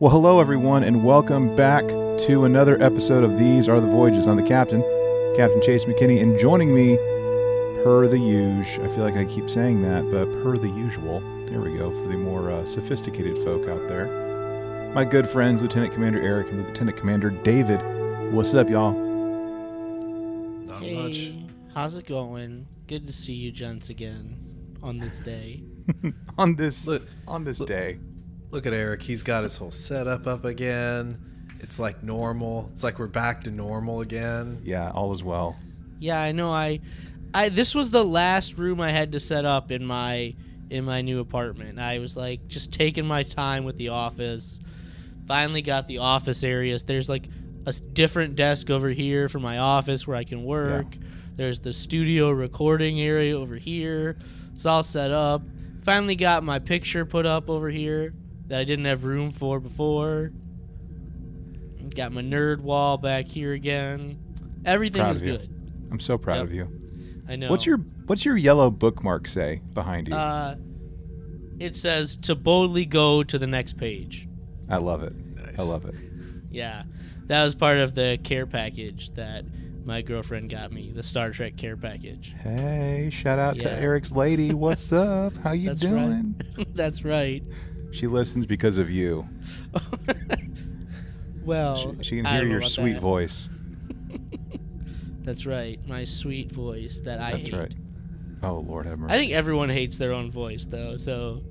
[0.00, 1.84] Well, hello, everyone, and welcome back
[2.26, 4.26] to another episode of These Are the Voyages.
[4.26, 4.82] I'm the captain,
[5.36, 6.96] Captain Chase McKinney, and joining me,
[7.84, 11.60] per the usual, I feel like I keep saying that, but per the usual, there
[11.60, 16.20] we go, for the more uh, sophisticated folk out there, my good friends, Lieutenant Commander
[16.20, 17.80] Eric and Lieutenant Commander David.
[18.32, 18.92] What's up, y'all?
[20.64, 21.32] Not hey, much.
[21.72, 22.66] how's it going?
[22.88, 24.40] Good to see you, gents, again
[24.82, 25.62] on this day.
[26.38, 27.98] on this Look, on this look- day.
[28.54, 29.02] Look at Eric.
[29.02, 31.18] He's got his whole setup up again.
[31.60, 32.68] It's like normal.
[32.72, 34.60] It's like we're back to normal again.
[34.62, 35.56] Yeah, all is well.
[35.98, 36.52] yeah, I know.
[36.52, 36.80] I,
[37.34, 40.34] I this was the last room I had to set up in my
[40.70, 41.78] in my new apartment.
[41.78, 44.60] I was like just taking my time with the office.
[45.26, 46.84] Finally got the office areas.
[46.84, 47.28] There's like
[47.66, 50.96] a different desk over here for my office where I can work.
[51.36, 54.18] There's the studio recording area over here.
[54.54, 55.42] It's all set up.
[55.82, 58.14] Finally got my picture put up over here
[58.48, 60.32] that I didn't have room for before.
[61.94, 64.18] Got my nerd wall back here again.
[64.64, 65.48] Everything Proud is good.
[65.92, 66.44] I'm so proud Yep.
[66.46, 66.80] of you.
[67.28, 67.50] I know.
[67.50, 70.14] What's your What's your yellow bookmark say behind you?
[70.14, 70.56] Uh,
[71.58, 74.28] it says to boldly go to the next page.
[74.68, 75.14] I love it.
[75.36, 75.58] Nice.
[75.58, 75.94] I love it.
[76.50, 76.82] Yeah,
[77.26, 79.44] that was part of the care package that
[79.84, 82.34] my girlfriend got me, the Star Trek care package.
[82.40, 84.52] Hey, shout out to Eric's lady.
[84.52, 85.34] What's up?
[85.38, 86.34] How you That's doing?
[86.58, 86.66] right.
[86.74, 87.42] That's right.
[87.94, 89.26] She listens because of you.
[91.44, 93.02] well, She, she can I hear your sweet that.
[93.02, 93.48] voice.
[95.22, 97.54] That's right, my sweet voice that I That's hate.
[97.54, 97.74] right.
[98.42, 99.14] Oh Lord have mercy.
[99.14, 100.96] I think everyone hates their own voice, though.
[100.98, 101.42] So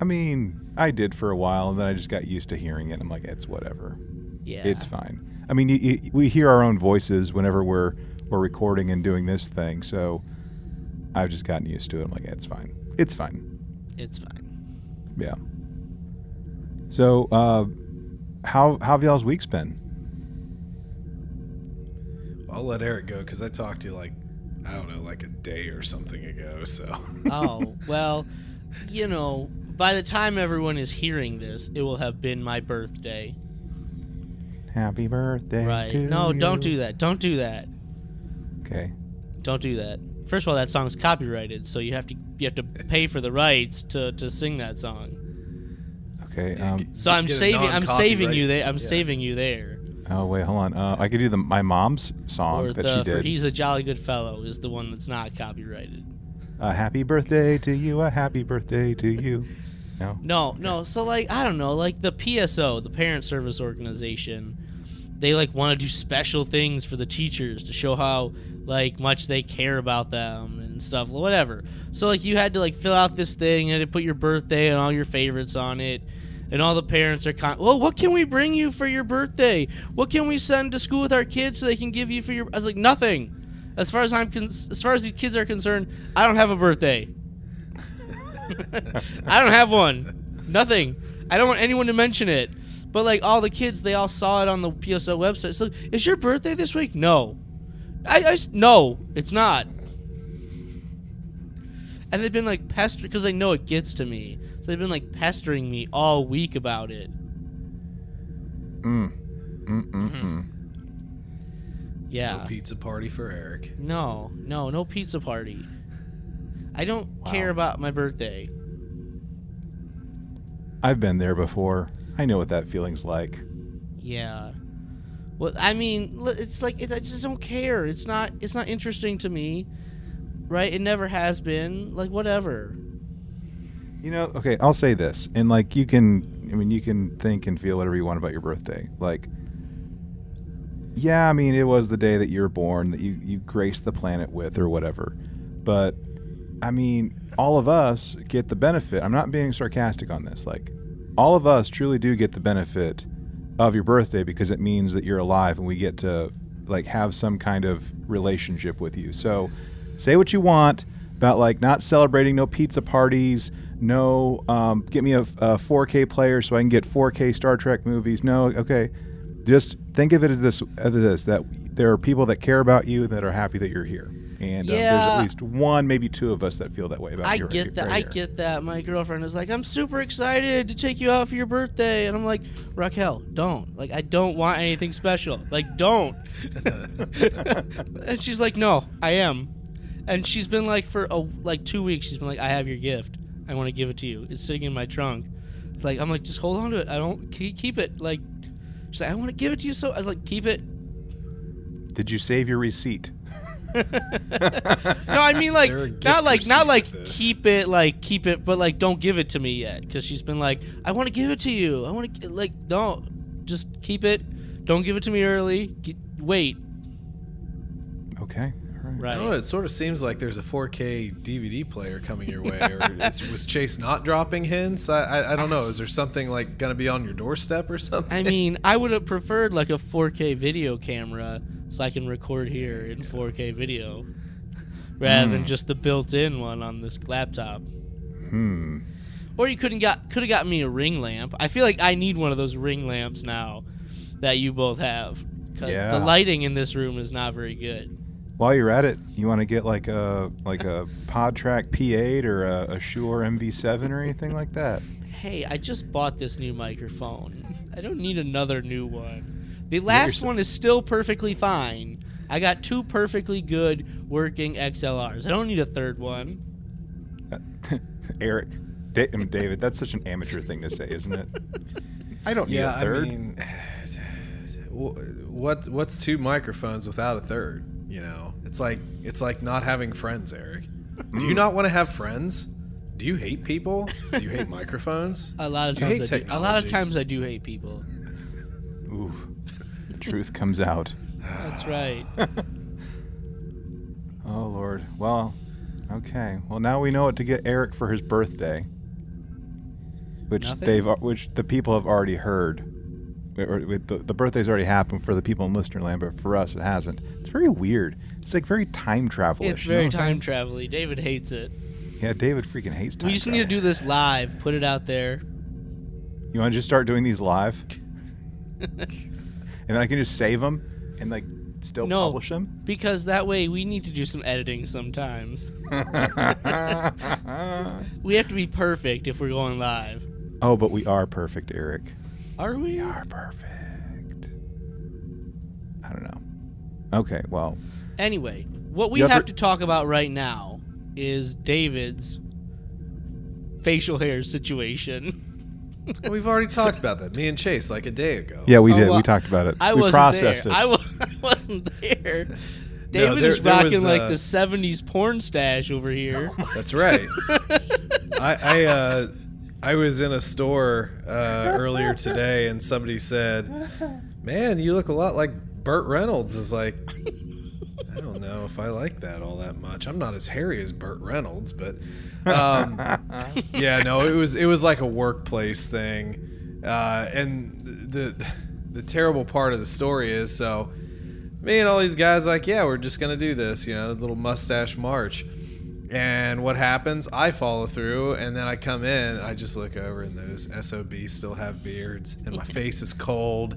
[0.00, 2.90] I mean, I did for a while, and then I just got used to hearing
[2.90, 3.00] it.
[3.00, 3.98] I'm like, it's whatever.
[4.44, 5.46] yeah, It's fine.
[5.48, 7.94] I mean, y y we hear our own voices whenever we're
[8.28, 10.22] we're recording and doing this thing, so
[11.14, 12.04] I've just gotten used to it.
[12.04, 12.74] I'm like, it's fine.
[12.98, 13.58] It's fine.
[13.96, 14.42] it's fine.
[15.16, 15.34] Yeah.
[16.88, 17.64] So, uh,
[18.44, 19.80] how how have y'all's weeks been?
[22.50, 24.12] I'll let Eric go because I talked to you like
[24.66, 26.64] I don't know, like a day or something ago.
[26.64, 26.96] So
[27.30, 28.26] Oh well,
[28.88, 33.34] you know, by the time everyone is hearing this, it will have been my birthday.
[34.72, 35.64] Happy birthday.
[35.64, 35.92] Right.
[35.92, 36.98] to No, don't do that.
[36.98, 37.66] Don't do that.
[38.60, 38.92] Okay.
[39.42, 40.00] Don't do that.
[40.26, 43.20] First of all, that song's copyrighted, so you have to you have to pay for
[43.20, 45.16] the rights to, to sing that song.
[46.24, 46.60] Okay.
[46.60, 46.88] Um.
[46.94, 48.66] So I'm saving I'm saving you there.
[48.66, 48.88] I'm yeah.
[48.88, 49.78] saving you there.
[50.10, 50.74] Oh wait, hold on.
[50.74, 53.24] Uh, I could do the my mom's song or that the she for did.
[53.24, 56.04] he's a jolly good fellow is the one that's not copyrighted.
[56.58, 58.00] A happy birthday to you.
[58.00, 59.44] A happy birthday to you.
[59.98, 60.18] No.
[60.22, 60.84] No, no.
[60.84, 64.56] So like I don't know, like the PSO, the Parent Service Organization,
[65.18, 68.32] they like want to do special things for the teachers to show how
[68.66, 71.64] like much they care about them and stuff, whatever.
[71.92, 74.78] So like you had to like fill out this thing and put your birthday and
[74.78, 76.02] all your favorites on it.
[76.50, 77.80] And all the parents are con- well.
[77.80, 79.66] What can we bring you for your birthday?
[79.94, 82.32] What can we send to school with our kids so they can give you for
[82.32, 82.46] your?
[82.52, 83.34] I was like nothing.
[83.76, 86.50] As far as I'm con- as far as these kids are concerned, I don't have
[86.50, 87.08] a birthday.
[89.26, 90.44] I don't have one.
[90.46, 90.94] Nothing.
[91.28, 92.50] I don't want anyone to mention it.
[92.92, 95.56] But like all the kids, they all saw it on the PSO website.
[95.56, 96.94] So, is your birthday this week?
[96.94, 97.36] No.
[98.08, 99.66] I, I s- no, it's not.
[102.12, 104.38] And they've been like pestering because they know it gets to me.
[104.60, 107.10] So they've been like pestering me all week about it.
[108.82, 109.12] Mm.
[109.64, 110.44] Mm mm mm.
[112.08, 112.36] Yeah.
[112.38, 113.78] no pizza party for Eric.
[113.78, 115.66] No, no, no pizza party.
[116.74, 118.48] I don't care about my birthday.
[120.82, 121.90] I've been there before.
[122.16, 123.40] I know what that feeling's like.
[123.98, 124.52] Yeah.
[125.38, 127.84] Well, I mean, it's like it, I just don't care.
[127.84, 128.32] It's not.
[128.40, 129.66] It's not interesting to me,
[130.48, 130.72] right?
[130.72, 131.94] It never has been.
[131.94, 132.76] Like whatever.
[134.02, 135.28] You know, okay, I'll say this.
[135.34, 138.32] And like you can I mean you can think and feel whatever you want about
[138.32, 138.88] your birthday.
[138.98, 139.28] Like
[140.94, 143.84] yeah, I mean it was the day that you were born that you you graced
[143.84, 145.16] the planet with or whatever.
[145.64, 145.96] But
[146.62, 149.02] I mean, all of us get the benefit.
[149.02, 150.46] I'm not being sarcastic on this.
[150.46, 150.70] Like
[151.18, 153.04] all of us truly do get the benefit
[153.58, 156.32] of your birthday because it means that you're alive and we get to
[156.66, 159.12] like have some kind of relationship with you.
[159.12, 159.50] So
[159.98, 160.84] say what you want
[161.16, 163.50] about like not celebrating no pizza parties,
[163.80, 167.86] no um, get me a, a 4K player so I can get 4K Star Trek
[167.86, 168.22] movies.
[168.22, 168.90] No, okay.
[169.44, 171.42] Just think of it as this as this that
[171.76, 174.10] there are people that care about you that are happy that you're here.
[174.40, 177.26] And um, there's at least one, maybe two of us that feel that way about
[177.26, 177.44] I you.
[177.44, 177.86] right- get that.
[177.88, 178.62] right I get that.
[178.62, 182.16] My girlfriend is like, I'm super excited to take you out for your birthday, and
[182.16, 182.42] I'm like,
[182.74, 183.76] Raquel, don't.
[183.76, 185.40] Like, I don't want anything special.
[185.50, 186.16] Like, don't.
[188.06, 189.48] and she's like, No, I am.
[190.06, 192.06] And she's been like for a, like two weeks.
[192.06, 193.16] She's been like, I have your gift.
[193.48, 194.26] I want to give it to you.
[194.30, 195.26] It's sitting in my trunk.
[195.74, 196.88] It's like I'm like, just hold on to it.
[196.88, 198.00] I don't keep, keep it.
[198.00, 198.20] Like,
[198.90, 199.72] she's like, I want to give it to you.
[199.72, 200.62] So I was like, keep it.
[201.94, 203.10] Did you save your receipt?
[205.08, 207.16] no, I mean like there a gift not like not like this?
[207.16, 210.22] keep it like keep it, but like don't give it to me yet because she's
[210.22, 211.84] been like I want to give it to you.
[211.84, 214.64] I want to like don't just keep it.
[214.64, 215.68] Don't give it to me early.
[215.80, 216.56] G- wait.
[218.20, 218.52] Okay.
[218.96, 219.02] Right.
[219.02, 219.12] Right.
[219.12, 219.32] I don't know.
[219.32, 223.22] It sort of seems like there's a 4K DVD player coming your way, or is,
[223.30, 224.88] was Chase not dropping hints?
[224.88, 225.66] I, I I don't know.
[225.66, 228.16] Is there something like gonna be on your doorstep or something?
[228.26, 232.48] I mean, I would have preferred like a 4K video camera so I can record
[232.48, 234.06] here in 4K video
[234.98, 235.46] rather than Hmm.
[235.46, 237.60] just the built-in one on this laptop.
[238.30, 238.78] Hmm.
[239.36, 241.34] Or you couldn't got could have gotten me a ring lamp.
[241.38, 243.64] I feel like I need one of those ring lamps now
[244.20, 245.22] that you both have
[245.52, 245.90] because Yeah.
[245.90, 247.98] the lighting in this room is not very good.
[248.36, 252.44] While you're at it, you want to get like a like a PodTrak P8 or
[252.44, 254.82] a, a Shure MV7 or anything like that.
[255.06, 257.70] Hey, I just bought this new microphone.
[257.74, 259.64] I don't need another new one.
[259.70, 262.04] The last one is still perfectly fine.
[262.28, 265.26] I got two perfectly good working XLRs.
[265.26, 266.42] I don't need a third one.
[268.20, 268.48] Eric,
[268.92, 271.28] Da- I mean, David, that's such an amateur thing to say, isn't it?
[272.24, 273.06] I don't need yeah, a third.
[273.06, 273.36] I mean,
[274.70, 277.64] what what's two microphones without a third?
[277.88, 280.64] You know, it's like it's like not having friends, Eric.
[281.12, 281.36] Do you Mm.
[281.36, 282.46] not want to have friends?
[282.96, 283.88] Do you hate people?
[284.12, 285.34] Do you hate microphones?
[285.38, 286.68] A lot of You times, hate I do, a lot of technology.
[286.68, 287.84] times I do hate people.
[288.90, 289.12] Ooh,
[289.90, 290.94] the truth comes out.
[291.42, 292.06] That's right.
[294.28, 294.84] Oh Lord.
[294.98, 295.34] Well,
[295.92, 296.38] okay.
[296.48, 298.66] Well, now we know what to get Eric for his birthday,
[300.28, 300.66] which Nothing?
[300.66, 302.64] they've which the people have already heard.
[303.38, 306.62] Or- The, the birthday's already happened for the people in Listenerland, but for us, it
[306.62, 307.00] hasn't.
[307.20, 307.96] It's very weird.
[308.22, 309.46] It's like very time travel.
[309.46, 311.52] it's very time travel David hates it.
[312.00, 313.08] Yeah, David freaking hates time.
[313.08, 314.38] We just need to do this live.
[314.40, 315.20] Put it out there.
[316.32, 317.56] You want to just start doing these live,
[318.60, 318.78] and
[319.66, 321.24] then I can just save them and like
[321.60, 322.00] still No.
[322.02, 322.60] publish them.
[322.64, 325.50] Because that way we need to do some editing sometimes.
[328.02, 330.02] We have to be perfect if we're going live.
[330.42, 331.82] oh, but we are perfect, Eric.
[332.38, 332.62] Are we?
[332.74, 334.30] We are perfect.
[335.84, 336.98] I don't know.
[336.98, 337.56] Okay, well,
[337.98, 338.42] Anyway,
[338.72, 340.60] what we have have to- to talk about right now
[340.96, 342.20] is David's
[343.62, 345.22] facial hair situation.
[346.10, 347.14] We've already talked about that.
[347.14, 348.42] Me and Chase like a day ago.
[348.46, 348.88] yeah, we Oh, did.
[348.88, 349.56] well, we talked about it.
[349.60, 350.52] I we wasn't processed there.
[350.52, 350.56] it.
[351.00, 352.24] I, wasn't there.
[352.90, 356.30] David there- is rocking was, like uh, the '70s porn stash over here.
[356.54, 357.00] That's right.
[358.20, 359.06] I I, uh,
[359.66, 363.68] I was in a store uh, earlier today, and somebody said,
[364.22, 365.32] "Man, you look a lot like
[365.64, 366.76] Burt Reynolds." Is like,
[367.96, 369.88] I don't know if I like that all that much.
[369.88, 371.74] I'm not as hairy as Burt Reynolds, but
[372.26, 372.78] um,
[373.52, 378.24] yeah, no, it was it was like a workplace thing, uh, and the
[378.70, 380.70] the terrible part of the story is so
[381.40, 384.16] me and all these guys like yeah we're just gonna do this you know little
[384.16, 385.24] mustache march
[385.90, 387.08] and what happens?
[387.12, 391.12] I follow through and then i come in i just look over and those sobs
[391.12, 393.56] still have beards and my face is cold.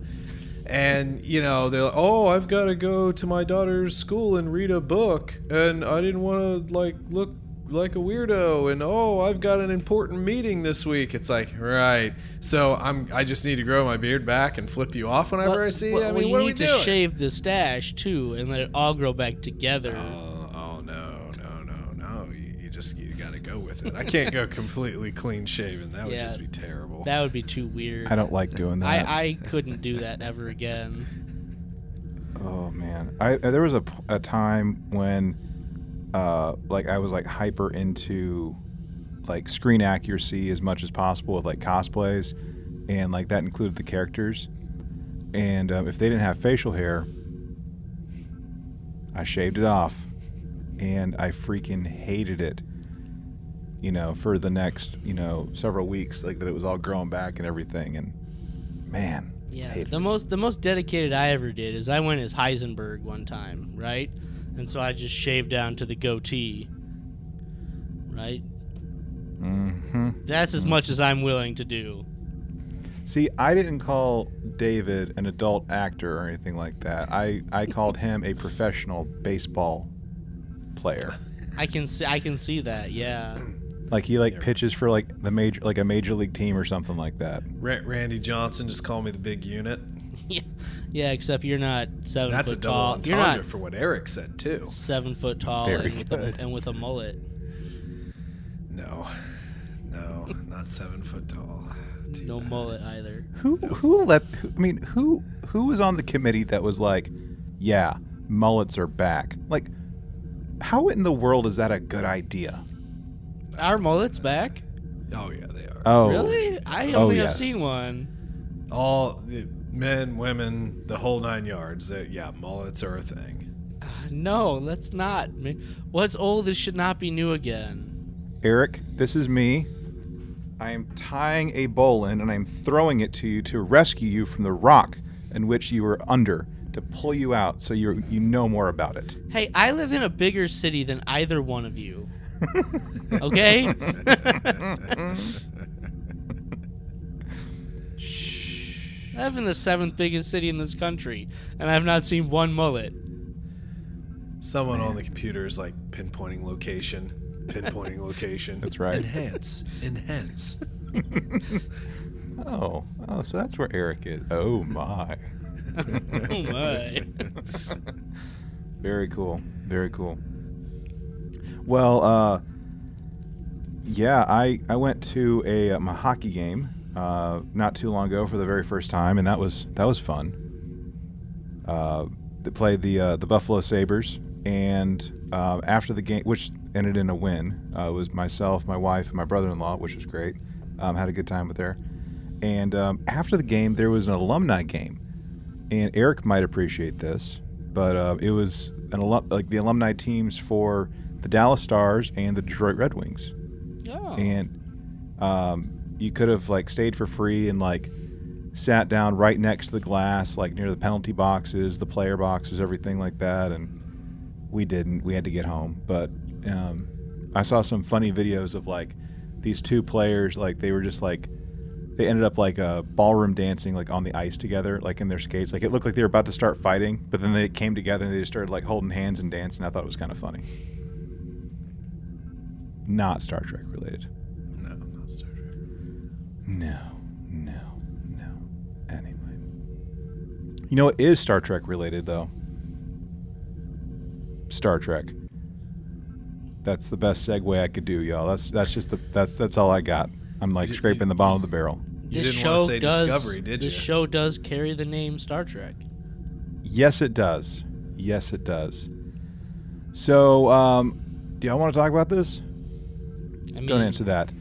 [0.66, 4.54] And you know they're like oh i've got to go to my daughter's school and
[4.54, 7.32] read a book and i didn't want to like look
[7.70, 11.14] like a weirdo and oh i've got an important meeting this week.
[11.16, 12.14] It's like right.
[12.40, 15.52] So i'm i just need to grow my beard back and flip you off whenever
[15.52, 16.08] Well- i see well, you.
[16.08, 16.84] I well, mean you what need we to doing?
[16.84, 19.96] shave the stash too, and let it all grow back together.
[19.98, 20.29] Oh
[23.50, 23.96] go with it.
[23.96, 25.92] I can't go completely clean shaven.
[25.94, 27.04] That would Yeah, just be terrible.
[27.04, 28.08] That would be too weird.
[28.08, 29.08] I don't like doing that.
[29.08, 31.06] I, I couldn't do that ever again.
[32.44, 37.12] Oh man, I uh, there was a, p- a time when, uh, like I was
[37.12, 38.56] like hyper into,
[39.28, 42.34] like screen accuracy as much as possible with like cosplays,
[42.90, 44.48] and like that included the characters,
[45.34, 47.06] and um, if they didn't have facial hair,
[49.14, 50.00] I shaved it off,
[50.80, 52.62] and I freaking hated it.
[53.82, 57.10] You know, for the next you know several weeks, like that it was all growing
[57.10, 58.14] back and everything, and
[58.92, 60.00] man, Yeah, the it.
[60.00, 64.10] most the most dedicated I ever did is I went as Heisenberg one time, right?
[64.58, 66.68] And so I just shaved down to the goatee,
[68.12, 68.42] right?
[69.40, 72.06] hmm That's as much as I'm willing to do.
[73.06, 74.26] See, I didn't call
[74.58, 77.10] David an adult actor or anything like that.
[77.12, 79.88] I, I called him a professional baseball
[80.76, 81.16] player.
[81.58, 82.92] I can see I can see that.
[82.92, 83.40] Yeah.
[83.92, 86.96] Like he like pitches for like the major like a major league team or something
[86.98, 87.44] like that.
[87.60, 89.80] Ra- Randy Johnson just called me the big unit.
[90.30, 90.42] yeah.
[90.92, 91.12] Yeah.
[91.12, 92.94] Except you're not seven That's a foot double tall.
[92.96, 94.68] entendre You're not for what Eric said too.
[94.70, 96.40] seven foot tall Very and with, a, good.
[96.40, 97.16] and with a mullet.
[98.70, 99.08] No,
[99.92, 101.68] no, not seven foot tall.
[102.14, 102.50] too no bad.
[102.50, 103.26] mullet either.
[103.38, 104.24] Who who let?
[104.24, 107.10] Who, I mean, who who was on the committee that was like,
[107.60, 107.96] yeah,
[108.28, 109.36] mullets are back?
[109.50, 109.66] Like,
[110.62, 112.64] how in the world is that a good idea?
[113.60, 114.62] Our mullet's back.
[115.14, 115.82] Oh yeah, they are.
[115.86, 116.60] Oh, really?
[116.66, 118.68] I Oh, only have seen one.
[118.72, 121.88] All the men, women, the whole nine yards.
[121.90, 123.54] That yeah, mullets are a thing.
[123.82, 125.34] Uh, no, that's not.
[125.34, 125.54] me.
[125.92, 127.86] What's old is should not be new again.
[128.44, 129.68] Eric, this is me.
[130.62, 134.44] I am tying a bowline and I'm throwing it to you to rescue you from
[134.44, 134.98] the rock
[135.34, 138.96] in which you were under to pull you out so you you know more about
[138.98, 139.16] it.
[139.30, 142.08] Hey, I live in a bigger city than either one of you.
[143.12, 143.74] Okay?
[147.98, 148.76] Shh.
[149.18, 151.28] I live in the seventh biggest city in this country,
[151.60, 152.94] and I've not seen one mullet.
[154.40, 157.12] Someone on the computer is like pinpointing location,
[157.48, 158.62] pinpointing location.
[158.62, 158.96] That's right.
[158.96, 160.58] Enhance, enhance.
[162.46, 164.22] Oh, oh, so that's where Eric is.
[164.32, 165.18] Oh my.
[165.78, 167.04] Oh my.
[168.82, 169.40] Very cool.
[169.66, 170.18] Very cool.
[171.70, 172.42] Well, uh,
[173.84, 178.26] yeah, I I went to a um, a hockey game uh, not too long ago
[178.26, 180.34] for the very first time, and that was that was fun.
[181.68, 182.08] Uh,
[182.42, 187.08] they played the uh, the Buffalo Sabres, and uh, after the game, which ended in
[187.08, 190.38] a win, uh, it was myself, my wife, and my brother-in-law, which was great.
[190.80, 191.78] Um, had a good time with there.
[192.42, 195.00] And um, after the game, there was an alumni game,
[195.70, 197.42] and Eric might appreciate this,
[197.74, 200.90] but uh, it was an alum- like the alumni teams for
[201.22, 203.34] the Dallas Stars and the Detroit Red Wings,
[203.90, 204.16] Oh.
[204.16, 207.92] and um, you could have like stayed for free and like
[208.54, 212.60] sat down right next to the glass, like near the penalty boxes, the player boxes,
[212.62, 215.04] everything like that, and we didn't.
[215.04, 216.10] We had to get home, but
[216.48, 216.88] um,
[217.36, 218.96] I saw some funny videos of like
[219.40, 221.30] these two players, like they were just like
[221.96, 225.20] they ended up like uh, ballroom dancing like on the ice together, like in their
[225.20, 225.52] skates.
[225.52, 228.06] Like it looked like they were about to start fighting, but then they came together
[228.06, 229.66] and they just started like holding hands and dancing.
[229.66, 230.40] I thought it was kind of funny.
[232.90, 234.08] Not Star Trek related.
[234.58, 235.46] No, not Star Trek.
[236.48, 236.78] No,
[237.30, 237.62] no,
[238.10, 238.28] no.
[238.90, 239.38] Anyway,
[240.70, 242.30] you know what is Star Trek related though?
[244.50, 245.06] Star Trek.
[246.64, 248.28] That's the best segue I could do, y'all.
[248.28, 250.10] That's that's just the that's that's all I got.
[250.42, 251.80] I'm like You- scraping the bottom of the barrel.
[252.10, 253.80] You this didn't show want to say does, Discovery, did This you?
[253.82, 255.76] show does carry the name Star Trek.
[256.64, 257.64] Yes, it does.
[257.98, 258.90] Yes, it does.
[259.92, 261.00] So, um,
[261.38, 262.42] do y'all want to talk about this?
[263.56, 264.32] I mean, Don't answer that.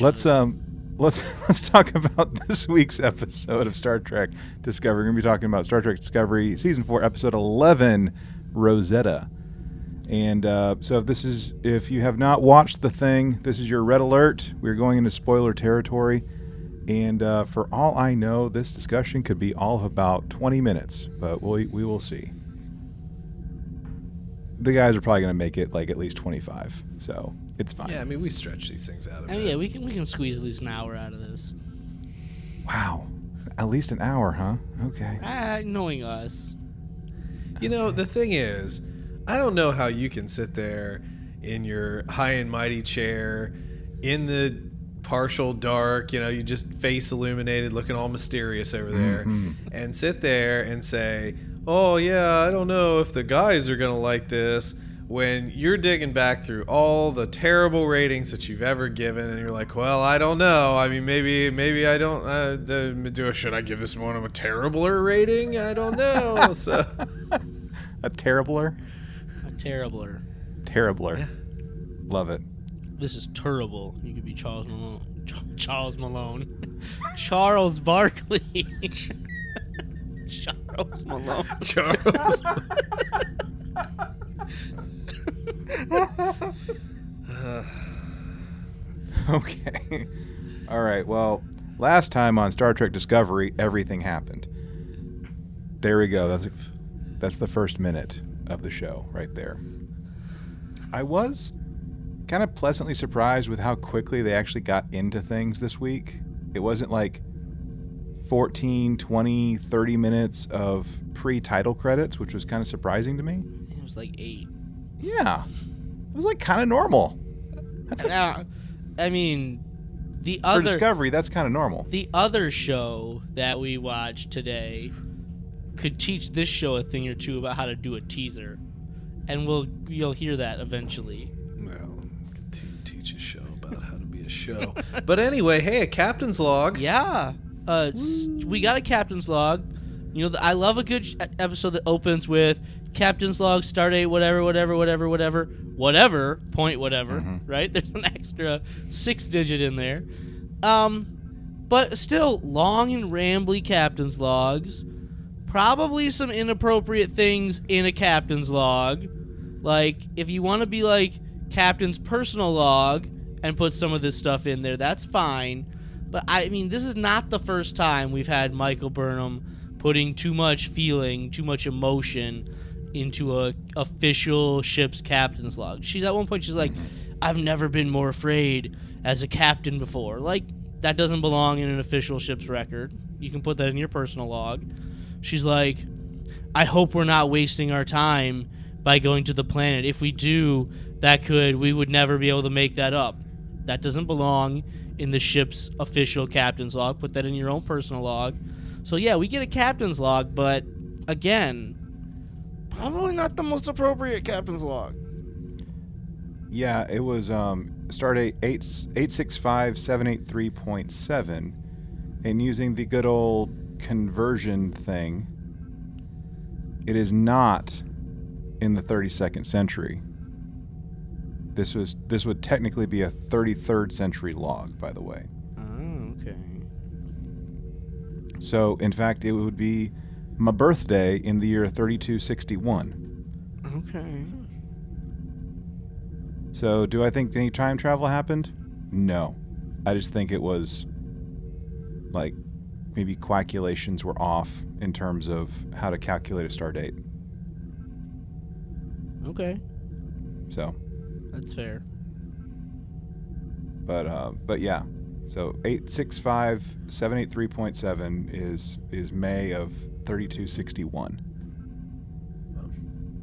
[0.00, 0.60] Let's um,
[0.98, 4.30] let's let's talk about this week's episode of Star Trek
[4.62, 5.02] Discovery.
[5.02, 8.12] We're gonna be talking about Star Trek Discovery season four, episode eleven,
[8.52, 9.28] Rosetta.
[10.08, 13.70] And uh, so, if this is if you have not watched the thing, this is
[13.70, 14.52] your red alert.
[14.60, 16.24] We're going into spoiler territory.
[16.88, 21.08] And uh, for all I know, this discussion could be all of about 20 minutes,
[21.20, 22.32] but we, we will see.
[24.58, 27.88] The guys are probably going to make it like at least 25, so it's fine.
[27.90, 29.46] Yeah, I mean we stretch these things out a Oh, bit.
[29.46, 31.54] yeah, we can we can squeeze at least an hour out of this.
[32.66, 33.06] Wow.
[33.58, 34.56] At least an hour, huh?
[34.86, 35.18] Okay.
[35.22, 36.54] Ah, knowing us.
[37.60, 38.80] You know, the thing is,
[39.26, 41.02] I don't know how you can sit there
[41.42, 43.54] in your high and mighty chair
[44.02, 44.56] in the
[45.02, 49.54] partial dark, you know, you just face illuminated, looking all mysterious over there, Mhm.
[49.72, 51.34] and sit there and say,
[51.66, 54.74] Oh, yeah, I don't know if the guys are going to like this.
[55.10, 59.50] When you're digging back through all the terrible ratings that you've ever given, and you're
[59.50, 60.78] like, "Well, I don't know.
[60.78, 62.24] I mean, maybe, maybe I don't.
[62.24, 65.56] Uh, do should I give this one a terribler rating?
[65.58, 66.86] I don't know." So,
[68.04, 68.76] A terribler?
[69.48, 70.22] A terribler.
[70.62, 71.18] Terribler.
[71.18, 71.26] Yeah.
[72.06, 72.40] Love it.
[73.00, 73.96] This is terrible.
[74.04, 75.00] You could be Charles Malone.
[75.26, 76.80] Ch- Charles Malone.
[77.16, 78.40] Charles Barkley.
[80.28, 81.44] Charles Malone.
[81.64, 82.44] Charles.
[89.28, 90.06] Okay.
[90.68, 91.06] All right.
[91.06, 91.42] Well,
[91.78, 94.48] last time on Star Trek Discovery, everything happened.
[95.80, 96.28] There we go.
[96.28, 96.48] That's
[97.18, 99.60] that's the first minute of the show right there.
[100.92, 101.52] I was
[102.28, 106.20] kind of pleasantly surprised with how quickly they actually got into things this week.
[106.54, 107.20] It wasn't like
[108.28, 113.42] 14, 20, 30 minutes of pre-title credits, which was kind of surprising to me.
[113.70, 114.48] It was like eight.
[115.00, 115.44] Yeah.
[115.44, 117.18] It was like kind of normal.
[117.86, 118.44] That's a, Uh,
[118.98, 119.64] I mean,
[120.22, 121.86] the other for other Discovery, that's kind of normal.
[121.88, 124.92] the other show that we watched today
[125.76, 128.58] could teach this show a thing or two about how to do a teaser,
[129.28, 131.32] and we'll you'll hear that eventually.
[131.58, 132.02] Well,
[132.50, 134.74] te- teach a show about how to be a show.
[135.06, 136.76] But anyway, hey, a captain's log.
[136.78, 137.32] Yeah.
[137.66, 137.92] Uh,
[138.44, 139.64] we got a captain's log.
[140.12, 142.58] You know, th- I love a good sh- episode that opens with
[142.94, 145.44] captain's log, stardate, whatever, whatever, whatever, whatever,
[145.76, 147.24] whatever, point, whatever.
[147.46, 147.72] Right?
[147.72, 150.02] There's an extra six digit in there.
[150.62, 151.16] Um,
[151.68, 154.84] but still, long and rambly captain's logs.
[155.46, 159.06] Probably some inappropriate things in a captain's log.
[159.62, 161.12] Like, if you want to be like
[161.50, 163.08] captain's personal log
[163.42, 165.66] and put some of this stuff in there, that's fine.
[166.10, 169.49] But I mean, this is not the first time we've had Michael Burnham
[169.80, 172.54] putting too much feeling, too much emotion
[172.94, 175.84] into a official ship's captain's log.
[175.84, 177.14] She's at one point she's like, mm-hmm.
[177.20, 180.44] "I've never been more afraid as a captain before." Like
[180.82, 182.92] that doesn't belong in an official ship's record.
[183.18, 184.62] You can put that in your personal log.
[185.22, 185.78] She's like,
[186.54, 188.50] "I hope we're not wasting our time
[188.82, 189.84] by going to the planet.
[189.84, 190.68] If we do,
[191.00, 193.16] that could we would never be able to make that up."
[193.64, 194.62] That doesn't belong
[194.98, 196.98] in the ship's official captain's log.
[196.98, 198.36] Put that in your own personal log.
[198.82, 200.64] So yeah, we get a captain's log, but
[201.08, 201.76] again,
[202.70, 204.94] probably not the most appropriate captain's log.
[206.50, 211.54] Yeah, it was um, stardate eight eight six five seven eight three point seven,
[212.24, 215.28] and using the good old conversion thing,
[216.86, 217.80] it is not
[218.60, 220.02] in the thirty second century.
[221.54, 225.26] This was this would technically be a thirty third century log, by the way.
[228.40, 229.92] So in fact, it would be
[230.38, 233.06] my birthday in the year thirty two sixty one.
[233.76, 234.24] Okay.
[236.52, 238.52] So, do I think any time travel happened?
[238.90, 239.36] No.
[239.86, 240.84] I just think it was
[242.10, 242.34] like
[242.96, 246.94] maybe calculations were off in terms of how to calculate a star date.
[249.28, 249.60] Okay.
[250.48, 250.74] So,
[251.32, 251.84] That's fair.
[253.86, 254.82] but uh, but yeah.
[255.30, 259.72] So 865-783.7 is is May of
[260.06, 261.20] 3261.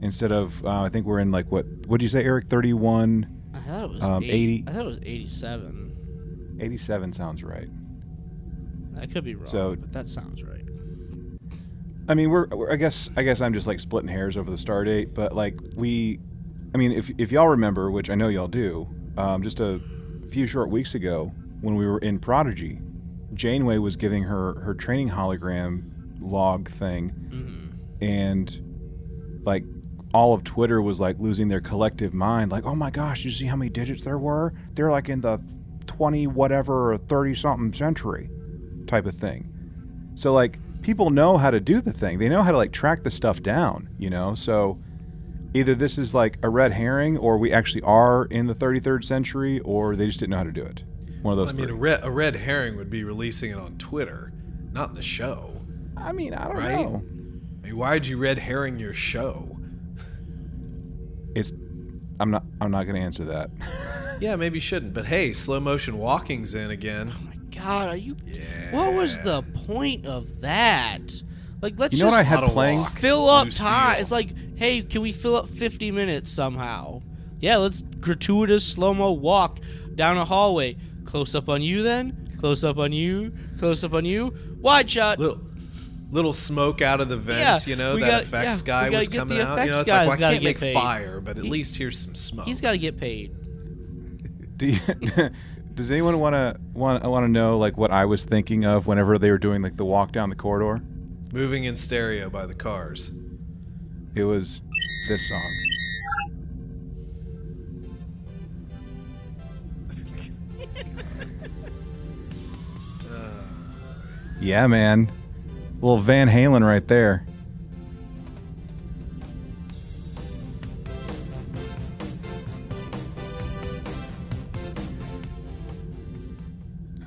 [0.01, 3.27] Instead of uh, I think we're in like what what did you say Eric 31
[3.53, 4.31] I thought it was Um, 80.
[4.31, 4.63] 80.
[4.67, 6.57] I thought it was 87.
[6.61, 7.69] 87 sounds right.
[8.99, 10.53] I could be wrong, So- but that sounds right.
[12.09, 14.57] I mean, we're, we're I guess I guess I'm just like splitting hairs over the
[14.57, 16.21] star date, but like we,
[16.73, 19.81] I mean, if if y'all remember, which I know y'all do, um, just a
[20.29, 22.79] few short weeks ago when we were in Prodigy,
[23.33, 25.83] Janeway was giving her her training hologram
[26.19, 27.53] log thing, hmm
[27.99, 29.63] and like
[30.13, 33.45] all of Twitter was like losing their collective mind, like, oh my gosh, you see
[33.45, 34.53] how many digits there were?
[34.73, 35.39] They're like in the
[35.87, 38.29] twenty whatever or thirty something century,
[38.85, 39.51] type of thing.
[40.15, 42.19] So like people know how to do the thing.
[42.19, 44.35] They know how to like track the stuff down, you know?
[44.35, 44.79] So
[45.53, 49.59] either this is like a red herring or we actually are in the 33rd century
[49.61, 50.83] or they just didn't know how to do it.
[51.21, 51.49] One of those.
[51.53, 54.31] I those mean, a red, a red herring would be releasing it on Twitter,
[54.71, 55.53] not in the show.
[55.95, 56.85] I mean, I don't Right?
[56.89, 57.03] know.
[57.63, 59.57] I mean, why'd you red herring your show?
[61.35, 61.51] It's
[62.19, 63.49] I'm not I'm not going to answer that.
[64.19, 64.95] Yeah, maybe you shouldn't.
[64.95, 67.13] But hey, slow motion walking's in again.
[67.15, 68.15] Oh my god, are you?
[68.25, 68.41] Yeah.
[68.71, 71.21] What was the point of that?
[71.61, 72.79] Like, let's You know just what I had playing?
[72.79, 72.93] walk.
[72.97, 73.51] fill up time.
[73.51, 74.01] steel.
[74.01, 77.03] It's like, hey, can we fill up 50 minutes somehow?
[77.39, 79.59] Yeah, let's gratuitous slow mo walk
[79.93, 80.77] down a hallway.
[81.07, 82.27] Close up on you, then.
[82.39, 83.33] Close up on you.
[83.57, 84.35] Close up on you.
[84.61, 85.17] Wide shot.
[85.19, 85.41] little
[86.09, 89.09] little smoke out of the vents, Yeah, you know, that got- effects yeah, guy was
[89.09, 89.65] coming the out.
[89.65, 90.73] You know, it's like, well, I can't make paid.
[90.73, 92.45] fire, but at He- least here's some smoke.
[92.45, 93.35] He's got to get paid.
[94.57, 94.79] Do you,
[95.75, 99.17] does anyone want to want want to know like what I was thinking of whenever
[99.17, 100.81] they were doing like the walk down the corridor?
[101.33, 103.11] Moving in stereo by the cars.
[104.15, 104.61] It was
[105.09, 105.51] this song.
[114.39, 115.09] Yeah, man.
[115.75, 117.25] little Van Halen right there.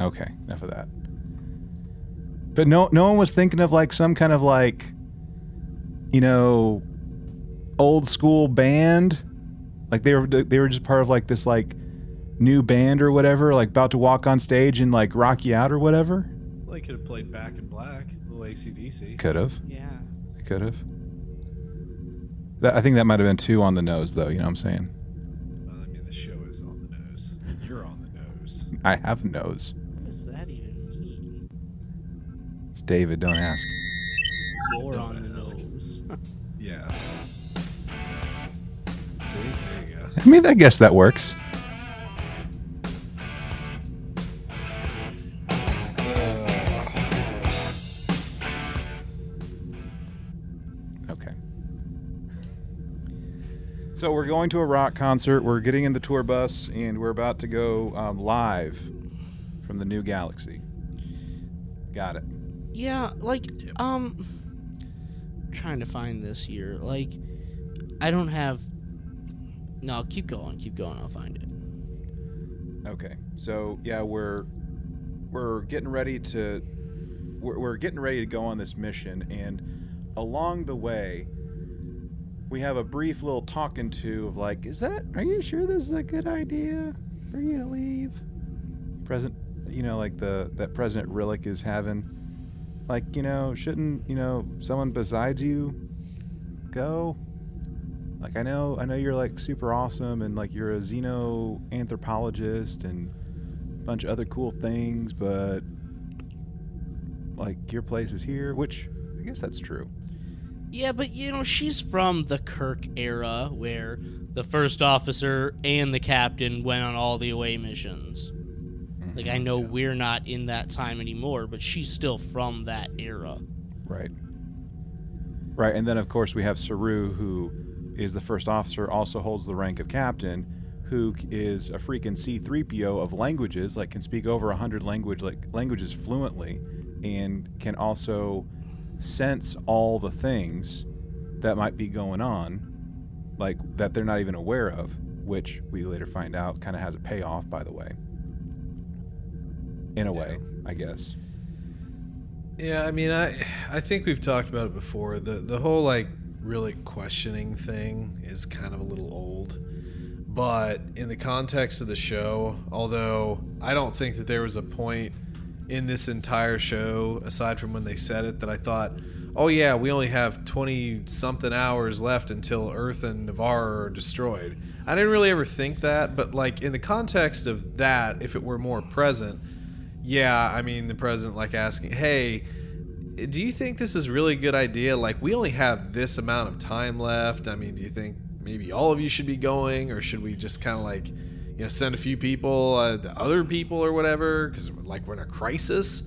[0.00, 0.88] Okay, enough of that.
[2.54, 4.90] But no, no one was thinking of like some kind of like,
[6.12, 6.82] you know,
[7.78, 9.18] old school band.
[9.90, 11.76] Like they were, they were just part of like this like
[12.38, 15.70] new band or whatever, like about to walk on stage and like rock you out
[15.70, 16.28] or whatever.
[16.70, 19.18] Well, he could have played Back in Black, a little ACDC.
[19.18, 19.88] Could have, Yeah.
[20.46, 20.76] could have.
[22.60, 24.28] That, I think that might have been too on the nose, though.
[24.28, 24.88] You know what I'm saying?
[25.66, 27.38] Well, I mean, the show is on the nose.
[27.66, 28.66] You're on the nose.
[28.84, 29.74] I have nose.
[29.96, 31.48] What does that even mean?
[32.70, 33.18] It's David.
[33.18, 33.66] Don't ask.
[34.78, 35.98] You're Don't on the nose.
[36.56, 36.88] Yeah.
[39.24, 39.38] See?
[39.38, 40.08] There you go.
[40.16, 41.34] I mean, I guess that works.
[54.00, 55.44] So we're going to a rock concert.
[55.44, 58.78] We're getting in the tour bus, and we're about to go um, live
[59.66, 60.62] from the new galaxy.
[61.92, 62.22] Got it.
[62.72, 63.44] Yeah, like
[63.76, 64.24] um
[65.52, 66.78] trying to find this here.
[66.80, 67.12] Like
[68.00, 68.62] I don't have
[69.82, 72.88] No, keep going, keep going, I'll find it.
[72.88, 73.16] Okay.
[73.36, 74.46] So yeah, we're
[75.30, 76.62] we're getting ready to
[77.38, 79.60] we're, we're getting ready to go on this mission, and
[80.16, 81.26] along the way,
[82.50, 85.04] we have a brief little talking to of like, is that?
[85.14, 86.92] Are you sure this is a good idea
[87.30, 88.10] for you to leave?
[89.04, 89.32] Present,
[89.68, 92.04] you know, like the that President Rillak is having.
[92.88, 95.88] Like, you know, shouldn't you know someone besides you
[96.72, 97.16] go?
[98.18, 103.14] Like, I know, I know you're like super awesome, and like you're a xenoanthropologist and
[103.80, 105.60] a bunch of other cool things, but
[107.36, 109.88] like your place is here, which I guess that's true.
[110.70, 113.98] Yeah, but you know, she's from the Kirk era where
[114.32, 118.30] the first officer and the captain went on all the away missions.
[118.30, 119.16] Mm-hmm.
[119.16, 123.38] Like I know we're not in that time anymore, but she's still from that era.
[123.84, 124.10] Right.
[125.56, 127.52] Right, and then of course we have Saru, who
[127.96, 130.46] is the first officer, also holds the rank of captain,
[130.84, 135.38] who is a freaking C-3PO of languages, like can speak over a hundred language like
[135.52, 136.60] languages fluently,
[137.02, 138.46] and can also
[139.00, 140.86] sense all the things
[141.40, 142.60] that might be going on,
[143.38, 146.94] like that they're not even aware of, which we later find out kind of has
[146.94, 147.92] a payoff, by the way.
[149.96, 151.16] In a way, I guess.
[152.58, 153.34] Yeah, I mean, I
[153.70, 155.18] I think we've talked about it before.
[155.18, 156.08] The the whole like
[156.42, 159.58] really questioning thing is kind of a little old.
[160.28, 164.62] But in the context of the show, although I don't think that there was a
[164.62, 165.12] point
[165.70, 168.92] in this entire show aside from when they said it that I thought,
[169.36, 174.56] "Oh yeah, we only have 20 something hours left until Earth and Ni'Var are destroyed."
[174.86, 178.42] I didn't really ever think that, but like in the context of that, if it
[178.42, 179.40] were more present,
[180.02, 182.44] yeah, I mean the president like asking, "Hey,
[183.28, 184.96] do you think this is really a good idea?
[184.96, 187.48] Like we only have this amount of time left.
[187.48, 190.34] I mean, do you think maybe all of you should be going, or should we
[190.34, 191.08] just kind of like,
[191.60, 195.12] you know, send a few people, uh, the other people or whatever, because like we're
[195.12, 196.02] in a crisis."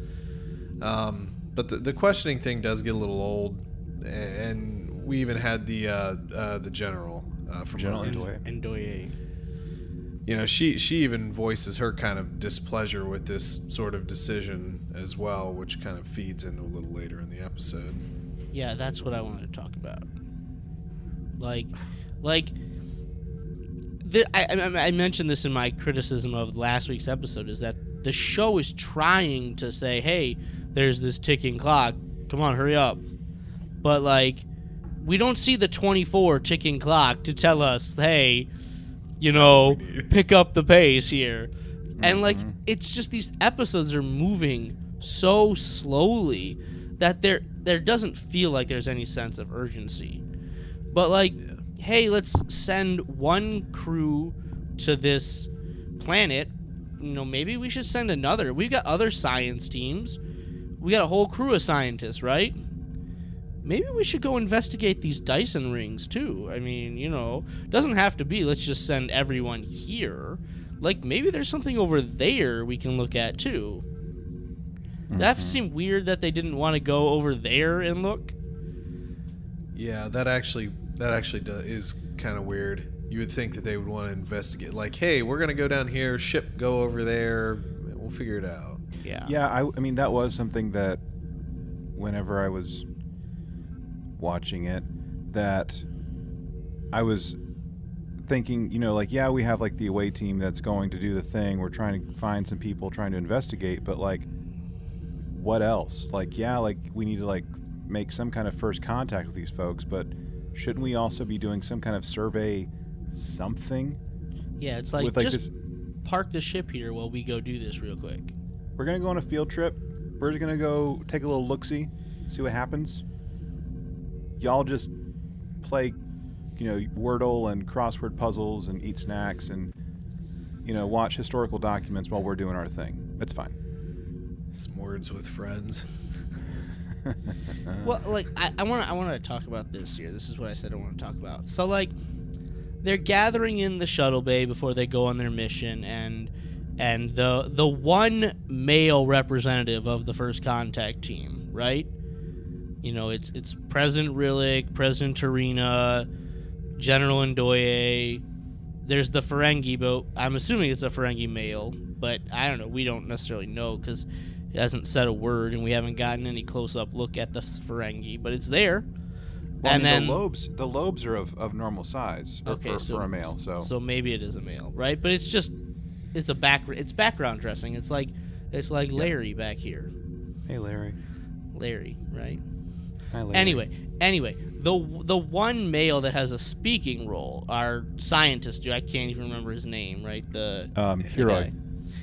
[0.82, 3.56] Um, but the, the questioning thing does get a little old,
[4.04, 8.48] and we even had the uh, uh, the general uh, from General Earth Ndoye.
[8.48, 9.12] And Doye.
[10.26, 14.80] you know she she even voices her kind of displeasure with this sort of decision
[14.96, 17.94] as well which kind of feeds into a little later in the episode
[18.52, 20.04] Yeah, that's what I wanted to talk about.
[21.40, 21.66] Like,
[22.22, 22.50] like,
[24.14, 24.46] the, I,
[24.80, 28.58] I, I mentioned this in my criticism of last week's episode is that the show
[28.58, 30.38] is trying to say, hey,
[30.72, 31.96] there's this ticking clock.
[32.30, 32.98] Come on, hurry up.
[33.82, 34.40] But, like,
[35.06, 38.48] we don't see the 24 ticking clock to tell us, hey,
[39.20, 40.10] you That's know, all we need.
[40.10, 41.50] pick up the pace here.
[42.02, 42.54] And, like, Mhm.
[42.68, 46.58] it's just these episodes are moving so slowly
[47.00, 50.22] that there there doesn't feel like there's any sense of urgency.
[50.94, 51.34] But like,
[51.84, 54.34] hey, let's send one crew
[54.78, 55.50] to this
[56.00, 56.48] planet.
[57.02, 58.54] You know, maybe we should send another.
[58.54, 60.18] We've got other science teams.
[60.80, 62.56] We got a whole crew of scientists, right?
[63.64, 66.50] Maybe we should go investigate these Dyson rings too.
[66.50, 70.40] I mean, you know, doesn't have to be let's just send everyone here.
[70.80, 73.84] Like maybe there's something over there we can look at too.
[75.10, 75.46] That mm-hmm.
[75.46, 78.32] seemed weird that they didn't want to go over there and look.
[79.76, 83.78] yeah that actually that actually do, is kind of weird you would think that they
[83.78, 87.62] would want to investigate like hey we're gonna go down here ship go over there
[87.96, 89.26] we'll figure it out Yeah.
[89.28, 91.00] Yeah, I, I mean that was something that
[91.96, 92.86] whenever I was
[94.20, 94.84] watching it,
[95.34, 95.84] that
[96.92, 97.36] I was
[98.28, 101.14] thinking, you know, like yeah, we have like the away team that's going to do
[101.14, 101.60] the thing.
[101.60, 104.22] We're trying to find some people, trying to investigate, but like,
[105.42, 106.08] what else?
[106.12, 107.46] Like, yeah, like we need to like
[107.88, 110.08] make some kind of first contact with these folks, but
[110.54, 112.68] shouldn't we also be doing some kind of survey,
[113.16, 113.98] something?
[114.60, 115.64] Yeah, it's like, with like just this
[116.04, 118.22] park the ship here while we go do this real quick.
[118.76, 119.76] We're gonna go on a field trip.
[120.20, 121.88] We're just gonna go take a little look see,
[122.30, 123.04] see what happens.
[124.40, 124.90] Y'all just
[125.62, 125.94] play,
[126.58, 129.74] you know, Wordle and crossword puzzles and eat snacks and,
[130.66, 133.18] you know, watch historical documents while we're doing our thing.
[133.22, 133.56] It's fine.
[134.54, 135.86] some words with friends
[137.86, 140.12] Well, like I, want I want to talk about this here.
[140.12, 141.50] This is what I said I want to talk about.
[141.50, 141.90] So like
[142.82, 146.30] they're gathering in the shuttle bay before they go on their mission and
[146.80, 151.88] and the the one male representative of the first contact team, right?
[152.82, 156.08] You know, it's it's President Rillak, President T'Rina,
[156.78, 158.22] General Ndoye.
[158.86, 161.74] There's the Ferengi, but I'm assuming it's a Ferengi male.
[161.74, 162.68] But I don't know.
[162.68, 164.06] We don't necessarily know because
[164.54, 168.22] it hasn't said a word, and we haven't gotten any close-up look at the Ferengi.
[168.22, 168.86] But it's there.
[169.62, 172.74] Well, I and mean, then the lobes, the lobes are of, of normal size Okay,
[172.74, 173.38] for, so- for a male.
[173.38, 175.02] So, so maybe it is a male, right?
[175.02, 175.52] But it's just
[176.14, 177.76] it's a back it's background dressing.
[177.76, 178.10] It's like
[178.52, 179.92] it's like Larry back here,
[180.48, 180.94] hey, Larry.
[181.56, 182.40] Larry, right?
[183.14, 183.36] Hi, Larry.
[183.36, 183.70] Anyway,
[184.02, 189.24] anyway, the the one male that has a speaking role, our scientist, I can't even
[189.24, 190.30] remember his name, right?
[190.32, 191.54] The um, Hirai.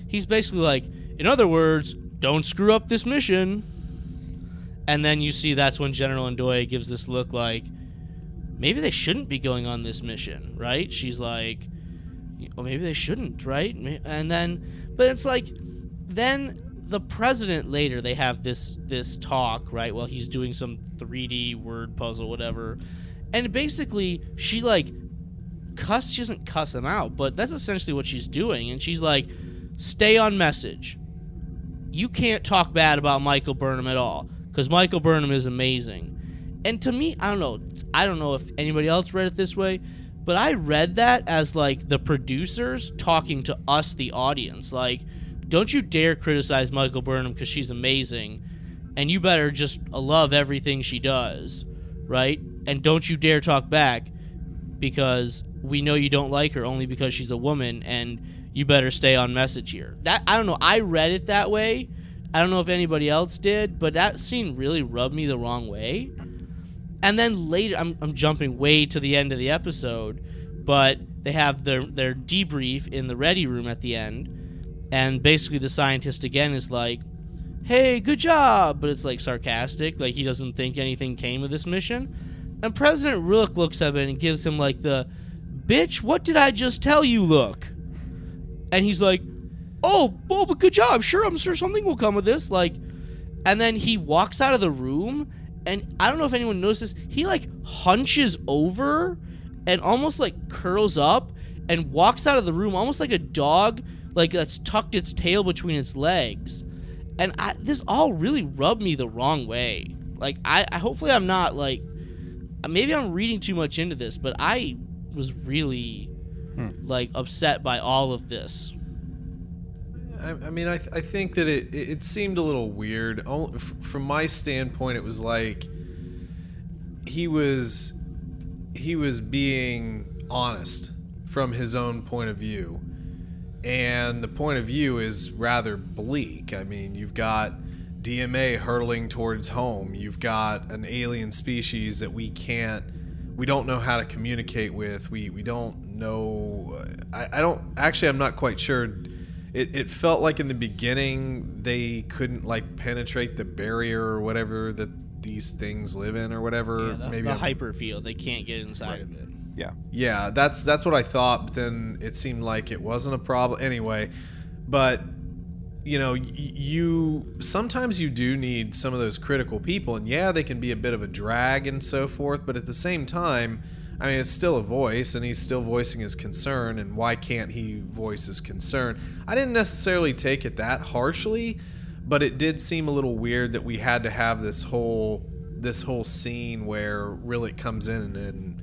[0.08, 0.84] He's basically like,
[1.18, 3.64] in other words, don't screw up this mission.
[4.86, 7.64] And then you see that's when General Ndoye gives this look like,
[8.58, 10.92] maybe they shouldn't be going on this mission, right?
[10.92, 11.60] She's like,
[12.56, 13.74] well, maybe they shouldn't, right?
[13.74, 15.46] And then, but it's like,
[16.08, 19.94] then the president later they have this this talk, right?
[19.94, 22.78] While he's doing some 3D word puzzle, whatever,
[23.32, 24.88] and basically she like
[25.76, 26.10] cuss.
[26.10, 29.26] She doesn't cuss him out, but that's essentially what she's doing, and she's like,
[29.76, 30.98] stay on message.
[31.90, 36.60] You can't talk bad about Michael Burnham at all because Michael Burnham is amazing.
[36.64, 37.60] And to me, I don't know.
[37.92, 39.80] I don't know if anybody else read it this way,
[40.24, 44.72] but I read that as like the producers talking to us, the audience.
[44.72, 45.00] Like,
[45.48, 48.42] don't you dare criticize Michael Burnham because she's amazing,
[48.96, 51.64] and you better just love everything she does,
[52.06, 52.38] right?
[52.66, 54.06] And don't you dare talk back
[54.78, 58.20] because we know you don't like her only because she's a woman, and
[58.52, 59.96] you better stay on message here.
[60.02, 60.58] That I don't know.
[60.60, 61.88] I read it that way.
[62.32, 65.66] I don't know if anybody else did, but that scene really rubbed me the wrong
[65.68, 66.10] way.
[67.02, 70.22] And then later, I'm, I'm jumping way to the end of the episode,
[70.64, 75.58] but they have their their debrief in the ready room at the end, and basically
[75.58, 77.00] the scientist again is like,
[77.64, 81.66] "Hey, good job," but it's like sarcastic, like he doesn't think anything came of this
[81.66, 82.58] mission.
[82.62, 85.08] And President Rook looks at it and gives him like the,
[85.66, 87.68] "Bitch, what did I just tell you?" Look,
[88.72, 89.22] and he's like,
[89.82, 91.02] "Oh, well, but good job.
[91.02, 92.74] Sure, I'm sure something will come of this." Like,
[93.46, 95.32] and then he walks out of the room,
[95.66, 99.18] and I don't know if anyone notices, he like hunches over
[99.66, 101.32] and almost like curls up
[101.68, 103.82] and walks out of the room almost like a dog
[104.14, 106.64] like that's tucked its tail between its legs.
[107.18, 109.94] And I, this all really rubbed me the wrong way.
[110.16, 111.82] Like I, I hopefully I'm not like
[112.68, 114.76] maybe I'm reading too much into this, but I
[115.14, 116.09] was really
[116.60, 116.86] Hmm.
[116.86, 118.72] like upset by all of this.
[120.20, 123.26] I, I mean, I, th- I think that it, it seemed a little weird.
[123.80, 125.64] From my standpoint, it was like
[127.06, 127.94] he was
[128.74, 130.92] he was being honest
[131.26, 132.80] from his own point of view,
[133.64, 136.52] and the point of view is rather bleak.
[136.52, 137.54] I mean, you've got
[138.02, 139.94] DMA hurtling towards home.
[139.94, 142.84] You've got an alien species that we can't
[143.40, 145.10] we don't know how to communicate with.
[145.10, 146.76] We we don't know.
[146.78, 148.08] Uh, I, I don't actually.
[148.08, 148.98] I'm not quite sure.
[149.54, 154.74] It, it felt like in the beginning they couldn't like penetrate the barrier or whatever
[154.74, 156.88] that these things live in or whatever.
[156.88, 159.28] Yeah, the, Maybe the I'm- hyperfield, they can't get inside of it.
[159.56, 159.70] Yeah.
[159.90, 163.62] yeah, that's that's what I thought, but then it seemed like it wasn't a problem
[163.62, 164.10] anyway.
[164.68, 165.00] But
[165.84, 170.42] you know, you sometimes you do need some of those critical people, and yeah, they
[170.42, 172.44] can be a bit of a drag and so forth.
[172.44, 173.62] But at the same time,
[173.98, 176.78] I mean, it's still a voice, and he's still voicing his concern.
[176.78, 179.00] And why can't he voice his concern?
[179.26, 181.58] I didn't necessarily take it that harshly,
[182.06, 185.82] but it did seem a little weird that we had to have this whole this
[185.82, 188.62] whole scene where Rillak comes in and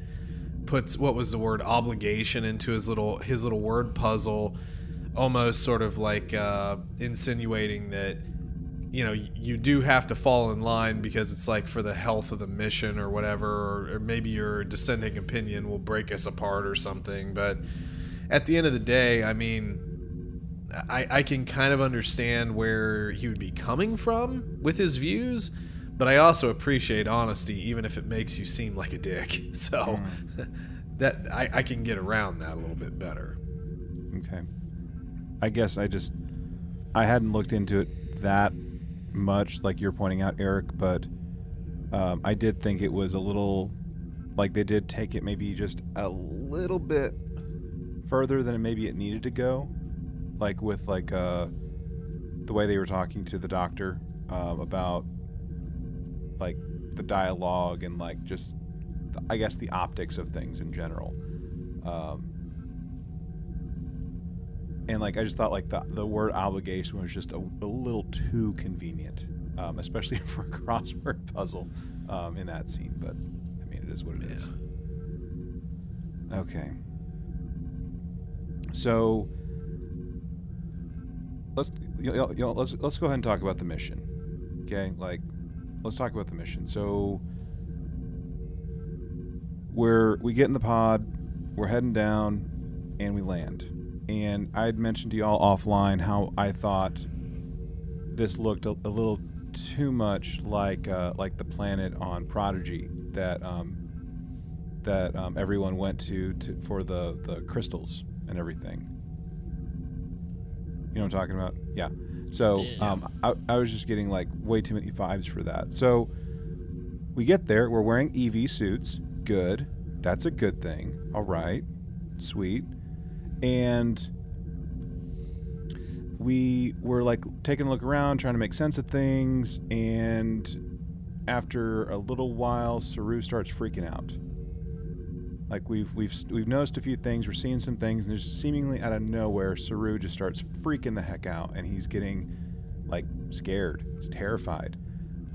[0.65, 4.57] puts what was the word obligation into his little his little word puzzle
[5.17, 8.17] almost sort of like uh, insinuating that
[8.91, 12.31] you know you do have to fall in line because it's like for the health
[12.31, 16.65] of the mission or whatever or, or maybe your dissenting opinion will break us apart
[16.65, 17.57] or something but
[18.29, 19.83] at the end of the day i mean
[20.89, 25.51] I, I can kind of understand where he would be coming from with his views
[25.97, 29.41] but I also appreciate honesty, even if it makes you seem like a dick.
[29.57, 29.99] So
[30.97, 33.39] that I, I can get around that a little bit better.
[34.17, 34.41] Okay.
[35.41, 36.13] I guess I just
[36.95, 38.53] I hadn't looked into it that
[39.13, 41.05] much, like you're pointing out, Eric, but
[41.91, 43.71] um, I did think it was a little
[44.35, 47.13] like they did take it maybe just a little bit
[48.07, 49.69] further than maybe it needed to go,
[50.39, 51.47] like with like uh,
[52.45, 55.05] the way they were talking to the doctor um, about
[56.39, 56.57] like
[56.93, 58.55] the dialogue and like just
[59.29, 61.13] I guess the optics of things in general.
[61.85, 62.36] Um,
[64.87, 68.03] and like I just thought like the the word obligation was just a, a little
[68.03, 71.69] too convenient, um, especially for a crossword puzzle
[72.09, 72.93] um, in that scene.
[72.97, 74.49] But I mean, it is what it is.
[76.33, 76.71] Okay.
[78.71, 79.27] So
[81.55, 84.63] let's you know, you know, let's let's go ahead and talk about the mission.
[84.65, 84.93] Okay?
[84.97, 85.21] Like
[85.83, 86.65] let's talk about the mission.
[86.65, 87.21] So
[89.73, 91.05] we're we get in the pod,
[91.55, 93.76] we're heading down and we land.
[94.09, 97.05] And I'd mentioned to y'all offline how I thought
[98.15, 99.19] this looked a, a little
[99.53, 103.77] too much like uh, like the planet on Prodigy that um,
[104.83, 108.87] that um, everyone went to, to for the the crystals and everything.
[110.89, 111.55] You know what I'm talking about?
[111.75, 111.89] Yeah.
[112.31, 115.73] So um, I, I was just getting like way too many vibes for that.
[115.73, 116.09] So
[117.13, 117.69] we get there.
[117.69, 118.99] We're wearing EV suits.
[119.23, 119.67] Good.
[120.01, 121.11] That's a good thing.
[121.13, 121.63] All right.
[122.17, 122.63] Sweet.
[123.41, 124.07] And
[126.17, 129.59] we were like taking a look around, trying to make sense of things.
[129.69, 130.77] And
[131.27, 134.11] after a little while, Saru starts freaking out.
[135.49, 137.27] Like we've we've we've noticed a few things.
[137.27, 141.01] We're seeing some things, and there's seemingly out of nowhere, Saru just starts freaking the
[141.01, 142.35] heck out, and he's getting
[142.85, 143.85] like scared.
[143.97, 144.77] He's terrified.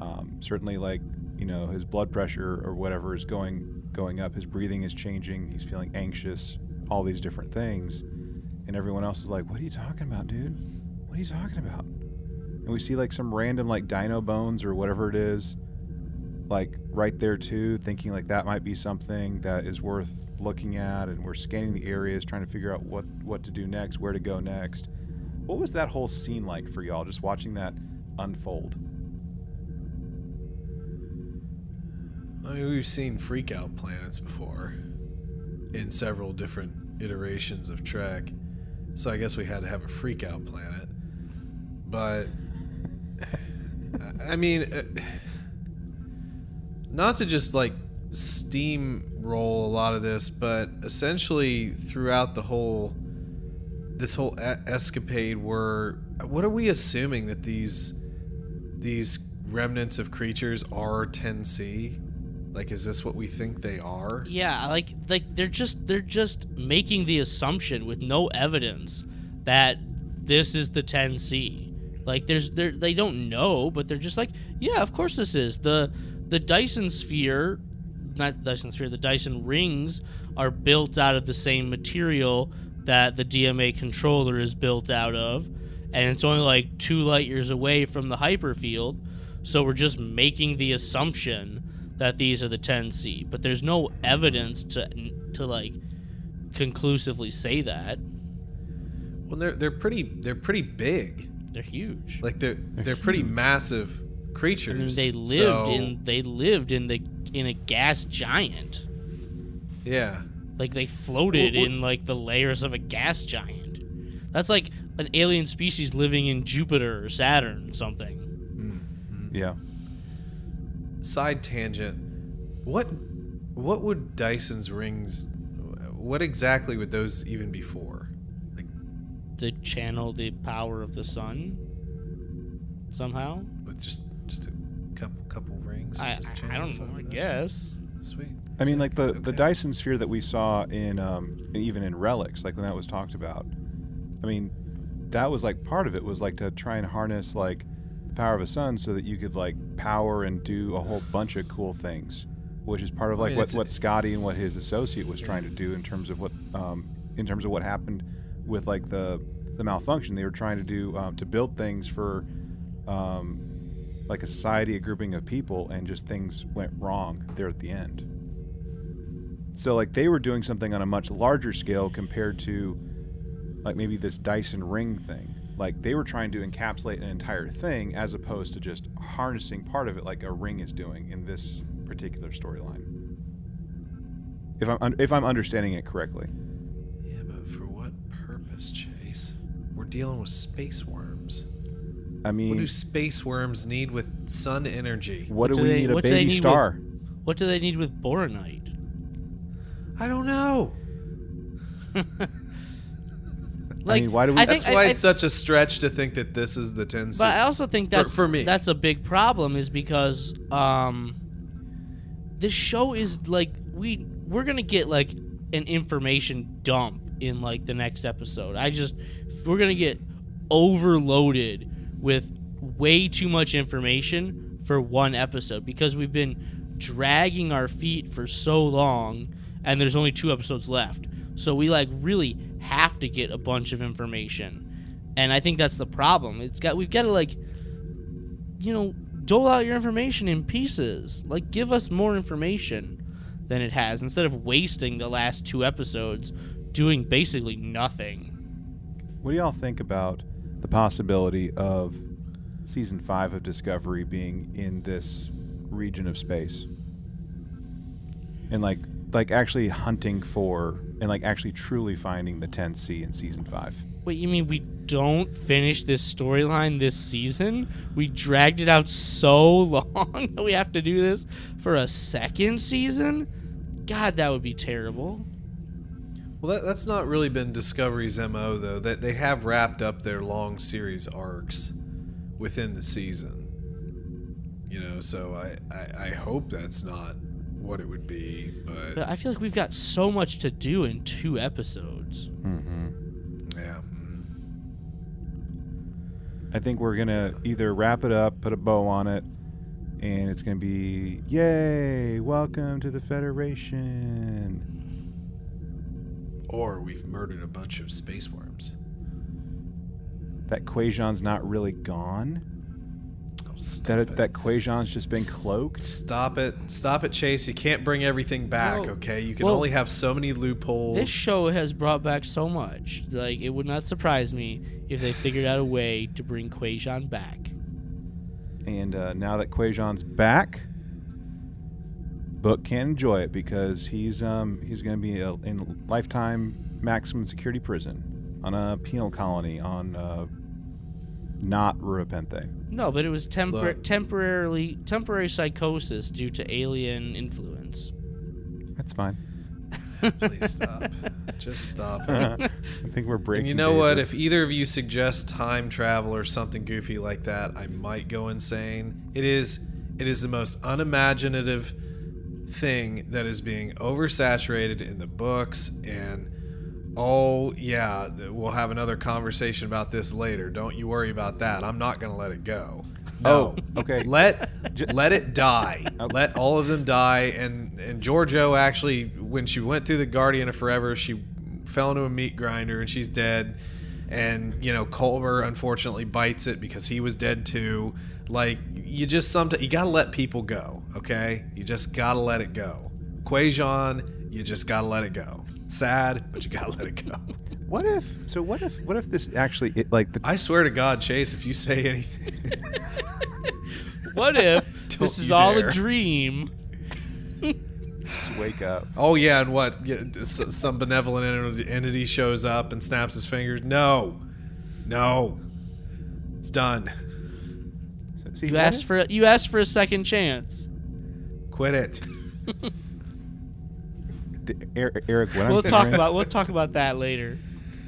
[0.00, 1.00] Um, certainly, like
[1.38, 4.34] you know, his blood pressure or whatever is going going up.
[4.34, 5.50] His breathing is changing.
[5.50, 6.58] He's feeling anxious.
[6.90, 8.00] All these different things,
[8.66, 10.56] and everyone else is like, "What are you talking about, dude?
[11.06, 14.74] What are you talking about?" And we see like some random like dino bones or
[14.74, 15.56] whatever it is,
[16.48, 21.08] like right there too, thinking like that might be something that is worth looking at.
[21.08, 24.12] And we're scanning the areas, trying to figure out what what to do next, where
[24.12, 24.88] to go next.
[25.46, 27.04] What was that whole scene like for y'all?
[27.04, 27.74] Just watching that
[28.18, 28.76] unfold.
[32.44, 34.74] I mean, we've seen freakout planets before
[35.74, 38.32] in several different iterations of Trek.
[38.94, 40.88] So I guess we had to have a freakout planet.
[41.88, 42.26] But
[44.28, 44.82] I mean, uh,
[46.90, 47.72] not to just like
[48.10, 52.94] steamroll a lot of this, but essentially throughout the whole
[53.96, 57.94] this whole escapade, we're what are we assuming that these
[58.78, 62.01] these remnants of creatures are 10C?
[62.52, 64.24] Like, is this what we think they are?
[64.28, 69.04] Yeah, like like they're just they're just making the assumption with no evidence
[69.44, 71.72] that this is the 10C.
[72.04, 75.58] Like there's they they don't know, but they're just like, yeah, of course this is.
[75.58, 75.90] The
[76.28, 77.58] the Dyson sphere,
[78.16, 80.02] not the Dyson sphere, the Dyson rings
[80.36, 82.52] are built out of the same material
[82.84, 85.46] that the DMA controller is built out of,
[85.92, 88.98] and it's only like 2 light years away from the hyperfield.
[89.44, 91.62] So we're just making the assumption
[92.02, 94.88] that these are the 10C, but there's no evidence to
[95.34, 95.72] to like
[96.52, 97.96] conclusively say that.
[99.28, 101.30] Well, they're they're pretty they're pretty big.
[101.52, 102.18] They're huge.
[102.20, 104.02] Like they're they're pretty massive
[104.34, 104.74] creatures.
[104.74, 104.96] I creatures.
[104.98, 107.00] mean, they lived so- in they lived in the
[107.32, 108.84] in a gas giant.
[109.84, 110.22] yeah.
[110.58, 113.78] Like they floated Well, what- in like the layers of a gas giant.
[114.32, 118.18] That's like an alien species living in Jupiter or Saturn or something.
[118.18, 119.36] Mm, mm.
[119.36, 119.54] Yeah.
[121.02, 121.98] Side tangent.
[122.64, 122.84] What
[123.54, 125.28] what would Dyson's rings?
[125.92, 128.08] What exactly would those even be for?
[128.56, 128.66] Like
[129.38, 131.58] To channel the power of the sun
[132.90, 133.40] somehow.
[133.64, 134.52] with just just a
[134.94, 136.00] couple couple rings.
[136.00, 136.72] I, just I, I channel don't know.
[136.72, 137.06] something?
[137.06, 137.70] I guess.
[138.02, 138.28] Sweet.
[138.60, 142.44] I mean, like the, the Dyson sphere that we saw in um, even in relics,
[142.44, 143.46] like when that was talked about.
[144.22, 144.50] I mean,
[145.10, 147.64] that was like part of it was like to try and harness like
[148.14, 151.02] the power of a sun so that you could like power and do a whole
[151.10, 152.26] bunch of cool things,
[152.64, 155.20] which is part of I like mean, what what Scotty and what his associate was
[155.20, 158.02] trying to do in terms of what um, in terms of what happened
[158.46, 159.20] with like the
[159.56, 160.14] the malfunction.
[160.14, 162.24] They were trying to do um, to build things for.
[162.86, 163.48] Um,
[164.08, 167.70] like a society, a grouping of people, and just things went wrong there at the
[167.70, 168.04] end.
[169.54, 172.78] So like they were doing something on a much larger scale compared to
[173.62, 175.34] like maybe this Dyson ring thing.
[175.58, 179.88] Like they were trying to encapsulate an entire thing as opposed to just harnessing part
[179.88, 183.16] of it like a ring is doing in this particular storyline.
[184.60, 186.26] If I'm un- if I'm understanding it correctly.
[187.04, 187.92] Yeah, but for what
[188.26, 189.34] purpose, Chase?
[189.74, 191.46] We're dealing with space worms.
[192.24, 195.26] I mean, What do space worms need with sun energy?
[195.28, 196.78] what do do we they- need a what do they baby need with- star?
[197.24, 198.68] What do they need with boronite?
[200.00, 200.72] I don't know.
[203.84, 205.80] Like, mean, why do we- I That's think, why I, I, it's such a stretch
[205.80, 208.42] to think that this is the 10 But I also think For- that's for me.
[208.44, 211.16] that's a big problem is because um
[212.38, 217.74] this show is like we we're gonna get like an information dump in like the
[217.74, 218.56] next episode.
[218.56, 218.94] I just
[219.46, 220.00] we're gonna get
[220.50, 221.70] overloaded
[222.00, 222.30] with
[222.60, 228.64] way too much information for one episode because we've been dragging our feet for so
[228.64, 231.06] long and there's only two episodes left.
[231.34, 234.68] So we like really have to get a bunch of information.
[235.16, 236.40] And I think that's the problem.
[236.40, 237.36] It's got we've got to like
[238.62, 238.92] you know,
[239.24, 241.24] dole out your information in pieces.
[241.26, 243.04] Like give us more information
[243.48, 246.32] than it has instead of wasting the last two episodes
[246.70, 248.26] doing basically nothing.
[249.20, 250.22] What do y'all think about
[250.60, 251.96] the possibility of
[252.64, 255.30] season five of Discovery being in this
[255.70, 256.66] region of space?
[258.52, 258.78] And like
[259.12, 263.74] like actually hunting for and like actually truly finding the 10C in season five.
[264.04, 267.68] Wait, you mean we don't finish this storyline this season?
[267.96, 271.26] We dragged it out so long that we have to do this
[271.58, 273.26] for a second season?
[273.84, 275.26] God, that would be terrible.
[276.40, 278.78] Well, that, that's not really been Discovery's MO, though.
[278.78, 281.72] That they have wrapped up their long series arcs
[282.38, 283.48] within the season.
[284.70, 287.16] You know, so I, I, I hope that's not
[287.62, 290.84] what it would be, but, But I feel like we've got so much to do
[290.84, 292.28] in two episodes.
[292.28, 293.58] Mm-hmm.
[293.58, 293.80] yeah.
[293.80, 294.24] mm.
[296.54, 299.24] I think we're gonna either wrap it up, put a bow on it,
[300.00, 302.20] and it's gonna be yay!
[302.20, 304.68] Welcome to the Federation.
[306.50, 308.76] Or we've murdered a bunch of space worms.
[310.48, 312.42] That Kwejian's not really gone.
[313.62, 314.16] Stop That it.
[314.16, 315.82] that Kwejian's just been cloaked.
[315.82, 316.54] Stop it.
[316.66, 317.46] Stop it, Chase.
[317.46, 319.20] You can't bring everything back, Well- okay?
[319.20, 320.96] You can well, only have so many loopholes.
[320.98, 323.04] This show has brought back so much.
[323.10, 327.08] Like, it would not surprise me if they figured out a way to bring Kwejian
[327.08, 327.38] back.
[328.66, 330.60] And uh, now that Kwejian's back,
[332.42, 337.24] Book can enjoy it because he's um, he's going to be uh in lifetime maximum
[337.24, 340.26] security prison on a penal colony on uh,
[341.40, 342.48] not Rura Penthe.
[342.72, 343.84] No, but it was tempor- Look.
[343.84, 347.92] temporarily temporary psychosis due to alien influence.
[348.76, 349.16] That's fine.
[350.18, 350.90] Please stop.
[351.38, 352.00] Just stop.
[352.08, 352.48] I
[352.92, 353.42] think we're breaking.
[353.42, 353.98] And you know what?
[353.98, 358.28] If either of you suggest time travel or something goofy like that, I might go
[358.28, 359.10] insane.
[359.14, 359.60] It is
[359.98, 361.74] it is the most unimaginative
[362.48, 366.30] thing that is being oversaturated in the books and
[366.96, 370.50] oh yeah, we'll have another conversation about this later.
[370.50, 371.64] Don't you worry about that.
[371.64, 372.84] I'm not going to let it go.
[373.20, 373.54] No.
[373.76, 374.02] Oh, okay.
[374.02, 374.50] Let
[374.92, 375.84] let it die.
[376.12, 377.32] Let all of them die.
[377.36, 381.22] And and Georgiou actually, when she went through the Guardian of Forever, she
[381.66, 383.58] fell into a meat grinder and she's dead.
[384.08, 387.94] And you know, Culber unfortunately bites it because he was dead too.
[388.28, 390.82] Like you just sometimes you gotta let people go.
[390.96, 392.90] Okay, you just gotta let it go.
[393.24, 395.44] Kwejian, you just gotta let it go.
[395.72, 397.14] Sad, but you gotta let it go.
[397.66, 398.04] What if?
[398.26, 398.78] So what if?
[398.84, 401.84] What if this actually it, like the I swear to God, Chase, if you say
[401.88, 402.52] anything,
[404.14, 404.66] What if
[404.98, 405.68] this is you all dare.
[405.68, 406.50] a dream?
[408.04, 408.86] just wake up?
[408.96, 409.86] Oh yeah, and what?
[409.86, 413.62] Yeah, Some benevolent entity shows up and snaps his fingers.
[413.62, 414.20] No,
[414.84, 415.40] no,
[416.38, 416.90] it's done.
[418.16, 420.68] So- See, You what asked if- for you asked for a second chance.
[421.50, 422.00] Quit it.
[424.44, 425.30] D- Er- Eric.
[425.34, 427.38] What We'll I'm talk hearing- about we'll talk about that later.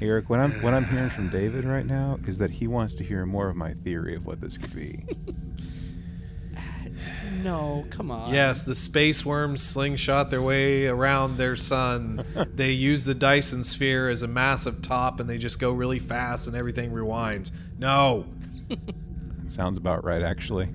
[0.01, 0.29] Eric.
[0.29, 3.25] What I'm what I'm hearing from David right now is that he wants to hear
[3.25, 5.03] more of my theory of what this could be.
[7.43, 8.33] No, come on.
[8.33, 12.25] Yes, the space worms slingshot their way around their sun.
[12.55, 16.47] they use the Dyson sphere as a massive top, and they just go really fast,
[16.47, 17.51] and everything rewinds.
[17.77, 18.25] No,
[19.47, 20.69] Sounds about right, actually.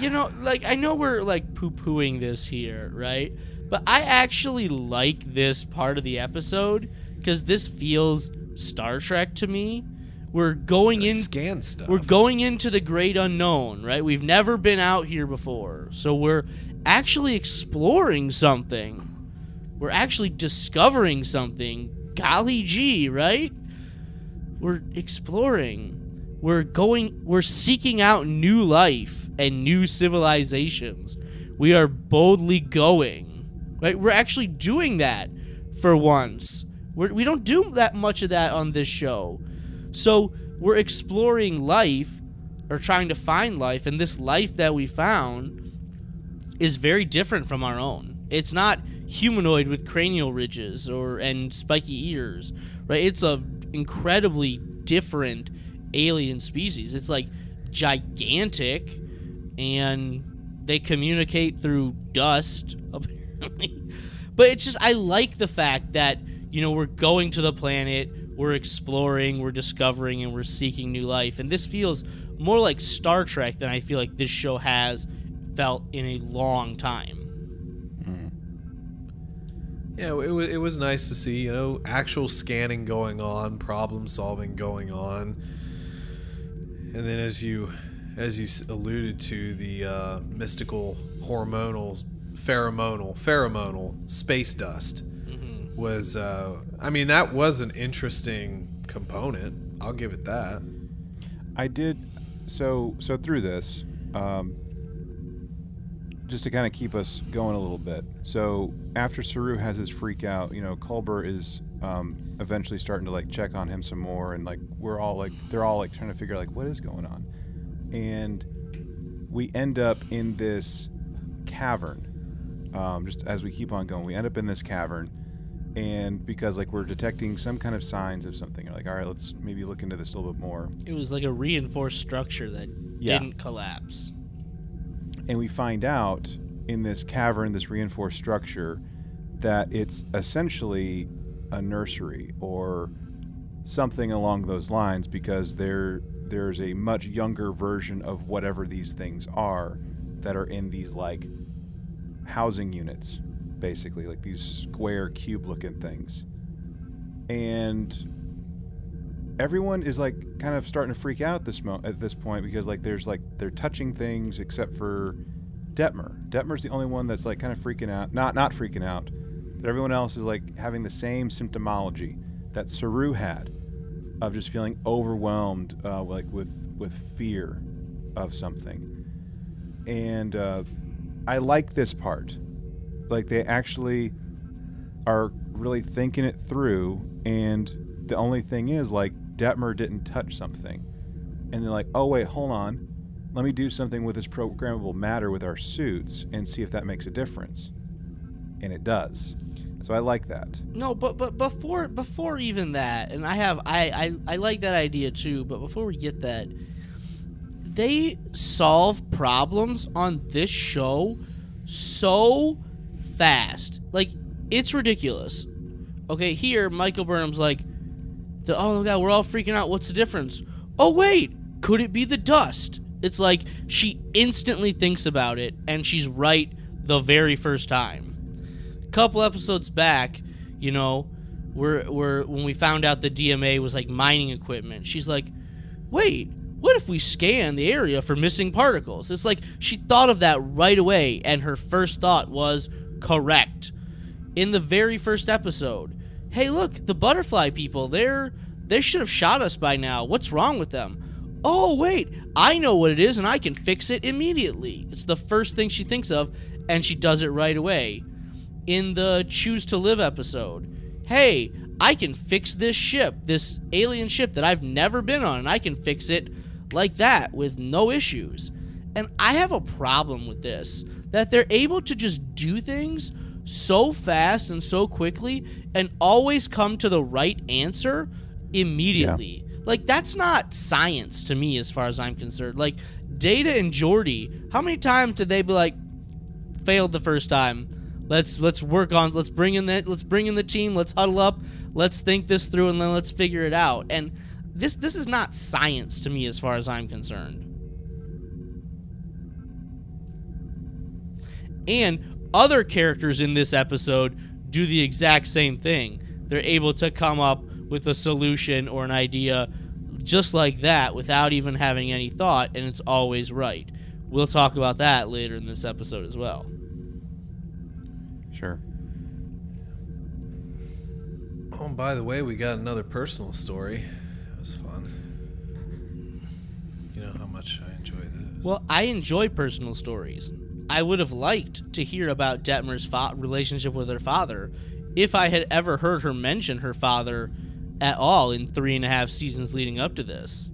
[0.00, 3.32] You know, like I know we're like poo-pooing this here, right?
[3.72, 9.46] But I actually like this part of the episode because this feels Star Trek to
[9.46, 9.82] me.
[10.30, 11.88] We're going in scan stuff.
[11.88, 14.04] We're going into the great unknown, right?
[14.04, 15.88] We've never been out here before.
[15.90, 16.44] So we're
[16.84, 19.08] actually exploring something.
[19.78, 22.12] We're actually discovering something.
[22.14, 23.54] Golly gee, right?
[24.60, 26.36] We're exploring.
[26.42, 31.16] We're going we're seeking out new life and new civilizations.
[31.56, 33.31] We are boldly going.
[33.82, 33.98] Right?
[33.98, 35.28] We're actually doing that
[35.82, 36.64] for once.
[36.94, 39.40] We're, we don't do that much of that on this show.
[39.90, 42.20] So we're exploring life
[42.70, 45.72] or trying to find life, and this life that we found
[46.60, 48.26] is very different from our own.
[48.30, 52.52] It's not humanoid with cranial ridges or and spiky ears,
[52.86, 53.02] right?
[53.02, 55.50] It's a incredibly different
[55.92, 56.94] alien species.
[56.94, 57.26] It's like
[57.70, 58.96] gigantic,
[59.58, 63.21] and they communicate through dust, apparently.
[64.34, 66.18] But it's just I like the fact that
[66.50, 71.02] you know we're going to the planet, we're exploring, we're discovering, and we're seeking new
[71.02, 71.38] life.
[71.38, 72.02] And this feels
[72.38, 75.06] more like Star Trek than I feel like this show has
[75.54, 77.22] felt in a long time.
[79.96, 84.08] Yeah, it, wa- it was nice to see, you know, actual scanning going on, problem
[84.08, 85.36] solving going on.
[86.94, 87.72] And then as you
[88.16, 92.02] as you alluded to the uh, mystical hormonal
[92.44, 95.74] pheromonal pheromonal space dust Mhm.
[95.76, 99.54] was uh, I mean that was an interesting component.
[99.80, 100.62] I'll give it that.
[101.56, 101.98] I did
[102.46, 103.84] so so through this,
[104.14, 104.54] um,
[106.26, 108.04] just to kind of keep us going a little bit.
[108.22, 113.10] So after Saru has his freak out, you know, Culber is um, eventually starting to
[113.10, 116.10] like check on him some more, and like we're all like they're all like trying
[116.10, 117.24] to figure like what is going on,
[117.92, 118.44] and
[119.30, 120.88] we end up in this
[121.46, 122.08] cavern.
[122.74, 125.10] Um, just as we keep on going, we end up in this cavern,
[125.76, 129.06] and because like we're detecting some kind of signs of something, you're like, all right,
[129.06, 130.68] let's maybe look into this a little bit more.
[130.86, 132.68] It was like a reinforced structure that
[132.98, 133.18] Yeah.
[133.18, 134.12] didn't collapse.
[135.28, 138.80] and we find out in this cavern, this reinforced structure,
[139.38, 141.08] that it's essentially
[141.52, 142.90] a nursery or
[143.64, 149.28] something along those lines because there there's a much younger version of whatever these things
[149.34, 149.78] are
[150.20, 151.26] that are in these like
[152.24, 153.20] housing units
[153.58, 156.24] basically like these square cube looking things
[157.28, 158.08] and
[159.38, 162.44] everyone is like kind of starting to freak out at this mo- at this point
[162.44, 165.16] because like there's like they're touching things except for
[165.74, 166.28] Detmer.
[166.28, 169.10] Detmer's the only one that's like kind of freaking out, not not freaking out,
[169.60, 172.18] but everyone else is like having the same symptomology
[172.52, 173.50] that Saru had
[174.20, 177.62] of just feeling overwhelmed, uh, like with with fear
[178.16, 178.88] of something.
[179.86, 180.62] And uh,
[181.26, 182.36] I like this part,
[183.08, 184.12] like they actually
[185.06, 187.70] are really thinking it through and
[188.06, 190.84] the only thing is like Detmer didn't touch something.
[191.52, 192.88] And they're like, "Oh wait, hold on.
[193.32, 196.86] Let me do something with this programmable matter with our suits and see if that
[196.86, 197.70] makes a difference."
[198.60, 199.34] And it does.
[199.82, 200.60] So I like that.
[200.74, 204.74] No, but but before before even that, and I have I I, I like that
[204.74, 205.44] idea too.
[205.44, 206.48] But before we get that,
[207.74, 211.18] they solve problems on this show
[211.64, 212.58] so
[213.16, 213.80] fast.
[213.92, 214.10] Like
[214.50, 215.46] it's ridiculous.
[216.10, 217.60] Okay, here Michael Burnham's like,
[218.44, 219.70] the, oh my god, we're all freaking out.
[219.70, 220.42] What's the difference?
[220.78, 222.80] Oh wait, could it be the dust?
[223.00, 226.52] It's like she instantly thinks about it, and she's right
[226.84, 230.20] the very first time A couple episodes back,
[230.58, 231.08] you know,
[231.54, 235.26] we're, we're when we found out the DMA was like mining equipment, she's like,
[235.90, 236.30] wait,
[236.62, 239.10] what if we scan the area for missing particles?
[239.10, 242.68] It's like she thought of that right away, and her first thought was
[243.00, 243.72] correct.
[244.36, 246.00] In the very first episode,
[246.30, 248.32] hey, look, the butterfly people, they're
[248.64, 250.04] they should have shot us by now.
[250.04, 251.40] What's wrong with them?
[251.44, 254.86] Oh, wait, I know what it is, and I can fix it immediately.
[254.92, 256.32] It's the first thing she thinks of,
[256.68, 258.04] and she does it right away
[258.68, 261.02] in the Choose to Live episode.
[261.06, 261.50] Hey,
[261.80, 265.58] I can fix this ship, this alien ship that I've never been on, and I
[265.58, 266.28] can fix it
[266.72, 268.50] like that with no issues.
[268.94, 273.12] And I have a problem with this that they're able to just do things
[273.44, 275.44] so fast and so quickly
[275.74, 278.08] and always come to the right answer
[278.52, 279.44] immediately.
[279.64, 282.58] Like that's not science to me as far as I'm concerned.
[282.58, 282.76] Like
[283.18, 285.74] Data and Geordi, how many times did they be like
[286.64, 288.02] failed the first time?
[288.08, 291.18] Let's let's work on let's bring in that let's bring in the team, let's huddle
[291.18, 291.38] up,
[291.74, 293.86] let's think this through and then let's figure it out.
[293.90, 294.12] And
[294.54, 297.48] this this is not science to me as far as I'm concerned.
[301.68, 306.02] And other characters in this episode do the exact same thing.
[306.26, 309.48] They're able to come up with a solution or an idea
[310.02, 313.68] just like that without even having any thought, and it's always right.
[314.08, 316.44] We'll talk about that later in this episode as well.
[318.32, 318.60] Sure.
[321.52, 323.76] Oh, and by the way, we got another personal story.
[323.76, 324.90] It was fun.
[326.94, 328.31] You know how much I enjoy this.
[328.42, 330.30] Well, I enjoy personal stories.
[330.68, 334.50] I would have liked to hear about Detmer's fa- relationship with her father
[334.96, 337.30] if I had ever heard her mention her father
[337.80, 340.50] at all in three and a half seasons leading up to this.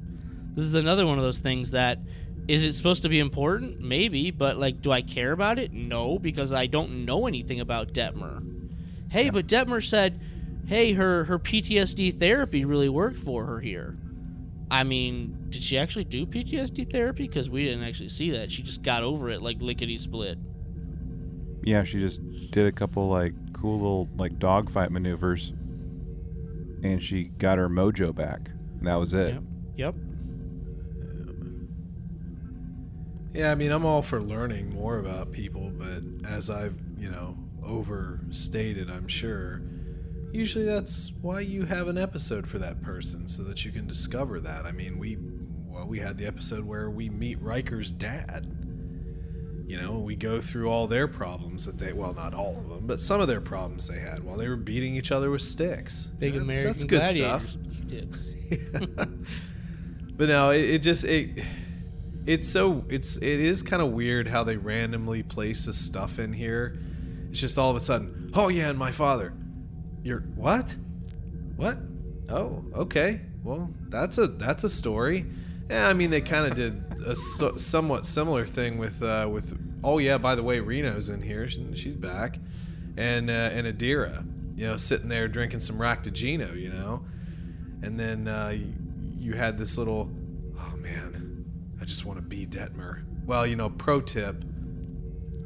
[0.54, 1.98] This is another one of those things that
[2.46, 3.78] is it supposed to be important?
[3.78, 5.72] Maybe, but like, do I care about it?
[5.72, 8.42] No, because I don't know anything about Detmer.
[9.10, 10.20] Hey, but Detmer said,
[10.66, 13.96] hey, her her PTSD therapy really worked for her here.
[14.70, 17.26] I mean, did she actually do PTSD therapy?
[17.26, 18.50] Because we didn't actually see that.
[18.50, 20.38] She just got over it like lickety split.
[21.64, 25.50] Yeah, she just did a couple like cool little like dogfight maneuvers,
[26.82, 28.50] and she got her mojo back.
[28.78, 29.34] And that was it.
[29.34, 29.42] Yep.
[29.76, 29.94] Yep.
[33.32, 37.36] Yeah, I mean, I'm all for learning more about people, but as I've, you know,
[37.62, 39.62] overstated, I'm sure.
[40.32, 44.40] Usually that's why you have an episode for that person so that you can discover
[44.40, 44.66] that.
[44.66, 45.16] I mean, we
[45.66, 48.46] well, we had the episode where we meet Riker's dad.
[49.66, 52.86] You know, we go through all their problems that they well, not all of them,
[52.86, 56.08] but some of their problems they had while they were beating each other with sticks.
[56.18, 57.56] Big that's, American that's good stuff.
[60.18, 61.42] But no, it, it just it
[62.26, 66.32] it's so it's it is kind of weird how they randomly place this stuff in
[66.32, 66.76] here.
[67.30, 69.32] It's just all of a sudden, oh yeah, and my father.
[70.02, 70.74] You're what?
[71.56, 71.78] What?
[72.28, 73.20] Oh, okay.
[73.42, 75.26] Well, that's a that's a story.
[75.70, 79.58] Yeah, I mean they kind of did a so, somewhat similar thing with uh, with.
[79.84, 81.46] Oh yeah, by the way, Reno's in here.
[81.48, 82.38] She, she's back,
[82.96, 84.26] and uh, and Adira,
[84.56, 87.04] you know, sitting there drinking some raktajino, you know,
[87.82, 88.74] and then uh, you,
[89.16, 90.10] you had this little.
[90.58, 91.44] Oh man,
[91.80, 93.04] I just want to be Detmer.
[93.24, 94.44] Well, you know, pro tip: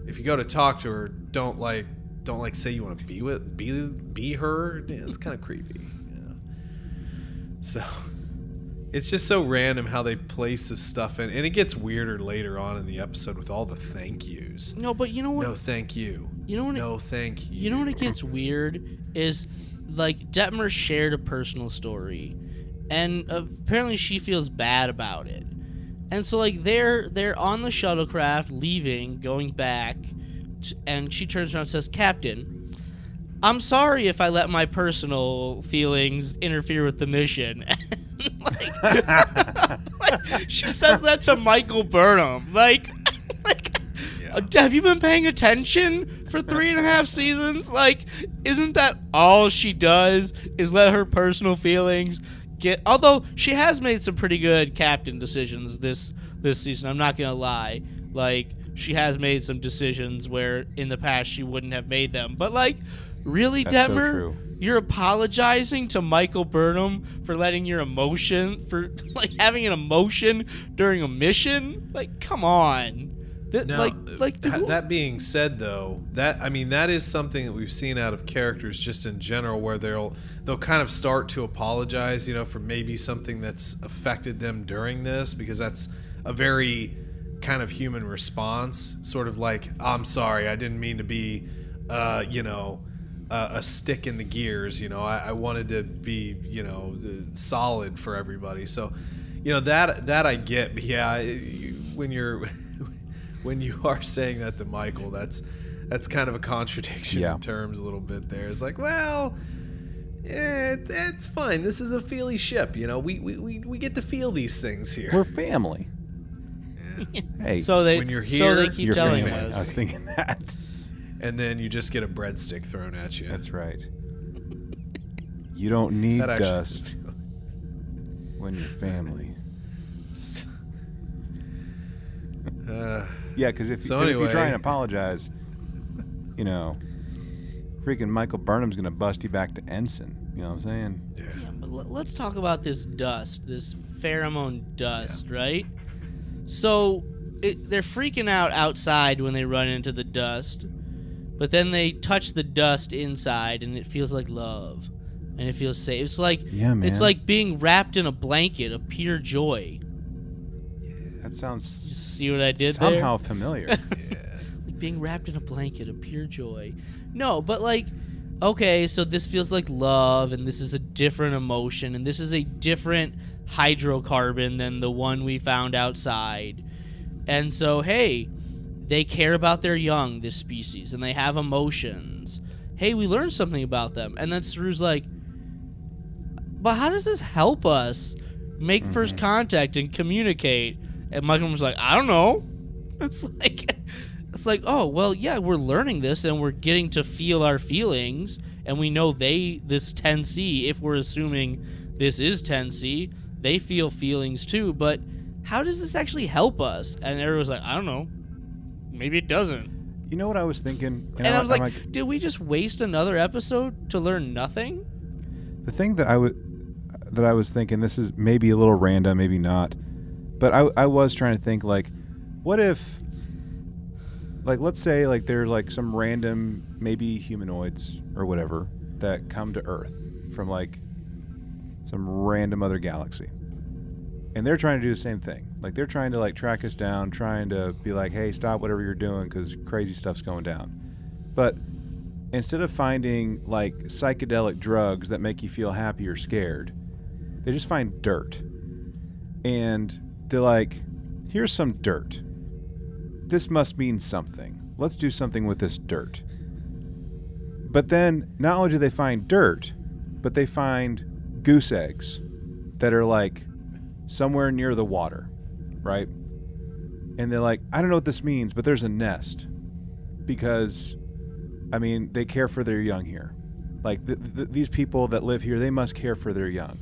[0.06, 1.86] if you go to talk to her, don't like
[2.24, 4.84] don't like say you want to be with be be her.
[4.86, 5.80] Yeah, it's kind of creepy.
[5.80, 6.36] Know?
[7.60, 7.82] So
[8.92, 12.58] it's just so random how they place this stuff in, and it gets weirder later
[12.58, 14.76] on in the episode with all the thank yous.
[14.76, 15.46] No, but you know what?
[15.46, 16.28] No, thank you.
[16.46, 16.74] You know what?
[16.74, 17.58] No, thank you.
[17.58, 19.46] You know when it gets weird is
[19.88, 22.36] like Detmer shared a personal story,
[22.90, 25.46] and apparently she feels bad about it,
[26.10, 29.96] and so like they're they're on the shuttlecraft leaving, going back,
[30.86, 32.74] and she turns around and says, "Captain,
[33.42, 37.64] I'm sorry if I let my personal feelings interfere with the mission."
[38.40, 39.80] like, like,
[40.48, 42.88] she says that to Michael Burnham, like.
[43.44, 43.78] like
[44.20, 44.36] Yeah.
[44.36, 47.70] uh, have you been paying attention for three and a half seasons?
[47.70, 48.06] Like,
[48.44, 50.32] isn't that all she does?
[50.58, 52.20] Is let her personal feelings
[52.58, 52.80] get?
[52.86, 56.88] Although she has made some pretty good captain decisions this this season.
[56.88, 57.82] I'm not gonna lie.
[58.12, 62.34] Like, she has made some decisions where in the past she wouldn't have made them.
[62.38, 62.76] But like,
[63.24, 64.36] really, That's so Detmer, true.
[64.58, 71.02] you're apologizing to Michael Burnham for letting your emotion for like having an emotion during
[71.02, 71.90] a mission.
[71.92, 73.10] Like, come on.
[73.52, 77.04] Th- Now, like, like that, who- that being said, though, that I mean that is
[77.04, 80.14] something that we've seen out of characters just in general, where they'll
[80.44, 85.02] they'll kind of start to apologize, you know, for maybe something that's affected them during
[85.02, 85.90] this, because that's
[86.24, 86.96] a very
[87.42, 91.48] kind of human response, sort of like I'm sorry, I didn't mean to be,
[91.90, 92.80] uh, you know.
[93.30, 95.00] Uh, a stick in the gears, you know.
[95.00, 96.94] I, I wanted to be, you know,
[97.32, 98.66] solid for everybody.
[98.66, 98.92] So,
[99.42, 100.74] you know that that I get.
[100.74, 102.46] But yeah, you, when you're
[103.42, 105.44] when you are saying that to Michael, that's
[105.88, 107.36] that's kind of a contradiction Yeah.
[107.36, 108.48] in terms a little bit there.
[108.48, 109.34] It's like, well,
[110.24, 111.62] it, it's fine.
[111.62, 112.98] This is a feely ship, you know.
[112.98, 115.08] We, we, we, we get to feel these things here.
[115.10, 115.88] We're family.
[117.40, 119.40] Hey, so they when you're so they here, keep you're telling family.
[119.40, 119.72] I was us.
[119.72, 120.56] thinking that.
[121.20, 123.28] and then you just get a breadstick thrown at you.
[123.28, 123.84] That's right.
[125.56, 126.94] You don't need That actually- dust
[128.38, 129.34] when you're family.
[132.68, 135.30] Uh, Yeah, because if, So 'cause if you try anyway- and apologize,
[136.36, 136.76] you know,
[137.84, 140.16] freaking Michael Burnham's gonna bust you back to ensign.
[140.34, 141.00] You know what I'm saying?
[141.16, 141.24] yeah.
[141.42, 145.66] Yeah, but let- let's talk about this dust, this pheromone dust, right?
[146.46, 147.04] So
[147.42, 150.66] it, they're freaking out outside when they run into the dust,
[151.38, 154.88] but then they touch the dust inside, and it feels like love,
[155.38, 156.04] and it feels safe.
[156.04, 156.88] It's like Yeah, man.
[156.88, 159.80] it's like being wrapped in a blanket of pure joy.
[161.22, 161.64] That You sounds
[161.96, 163.66] see what I did somehow familiar.
[163.68, 163.78] there?
[164.66, 166.72] like being wrapped in a blanket of pure joy.
[167.14, 167.86] No, but like,
[168.40, 172.32] okay, so this feels like love, and this is a different emotion, and this is
[172.34, 173.14] a different
[173.46, 176.64] hydrocarbon than the one we found outside.
[177.26, 178.28] And so, hey,
[178.86, 182.40] they care about their young, this species, and they have emotions.
[182.76, 184.16] Hey, we learned something about them.
[184.18, 185.04] And then Saru's like,
[186.62, 188.14] but how does this help us
[188.58, 188.92] make mm-hmm.
[188.92, 190.78] first contact and communicate?
[191.10, 192.44] And Michael was like, I don't know.
[193.00, 193.74] It's like,
[194.32, 198.38] it's like, oh well, yeah, we're learning this and we're getting to feel our feelings,
[198.64, 200.68] and we know they this 10C.
[200.68, 201.66] If we're assuming
[201.96, 203.12] this is 10C,
[203.42, 204.72] they feel feelings too.
[204.72, 205.00] But
[205.44, 206.96] how does this actually help us?
[207.02, 208.08] And everyone's like, I don't know.
[208.90, 210.08] Maybe it doesn't.
[210.10, 211.12] you know what I was thinking?
[211.18, 214.86] And, I was I'm like, did we just waste another episode to learn nothing?
[215.64, 216.36] The thing that I would
[217.14, 219.74] that I was thinking this is maybe a little random, maybe not,
[220.38, 221.90] but I I was trying to think like,
[222.42, 223.00] what if,
[224.44, 228.68] like let's say like there's like some random maybe humanoids or whatever
[228.98, 229.94] that come to Earth
[230.34, 230.78] from like
[231.92, 233.28] some random other galaxy,
[234.34, 235.46] and they're trying to do the same thing.
[235.60, 238.80] Like they're trying to like track us down, trying to be like, hey, stop whatever
[238.80, 240.80] you're doing because crazy stuff's going down.
[241.34, 241.56] But
[242.32, 246.72] instead of finding like psychedelic drugs that make you feel happy or scared,
[247.44, 248.42] they just find dirt.
[249.44, 250.80] And they're like,
[251.28, 252.22] here's some dirt.
[253.26, 254.58] This must mean something.
[254.78, 256.22] Let's do something with this dirt.
[257.70, 259.74] But then not only do they find dirt,
[260.22, 261.11] but they find
[261.42, 262.20] goose eggs
[262.78, 263.44] that are like
[264.06, 265.30] somewhere near the water,
[265.82, 266.08] right?
[267.18, 269.46] And they're like, I don't know what this means, but there's a nest
[270.24, 270.96] because,
[271.72, 273.34] I mean, they care for their young here.
[273.82, 276.78] Like th- th- these people that live here, they must care for their young.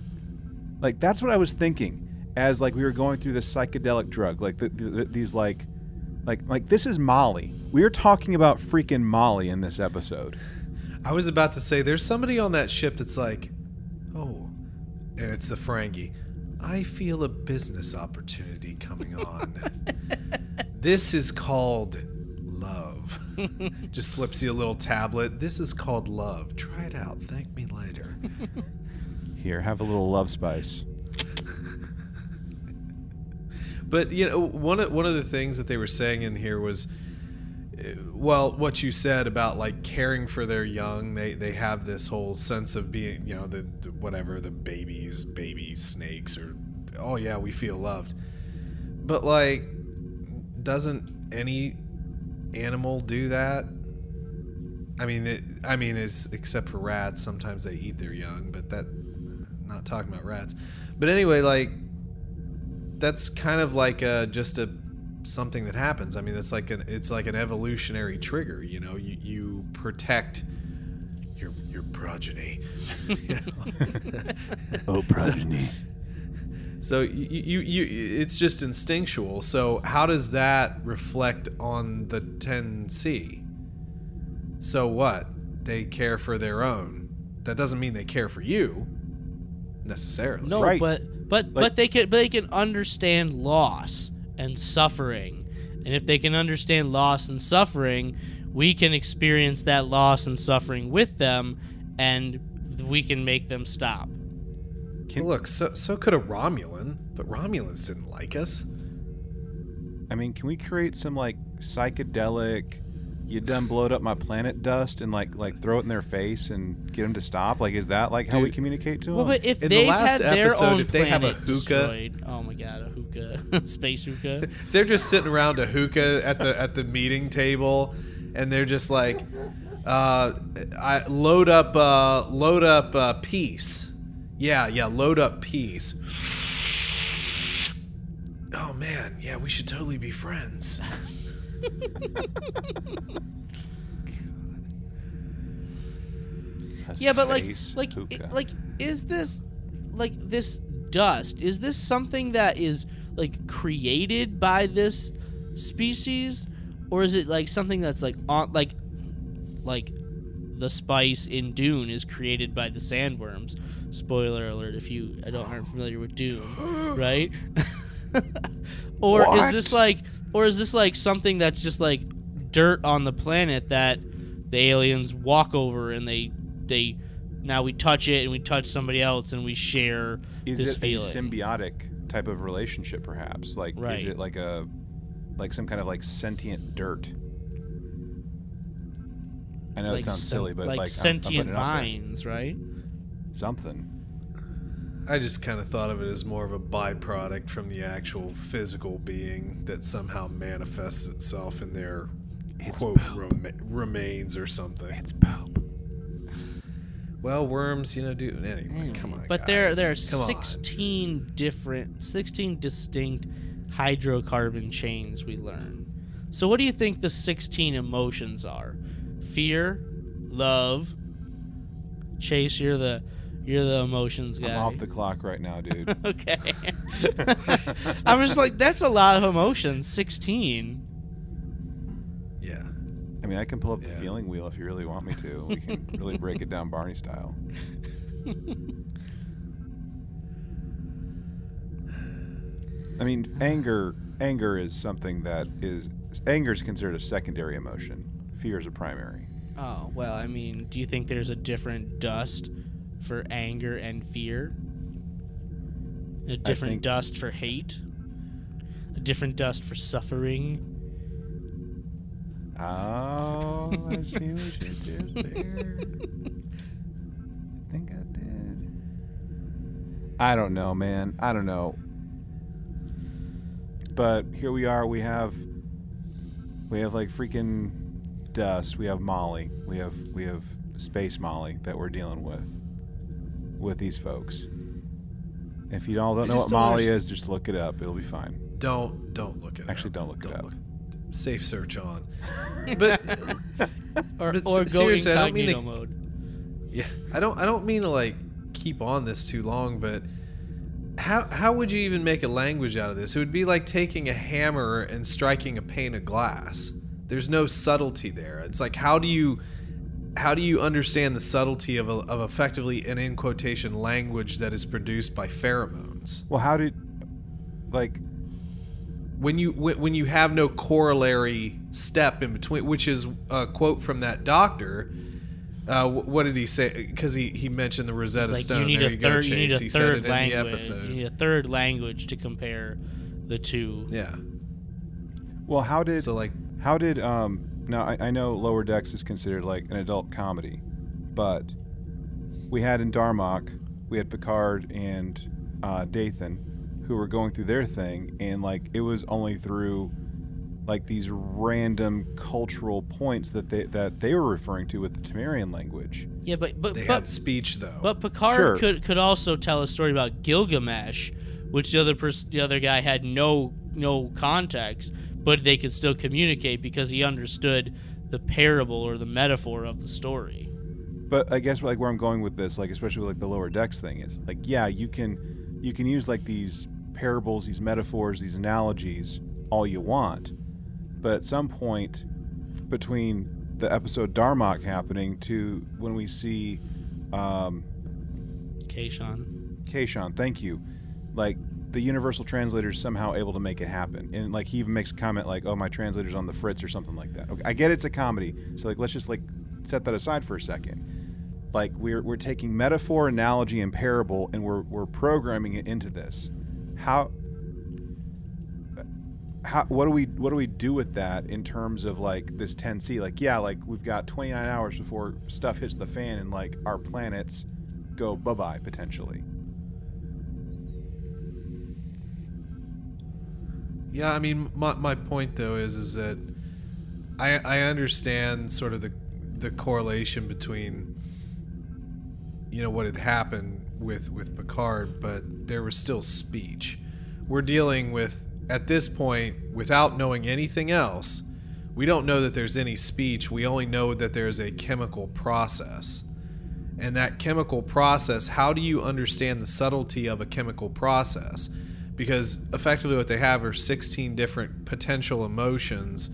[0.80, 2.06] Like that's what I was thinking
[2.36, 5.66] as like we were going through this psychedelic drug, like the, the, these like,
[6.24, 7.54] like like this is Molly.
[7.72, 10.38] We are talking about freaking Molly in this episode.
[11.04, 13.50] I was about to say, there's somebody on that ship that's like,
[14.14, 14.49] oh,
[15.20, 16.12] and it's the Ferengi.
[16.62, 19.84] I feel a business opportunity coming on.
[20.80, 22.02] this is called
[22.40, 23.18] love.
[23.90, 25.38] Just slips you a little tablet.
[25.38, 26.56] This is called love.
[26.56, 27.20] Try it out.
[27.20, 28.18] Thank me later.
[29.36, 30.84] Here, have a little love spice.
[33.82, 36.60] But you know, one of one of the things that they were saying in here
[36.60, 36.86] was,
[38.12, 41.14] well, what you said about like caring for their young.
[41.14, 43.62] They they have this whole sense of being, you know, the,
[44.00, 46.56] whatever the babies, baby snakes, or
[46.98, 48.14] oh yeah, we feel loved.
[49.06, 49.64] But like,
[50.62, 51.76] doesn't any
[52.54, 53.64] animal do that?
[55.00, 57.22] I mean, it, I mean, it's except for rats.
[57.22, 58.84] Sometimes they eat their young, but that,
[59.66, 60.54] not talking about rats.
[60.98, 61.70] But anyway, like
[62.98, 64.66] that's kind of like a, just a
[65.22, 66.16] something that happens.
[66.16, 68.62] I mean, it's like an it's like an evolutionary trigger.
[68.62, 70.44] You know, you you protect
[71.36, 72.60] your your progeny.
[73.08, 74.22] You know?
[74.88, 75.68] Oh, progeny.
[76.80, 79.42] So you, you you it's just instinctual.
[79.42, 83.44] So how does that reflect on the 10C?
[84.60, 85.26] So what?
[85.64, 87.08] They care for their own.
[87.42, 88.86] That doesn't mean they care for you
[89.84, 90.48] necessarily.
[90.48, 90.80] No, Right.
[90.80, 94.09] but but but they can but they can understand loss
[94.40, 95.46] and suffering,
[95.84, 98.16] and if they can understand loss and suffering,
[98.52, 101.60] we can experience that loss and suffering with them,
[101.98, 102.40] and
[102.88, 104.08] we can make them stop.
[105.14, 108.64] Well, look, so so could a Romulan, but Romulans didn't like us.
[110.10, 112.80] I mean, can we create some like psychedelic?
[113.30, 116.50] You done blowed up my planet dust and like like throw it in their face
[116.50, 117.60] and get them to stop.
[117.60, 119.16] Like, is that like how we communicate to them?
[119.18, 121.28] Well, but if In the they last had their episode, own if they have a
[121.34, 124.48] planet hookah- destroyed, oh my god, a hookah, space hookah.
[124.72, 127.94] They're just sitting around a hookah at the at the meeting table,
[128.34, 129.20] and they're just like,
[129.86, 130.32] uh,
[130.76, 133.92] "I load up, uh, load up uh, peace."
[134.38, 135.94] Yeah, yeah, load up peace.
[138.54, 140.80] Oh man, yeah, we should totally be friends.
[146.98, 147.44] Yeah, but like,
[147.76, 148.48] like, i- like,
[148.78, 149.40] is this
[149.92, 150.58] like this
[150.90, 151.40] dust?
[151.40, 155.12] Is this something that is like created by this
[155.54, 156.46] species,
[156.90, 158.72] or is it like something that's like on like,
[159.62, 159.92] like,
[160.58, 163.56] the spice in Dune is created by the sandworms?
[163.94, 164.74] Spoiler alert!
[164.74, 166.42] If you I don't aren't familiar with Dune,
[166.96, 167.30] right?
[169.00, 169.52] or is What?
[169.52, 169.98] this like,
[170.32, 172.00] or is this like something that's just like
[172.52, 173.98] dirt on the planet that
[174.50, 176.30] the aliens walk over and they
[176.66, 176.96] they
[177.42, 180.80] now we touch it and we touch somebody else and we share is this it
[180.80, 181.06] feeling.
[181.06, 183.56] a symbiotic type of relationship, perhaps?
[183.56, 183.98] Like, Right.
[183.98, 184.66] is it like a
[185.36, 187.08] like some kind of like sentient dirt?
[189.76, 191.54] I know like it sounds silly, but like, like, I'm- I'm sentient out there.
[191.54, 192.56] vines, right?
[193.32, 193.99] something.
[195.08, 198.32] I just kind of thought of it as more of a byproduct from the actual
[198.34, 202.08] physical being that somehow manifests itself in their
[202.60, 203.16] It's quote poop.
[203.32, 204.90] rema- remains or something.
[204.94, 205.64] It's poop.
[207.22, 208.68] Well, worms, you know, do anyway.
[208.74, 209.76] Anyway, Come on, but there guys.
[209.76, 210.44] there are Come on.
[210.44, 213.26] 16 different 16 distinct
[213.70, 215.86] hydrocarbon chains we learn.
[216.30, 218.76] So what do you think the 16 emotions are?
[219.34, 219.84] Fear,
[220.28, 220.94] love.
[222.20, 223.02] Chase, you're the
[223.50, 224.48] you're the emotions guy.
[224.50, 225.88] I'm off the clock right now, dude.
[226.06, 226.38] okay.
[228.06, 229.86] I was like, that's a lot of emotions.
[229.86, 230.86] 16.
[232.40, 232.62] Yeah.
[233.22, 234.00] I mean, I can pull up the Yeah.
[234.00, 235.44] feeling wheel if you really want me to.
[235.48, 237.34] We can really break it down Barney style.
[243.00, 245.88] I mean, anger anger is something that is
[246.26, 248.04] anger is considered a secondary emotion.
[248.38, 249.26] Fear is a primary.
[249.58, 252.50] Oh, well, I mean, do you think there's a different dust
[253.00, 254.54] for anger and fear?
[256.28, 257.78] A different think- dust for hate?
[258.96, 260.66] A different dust for suffering?
[262.58, 265.78] Oh, Oh, I see what you did there.
[267.68, 268.82] I think I did.
[270.18, 271.14] I don't know, man.
[271.20, 271.76] I don't know.
[273.92, 274.86] But here we are.
[274.86, 275.34] We have
[276.68, 277.70] we have like freaking
[278.32, 278.76] dust.
[278.76, 279.50] We have Molly.
[279.66, 280.44] We have we have
[280.76, 282.59] space Molly that we're dealing with
[283.60, 284.46] with these folks.
[285.70, 287.80] If you all don't know what don't Molly underst- is, just look it up.
[287.80, 288.40] It'll be fine.
[288.58, 289.66] Don't don't look it.
[289.68, 290.52] Actually, don't look it up.
[291.12, 292.06] Safe search on.
[292.78, 293.00] But
[294.20, 296.68] Or, But or s- go seriously, I don't mean to- mode.
[296.70, 298.14] yeah, I don't I don't mean to like
[298.52, 300.02] keep on this too long, but
[300.98, 303.16] how how would you even make a language out of this?
[303.16, 306.72] It would be like taking a hammer and striking a pane of glass.
[307.06, 308.40] There's no subtlety there.
[308.40, 309.40] It's like how do you
[310.16, 314.52] how do you understand the subtlety of, a, of effectively an in quotation language that
[314.52, 316.74] is produced by pheromones Well, how did
[317.70, 317.98] like
[319.18, 323.82] when you when when you have no corollary step in between which is a quote
[323.82, 324.92] from that doctor
[325.68, 328.80] uh, what did he say because he, he mentioned the rosetta like stone you need
[328.80, 329.24] there a you go third.
[329.26, 330.46] You need chase a he said it third in the language.
[330.46, 332.76] episode You need a third language to compare
[333.26, 333.86] the two.
[333.90, 334.16] yeah
[335.46, 339.02] well how did so like How did um now I, I know Lower Decks is
[339.02, 340.60] considered like an adult comedy,
[341.14, 341.44] but
[342.50, 343.58] we had in Darmok,
[343.88, 348.80] we had Picard and uh, Dathon who were going through their thing and like it
[348.80, 349.92] was only through
[350.66, 355.52] like these random cultural points that they that they were referring to with the Tamarian
[355.52, 356.08] language.
[356.22, 358.58] Yeah, but but they but, had speech though but Picard Sure.
[358.58, 361.12] could could also tell a story about Gilgamesh,
[361.50, 364.92] which the other person, the other guy had no no context,
[365.22, 367.74] but they could still communicate because he understood
[368.10, 370.50] the parable or the metaphor of the story.
[371.08, 373.50] But I guess like where I'm going with this, like especially with like the lower
[373.50, 378.20] decks thing, is like yeah, you can you can use like these parables, these metaphors,
[378.20, 380.32] these analogies all you want,
[381.02, 382.04] but at some point
[382.68, 386.60] between the episode Darmok happening to when we see
[387.12, 387.64] um,
[388.66, 389.64] Kayshon.
[389.64, 390.60] Kayshon, thank you,
[391.14, 391.36] like
[391.70, 394.90] the universal translator is somehow able to make it happen, and like he even makes
[394.90, 397.30] a comment like, "Oh, my translator's on the fritz" or something like that.
[397.30, 399.20] Okay, I get it's a comedy, so like let's just like
[399.62, 401.48] set that aside for a second.
[401.52, 406.30] Like we're we're taking metaphor, analogy, and parable, and we're we're programming it into this.
[406.76, 407.10] How
[408.78, 408.82] uh,
[409.44, 412.54] how what do we what do we do with that in terms of like this
[412.54, 413.00] 10C?
[413.00, 416.78] Like yeah, like we've got 29 hours before stuff hits the fan, and like our
[416.78, 417.46] planets
[417.94, 419.22] go bye bye potentially.
[423.92, 426.18] Yeah, I mean, my, my point though is is that
[427.18, 428.92] I I understand sort of the
[429.38, 431.00] the correlation between
[432.50, 436.78] you know what had happened with with Picard, but there was still speech.
[437.26, 441.22] We're dealing with at this point without knowing anything else.
[441.74, 443.30] We don't know that there's any speech.
[443.30, 446.02] We only know that there's a chemical process.
[446.80, 451.48] And that chemical process, how do you understand the subtlety of a chemical process?
[452.00, 456.08] Because effectively what they have are 16 different potential emotions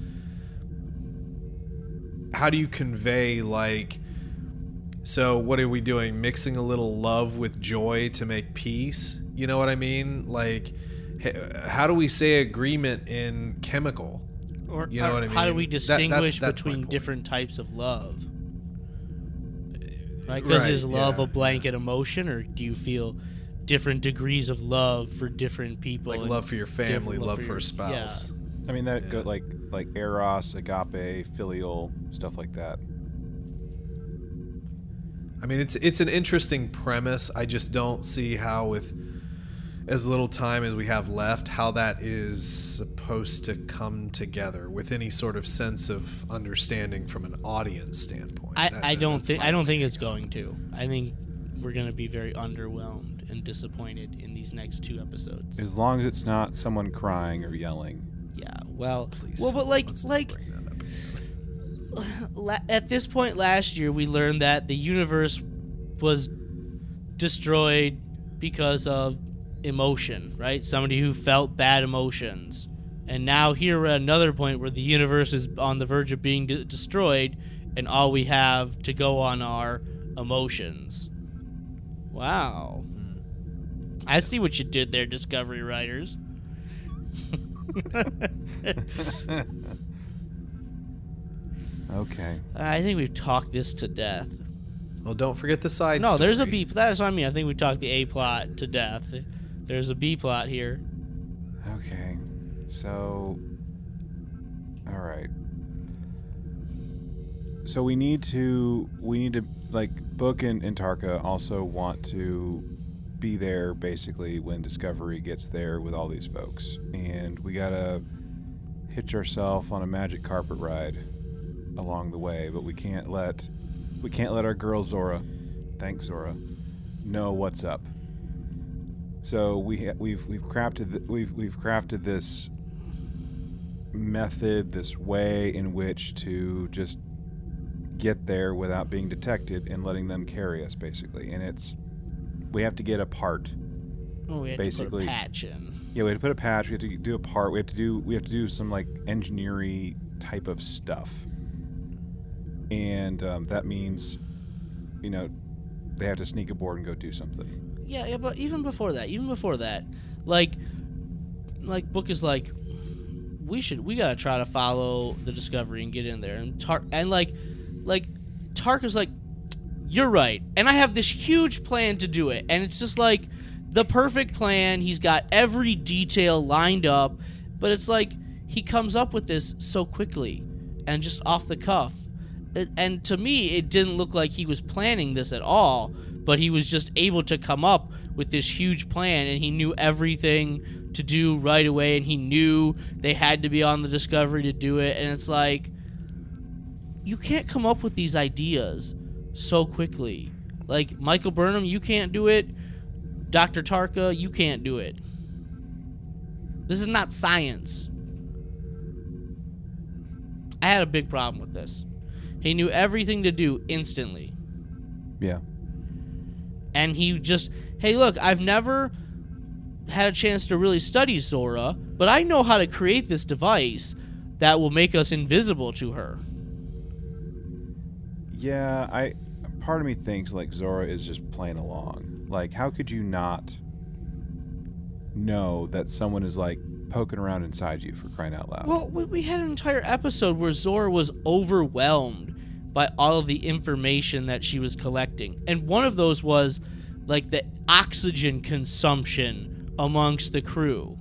[2.34, 4.00] how do you convey like
[5.04, 9.46] so what are we doing mixing a little love with joy to make peace you
[9.46, 10.72] know what i mean like
[11.68, 14.20] how do we say agreement in chemical
[14.68, 15.36] Or, You know or what I mean?
[15.36, 18.16] how do we That- that's- distinguish that's between different types of love?
[20.28, 20.42] Right?
[20.42, 23.16] Because Right, is love yeah, a blanket emotion, or do you feel
[23.66, 26.12] different degrees of love for different people?
[26.16, 28.36] like love for your family different love, for your- a spouse Yeah.
[28.68, 29.10] I mean that Yeah.
[29.10, 32.78] go like like eros, agape, filial, stuff like that.
[35.42, 37.30] I mean, it's it's an interesting premise.
[37.34, 38.94] I just don't see how, with
[39.88, 44.90] as little time as we have left, how that is supposed to come together with
[44.92, 48.54] any sort of sense of understanding from an audience standpoint.
[48.56, 50.56] I, That- I that- don't think I don't think it's going to.
[50.72, 51.14] I think
[51.60, 55.58] we're going to be very underwhelmed and disappointed in these next two episodes.
[55.58, 58.02] As long as it's not someone crying or yelling.
[58.34, 58.56] Yeah.
[58.66, 59.40] Well, Please.
[59.40, 62.04] well, but like like bring that up.
[62.34, 65.40] la- at this point last year, we learned that the universe
[66.00, 66.28] was
[67.16, 68.00] destroyed
[68.38, 69.18] because of
[69.62, 70.64] emotion, right?
[70.64, 72.68] Somebody who felt bad emotions.
[73.08, 76.20] And now here we're at another point where the universe is on the verge of
[76.20, 77.36] being de- destroyed,
[77.76, 79.80] and all we have to go on are
[80.16, 81.08] emotions.
[82.10, 82.82] Wow.
[84.06, 86.16] I see what you did there, Discovery writers.
[91.92, 92.40] okay.
[92.54, 94.28] I think we've talked this to death.
[95.02, 96.00] Well, don't forget the side.
[96.00, 96.64] No, there's a story.
[96.64, 96.72] B.
[96.72, 97.26] That's what I mean.
[97.26, 99.12] I think we talked the A plot to death.
[99.64, 100.80] There's a B plot here.
[101.76, 102.16] Okay.
[102.68, 103.38] So
[104.88, 105.28] all right.
[107.66, 112.75] so we need to we need to like Book and, and Tarka also want to
[113.26, 118.00] be there basically when Discovery gets there with all these folks, and we gotta
[118.88, 120.96] hitch ourselves on a magic carpet ride
[121.76, 123.48] along the way, but we can't let
[124.00, 125.20] we can't let our girl Zora,
[125.80, 126.36] thanks Zora,
[127.04, 127.80] know what's up.
[129.22, 132.48] So we ha- we've we've crafted th- we've we've crafted this
[133.92, 136.96] method, this way in which to just
[137.98, 141.32] get there without being detected and letting them carry us basically.
[141.32, 141.74] And it's
[142.56, 143.52] we have to get a part.
[144.30, 145.78] Oh, we had Basically- to put a patch in.
[145.92, 146.68] Yeah, we have to put a patch.
[146.68, 147.52] We have to do a part.
[147.52, 151.10] We have to do we have to do some like engineering type of stuff,
[152.70, 154.16] and um, that means,
[155.02, 155.28] you know,
[155.98, 157.78] they have to sneak aboard and go do something.
[157.86, 159.84] Yeah, yeah, but even before that, even before that,
[160.24, 160.54] like,
[161.60, 162.50] like book is like,
[163.44, 166.82] we should we gotta try to follow the discovery and get in there and Tar
[166.90, 167.34] and like,
[167.84, 168.06] like,
[168.54, 169.10] Tark is like,
[169.88, 173.28] you're right, and I have this huge plan to do it, and it's just like
[173.70, 174.80] the perfect plan.
[174.80, 177.18] He's got every detail lined up,
[177.58, 178.12] but it's like
[178.48, 180.42] he comes up with this so quickly
[180.86, 181.94] and just off the cuff.
[182.76, 186.48] And to me, it didn't look like he was planning this at all, but he
[186.48, 189.26] was just able to come up with this huge plan.
[189.26, 191.98] And he knew everything to do right away.
[191.98, 194.96] And he knew they had to be on the discovery to do it.
[194.96, 195.70] And it's like
[197.04, 198.94] you can't come up with these ideas
[199.38, 200.32] so quickly.
[200.66, 202.48] Like Michael Burnham, you can't do it.
[203.30, 203.62] Dr.
[203.62, 204.96] Tarka, you can't do it.
[206.66, 207.88] This is not science.
[210.62, 211.84] I had a big problem with this.
[212.40, 214.32] He knew everything to do instantly.
[215.20, 215.38] Yeah.
[216.74, 218.92] And he just, hey, look, I've never
[219.88, 223.94] had a chance to really study Zora, but I know how to create this device
[224.38, 226.18] that will make us invisible to her.
[228.36, 229.14] Yeah, I
[229.66, 232.26] part of me thinks like Zora is just playing along.
[232.28, 233.56] Like how could you not
[235.12, 238.68] know that someone is like poking around inside you for crying out loud?
[238.68, 244.26] Well, we had an entire episode where Zora was overwhelmed by all of the information
[244.26, 245.42] that she was collecting.
[245.48, 246.60] And one of those was
[247.06, 250.96] like the oxygen consumption amongst the crew.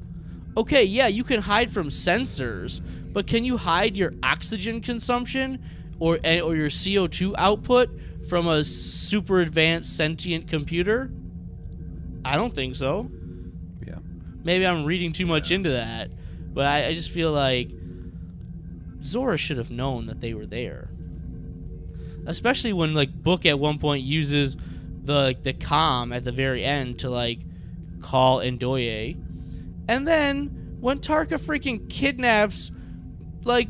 [0.58, 2.82] Okay, yeah, you can hide from sensors,
[3.14, 5.64] but can you hide your oxygen consumption
[6.00, 7.90] or eh, or your CO2 output
[8.28, 11.12] from a super advanced sentient computer?
[12.24, 13.10] I don't think so
[13.86, 14.00] yeah.
[14.44, 16.12] maybe I'm reading too much into that,
[16.54, 17.70] but I, I just feel like
[19.02, 20.90] Zora should have known that they were there.
[22.26, 24.58] Especially when like Book at one point uses
[25.04, 27.40] the like, the comm at the very end to like
[28.02, 29.16] call Ndoye,
[29.88, 32.72] and then when Tarka freaking kidnaps
[33.44, 33.68] like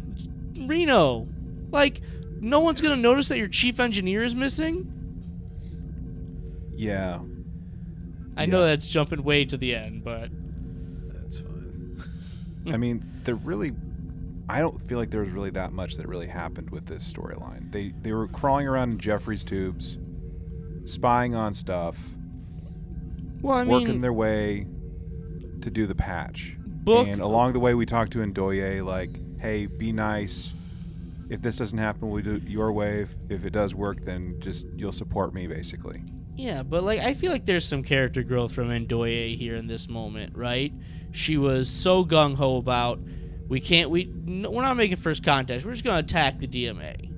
[0.57, 1.27] Reno,
[1.71, 2.01] like
[2.39, 4.91] no one's gonna notice that your chief engineer is missing.
[6.75, 7.19] Yeah.
[8.37, 10.29] I know that's jumping way to the end, but
[11.07, 12.01] That's fine.
[12.67, 13.73] I mean, there really
[14.47, 17.71] I don't feel like there was really that much that really happened with this storyline.
[17.71, 19.97] They they were crawling around in Jefferies tubes,
[20.85, 21.97] spying on stuff,
[23.41, 24.67] well, I working mean, their way
[25.61, 26.57] to do the patch.
[26.59, 30.53] Book And along the way, we talked to Ndoye like, "Hey, be nice.
[31.29, 33.01] If this doesn't happen, we'll do it your way.
[33.01, 36.01] If, if it does work, then just you'll support me, basically."
[36.35, 39.87] Yeah, but like I feel like there's some character growth from Ndoye here in this
[39.87, 40.73] moment, right?
[41.11, 42.99] She was so gung ho about
[43.47, 45.63] we can't we no, we're not making first contact.
[45.65, 47.11] We're just to attack the DMA.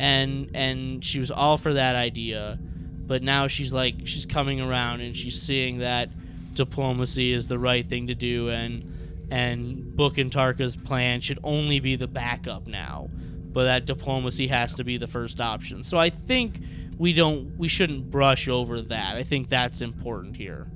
[0.00, 2.58] And and she was all for that idea,
[3.06, 6.08] but now she's like she's coming around and she's seeing that
[6.54, 8.93] diplomacy is the right thing to do and
[9.30, 13.08] and Book and Tarka's plan should only be the backup now,
[13.52, 15.82] but that diplomacy has to be the first option.
[15.82, 16.60] So I think
[16.98, 19.16] we don't we shouldn't brush over that.
[19.16, 20.70] I think that's important here.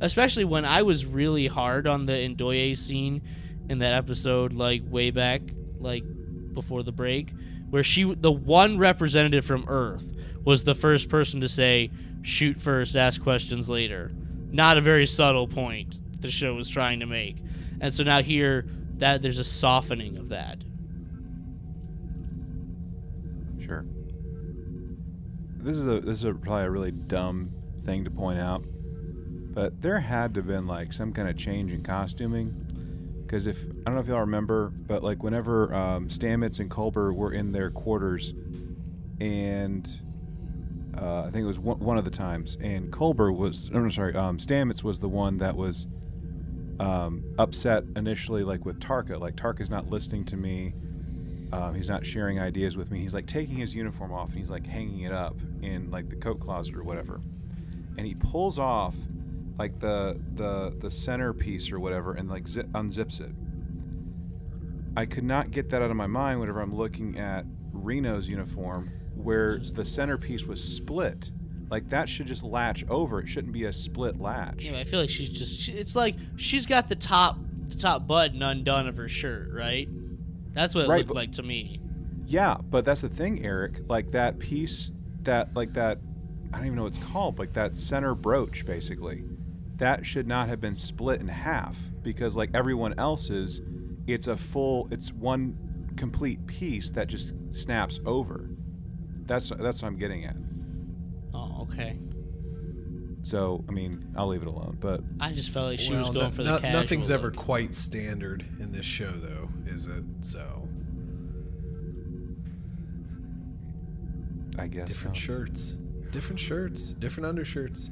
[0.00, 3.22] Especially when I was really hard on the Ndoye scene
[3.68, 5.42] in that episode like way back
[5.78, 6.04] like
[6.52, 7.32] before the break
[7.70, 10.06] where she the one representative from Earth
[10.44, 11.90] was the first person to say
[12.22, 14.12] shoot first ask questions later.
[14.50, 17.36] Not a very subtle point the show was trying to make.
[17.80, 18.66] And so now here
[18.96, 20.58] that there's a softening of that.
[23.60, 23.84] Sure.
[25.56, 27.50] This is a this is a, probably a really dumb
[27.82, 28.64] thing to point out,
[29.54, 32.54] but there had to have been like some kind of change in costuming.
[33.22, 37.14] Because if I don't know if y'all remember, but like whenever um, Stamets and Culber
[37.14, 38.34] were in their quarters,
[39.20, 39.88] and
[40.98, 44.38] uh, I think it was one, of the times, and Culber was no sorry, um,
[44.38, 45.86] Stamets was the one that was
[46.80, 50.74] um, upset initially, like with Tarka, like Tarka's not listening to me
[51.52, 53.00] Um, he's not sharing ideas with me.
[53.00, 56.16] He's like taking his uniform off and he's like hanging it up in like the
[56.16, 57.20] coat closet or whatever.
[57.98, 58.96] And he pulls off
[59.58, 63.32] like the the the center piece or whatever and like zip, unzips it.
[64.96, 68.90] I could not get that out of my mind whenever I'm looking at Reno's uniform
[69.14, 71.30] where the centerpiece was split.
[71.72, 73.18] Like that should just latch over.
[73.20, 74.66] It shouldn't be a split latch.
[74.66, 75.58] Yeah, I feel like she's just.
[75.58, 79.88] She, it's like she's got the top, the top button undone of her shirt, right?
[80.52, 81.80] That's what it Right, looked but- like to me.
[82.26, 83.80] Yeah, but that's the thing, Eric.
[83.88, 84.90] Like that piece,
[85.22, 85.98] that like that,
[86.52, 87.38] I don't even know what it's called.
[87.38, 89.24] Like that center brooch, basically,
[89.76, 93.62] that should not have been split in half because like everyone else's,
[94.06, 95.56] it's a full, it's one
[95.96, 98.50] complete piece that just snaps over.
[99.24, 100.36] That's that's what I'm getting at.
[101.72, 101.98] Okay.
[103.24, 104.76] So I mean, I'll leave it alone.
[104.80, 106.80] But I just felt like she was Well, going no- for the no- casual.
[106.80, 107.36] nothing's ever look.
[107.36, 110.04] quite standard in this show, though, is it?
[110.20, 110.68] So
[114.58, 115.20] I guess different so.
[115.22, 115.76] shirts,
[116.10, 117.90] different shirts, different undershirts.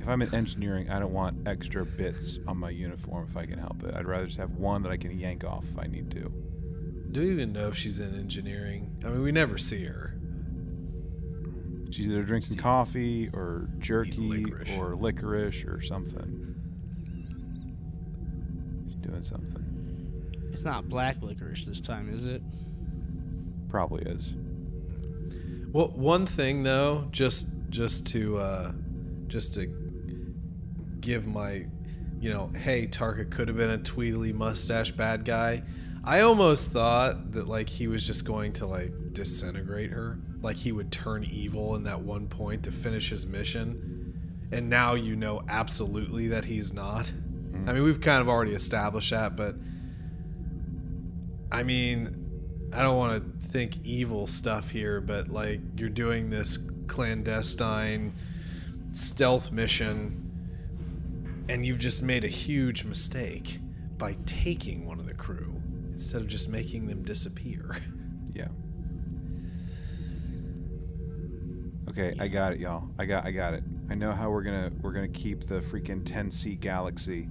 [0.00, 3.58] If I'm in engineering, I don't want extra bits on my uniform if I can
[3.58, 3.94] help it.
[3.94, 6.32] I'd rather just have one that I can yank off if I need to.
[7.12, 8.96] Do we even know if she's in engineering?
[9.04, 10.14] I mean, we never see her.
[11.92, 14.76] She's either drinking coffee or jerky licorice.
[14.78, 16.54] or licorice or something.
[18.86, 20.50] She's doing something.
[20.52, 22.42] It's not black licorice this time, is it?
[23.68, 24.34] Probably is.
[25.72, 28.72] Well, one thing though, just just to uh,
[29.26, 29.66] just to
[31.00, 31.66] give my,
[32.20, 35.62] you know, hey, Tarka could have been a tweedly mustache bad guy.
[36.04, 40.72] I almost thought that like he was just going to like disintegrate her, like he
[40.72, 44.48] would turn evil in that one point to finish his mission.
[44.50, 47.08] And now you know absolutely that he's not.
[47.08, 47.68] Hmm.
[47.68, 49.54] I mean, we've kind of already established that, but
[51.50, 56.58] I mean, I don't want to think evil stuff here, but like you're doing this
[56.86, 58.12] clandestine
[58.92, 60.18] stealth mission
[61.48, 63.58] and you've just made a huge mistake
[63.98, 67.76] by taking one of the crew instead of just making them disappear.
[68.34, 68.48] Yeah.
[71.92, 72.88] Okay, I got it, y'all.
[72.98, 73.62] I got I got it.
[73.90, 77.28] I know how we're gonna we're gonna keep the freaking 10C galaxy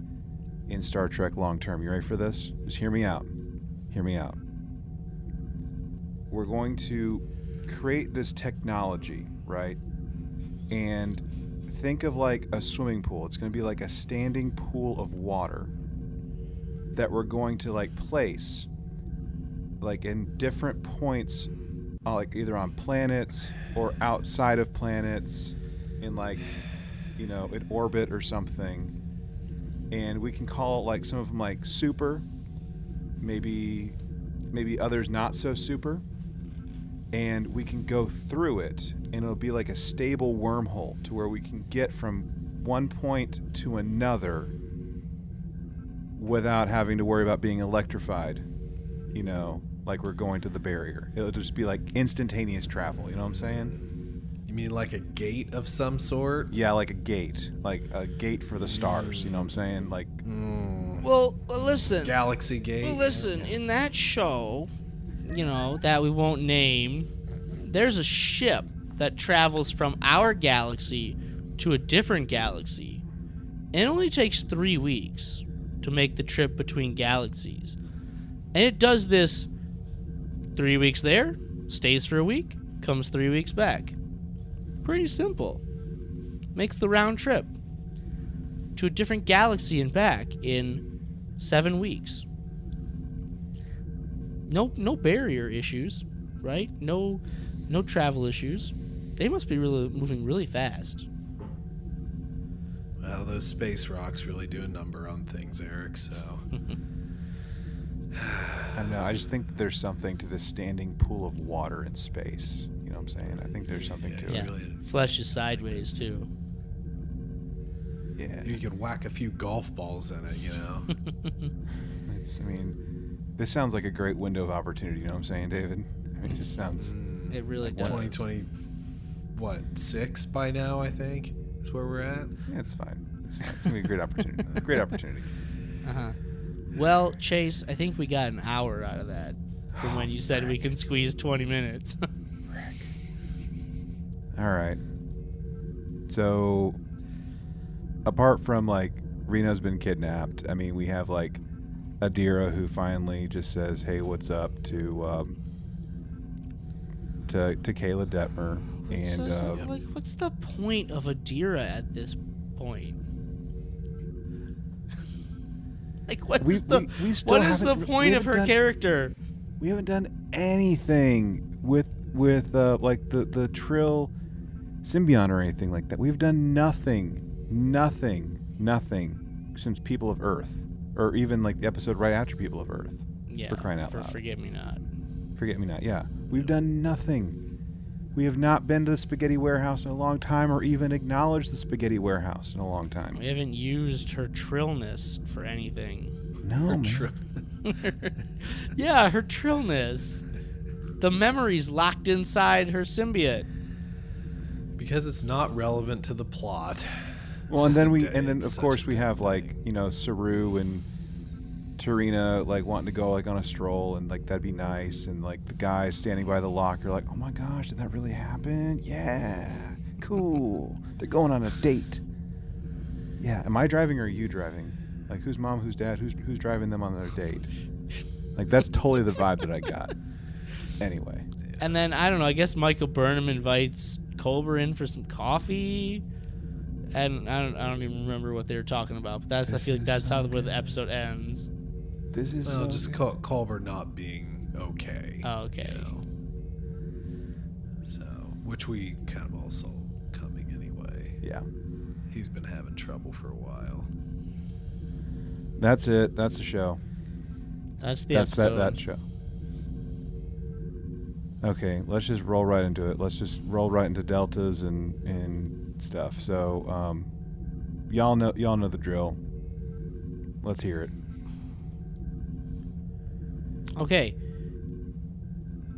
[0.70, 1.82] in Star Trek long term.
[1.82, 2.52] You ready for this?
[2.66, 3.26] Just hear me out.
[3.90, 4.38] Hear me out.
[6.30, 7.28] We're going to
[7.70, 9.80] create this technology, right?
[10.70, 13.26] And think of like a swimming pool.
[13.26, 15.70] It's going to be like a standing pool of water
[16.92, 18.68] that we're going to like place
[19.80, 21.50] like in different points
[22.06, 25.54] Uh, like either on planets or outside of planets
[26.02, 26.40] in like
[27.18, 28.98] you know in orbit or something.
[29.92, 32.22] And we can call like some of them like super.
[33.20, 33.94] Maybe
[34.52, 36.02] maybe others not so super.
[37.14, 41.28] And we can go through it and it'll be like a stable wormhole to where
[41.28, 42.24] we can get from
[42.64, 44.50] one point to another
[46.20, 48.44] without having to worry about being electrified
[49.14, 53.16] you know like we're going to the barrier it'll just be like instantaneous travel you
[53.16, 53.88] know what i'm saying
[54.48, 56.52] You mean like a gate of some sort?
[56.52, 59.90] yeah like a gate like a gate for the stars you know what i'm saying
[59.90, 62.06] like Mm, Well, uh, listen.
[62.06, 62.84] Galaxy Gate?
[62.86, 64.68] Well, listen, in that show,
[65.34, 67.12] you know, that we won't name,
[67.66, 68.66] there's a ship
[68.98, 71.18] that travels from our galaxy
[71.58, 73.02] to a different galaxy.
[73.74, 75.44] And it only takes three weeks
[75.82, 77.76] to make the trip between galaxies.
[78.54, 79.48] And it does this
[80.56, 81.38] three weeks there,
[81.68, 83.94] stays for a week, comes three weeks back.
[84.84, 85.62] Pretty simple.
[86.54, 87.46] Makes the round trip
[88.78, 91.00] to a different galaxy and back in
[91.38, 92.26] seven weeks.
[94.50, 96.04] No, no barrier issues,
[96.42, 96.70] right?
[96.82, 97.22] No,
[97.70, 98.74] no travel issues.
[99.14, 101.08] They must be really moving really fast.
[103.02, 106.16] Well, those space rocks really do a number on things, Eric, so.
[108.74, 111.84] i don't know i just think that there's something to this standing pool of water
[111.84, 114.64] in space you know what i'm saying i think there's something to Yeah, it really
[114.64, 114.90] is.
[114.90, 116.28] flesh is sideways too.
[118.18, 120.84] yeah You could whack a few golf balls in it, you know?
[122.22, 125.24] it's, i mean this sounds like a great window of opportunity you know what i'm
[125.24, 125.84] saying david
[126.18, 127.88] I mean, it just sounds Mm, It really does.
[127.88, 128.44] 2020,
[129.38, 132.28] what, six by now, I think, is where we're at.
[132.52, 135.22] yeah, it's fine it's fine it's gonna be a great opportunity great opportunity
[135.88, 136.12] Uh huh.
[136.78, 139.36] Well, Chase, I think we got an hour out of that
[139.80, 141.98] from when you said we can squeeze 20 minutes.
[144.38, 144.78] All right.
[146.08, 146.74] So,
[148.06, 148.92] apart from like
[149.26, 151.40] Reno's been kidnapped, I mean, we have like
[152.00, 155.38] Adira who finally just says, "Hey, what's up?" to um,
[157.28, 158.60] to, to Keyla Detmer.
[158.90, 162.16] What's And the- uh, like, what's the point of Adira at this
[162.58, 162.96] point?
[166.12, 169.14] Like, what's We- the we- we what is the point of her done- character?
[169.60, 174.10] we haven't done anything with with uh, like the the Trill
[174.82, 176.00] symbiont or anything like that.
[176.00, 179.20] We've done nothing, nothing, nothing
[179.56, 180.52] since People of Earth,
[180.98, 182.92] or even like the episode right after People of Earth.
[183.30, 184.12] Yeah, crying out for loud.
[184.12, 184.80] Forget Me Not.
[185.38, 185.82] Forget me not.
[185.82, 187.41] Yeah, we've done nothing.
[188.16, 191.54] We have not been to the spaghetti warehouse in a long time, or even acknowledged
[191.54, 193.16] the spaghetti warehouse in a long time.
[193.18, 196.18] We haven't used her trillness for anything.
[196.44, 197.06] No, Her tr-
[198.76, 200.24] yeah, her trillness.
[201.00, 203.46] The memories locked inside her symbiote.
[204.78, 206.86] because it's not relevant to the plot.
[207.50, 209.56] Well, and It's then we, dead- and then of such course we dead have like
[209.66, 210.84] you know Saru and
[211.82, 215.24] T'Rina like wanting to go like on a stroll and like that'd be nice and
[215.24, 218.80] like the guys standing by the locker like oh my gosh did that really happen
[218.84, 219.52] yeah
[220.00, 222.00] cool they're going on a date
[223.22, 224.72] yeah am I driving or are you driving
[225.10, 227.42] like who's mom who's dad who's who's driving them on their date
[228.38, 229.94] like that's totally the vibe that I got
[230.80, 231.24] anyway
[231.62, 232.26] And then I don't know.
[232.26, 236.02] I guess Michael Burnham invites Culber in for some coffee,
[236.96, 237.56] and I don't.
[237.56, 239.22] I don't even remember what they were talking about.
[239.22, 239.54] But that's.
[239.54, 241.50] I feel like that's so how where the episode ends.
[242.14, 243.22] This is Well, so just good.
[243.22, 245.22] Col- Culber not being okay.
[245.24, 245.70] Oh, okay.
[245.74, 246.04] you know.
[247.84, 248.02] So,
[248.44, 249.70] which we kind of all saw
[250.12, 251.18] coming anyway.
[251.22, 251.42] yeah
[252.12, 253.86] He's been having trouble for a while.
[255.60, 256.80] that's it that's the show
[257.80, 258.58] That's the That's that, episode.
[258.58, 258.98] that show.
[261.44, 263.00] Okay, let's just roll right into it.
[263.00, 266.22] Let's just roll right into deltas and and stuff.
[266.22, 267.06] So, um,
[267.90, 269.18] y'all know y'all know the drill.
[270.44, 270.92] Let's hear it.
[273.78, 274.16] Okay.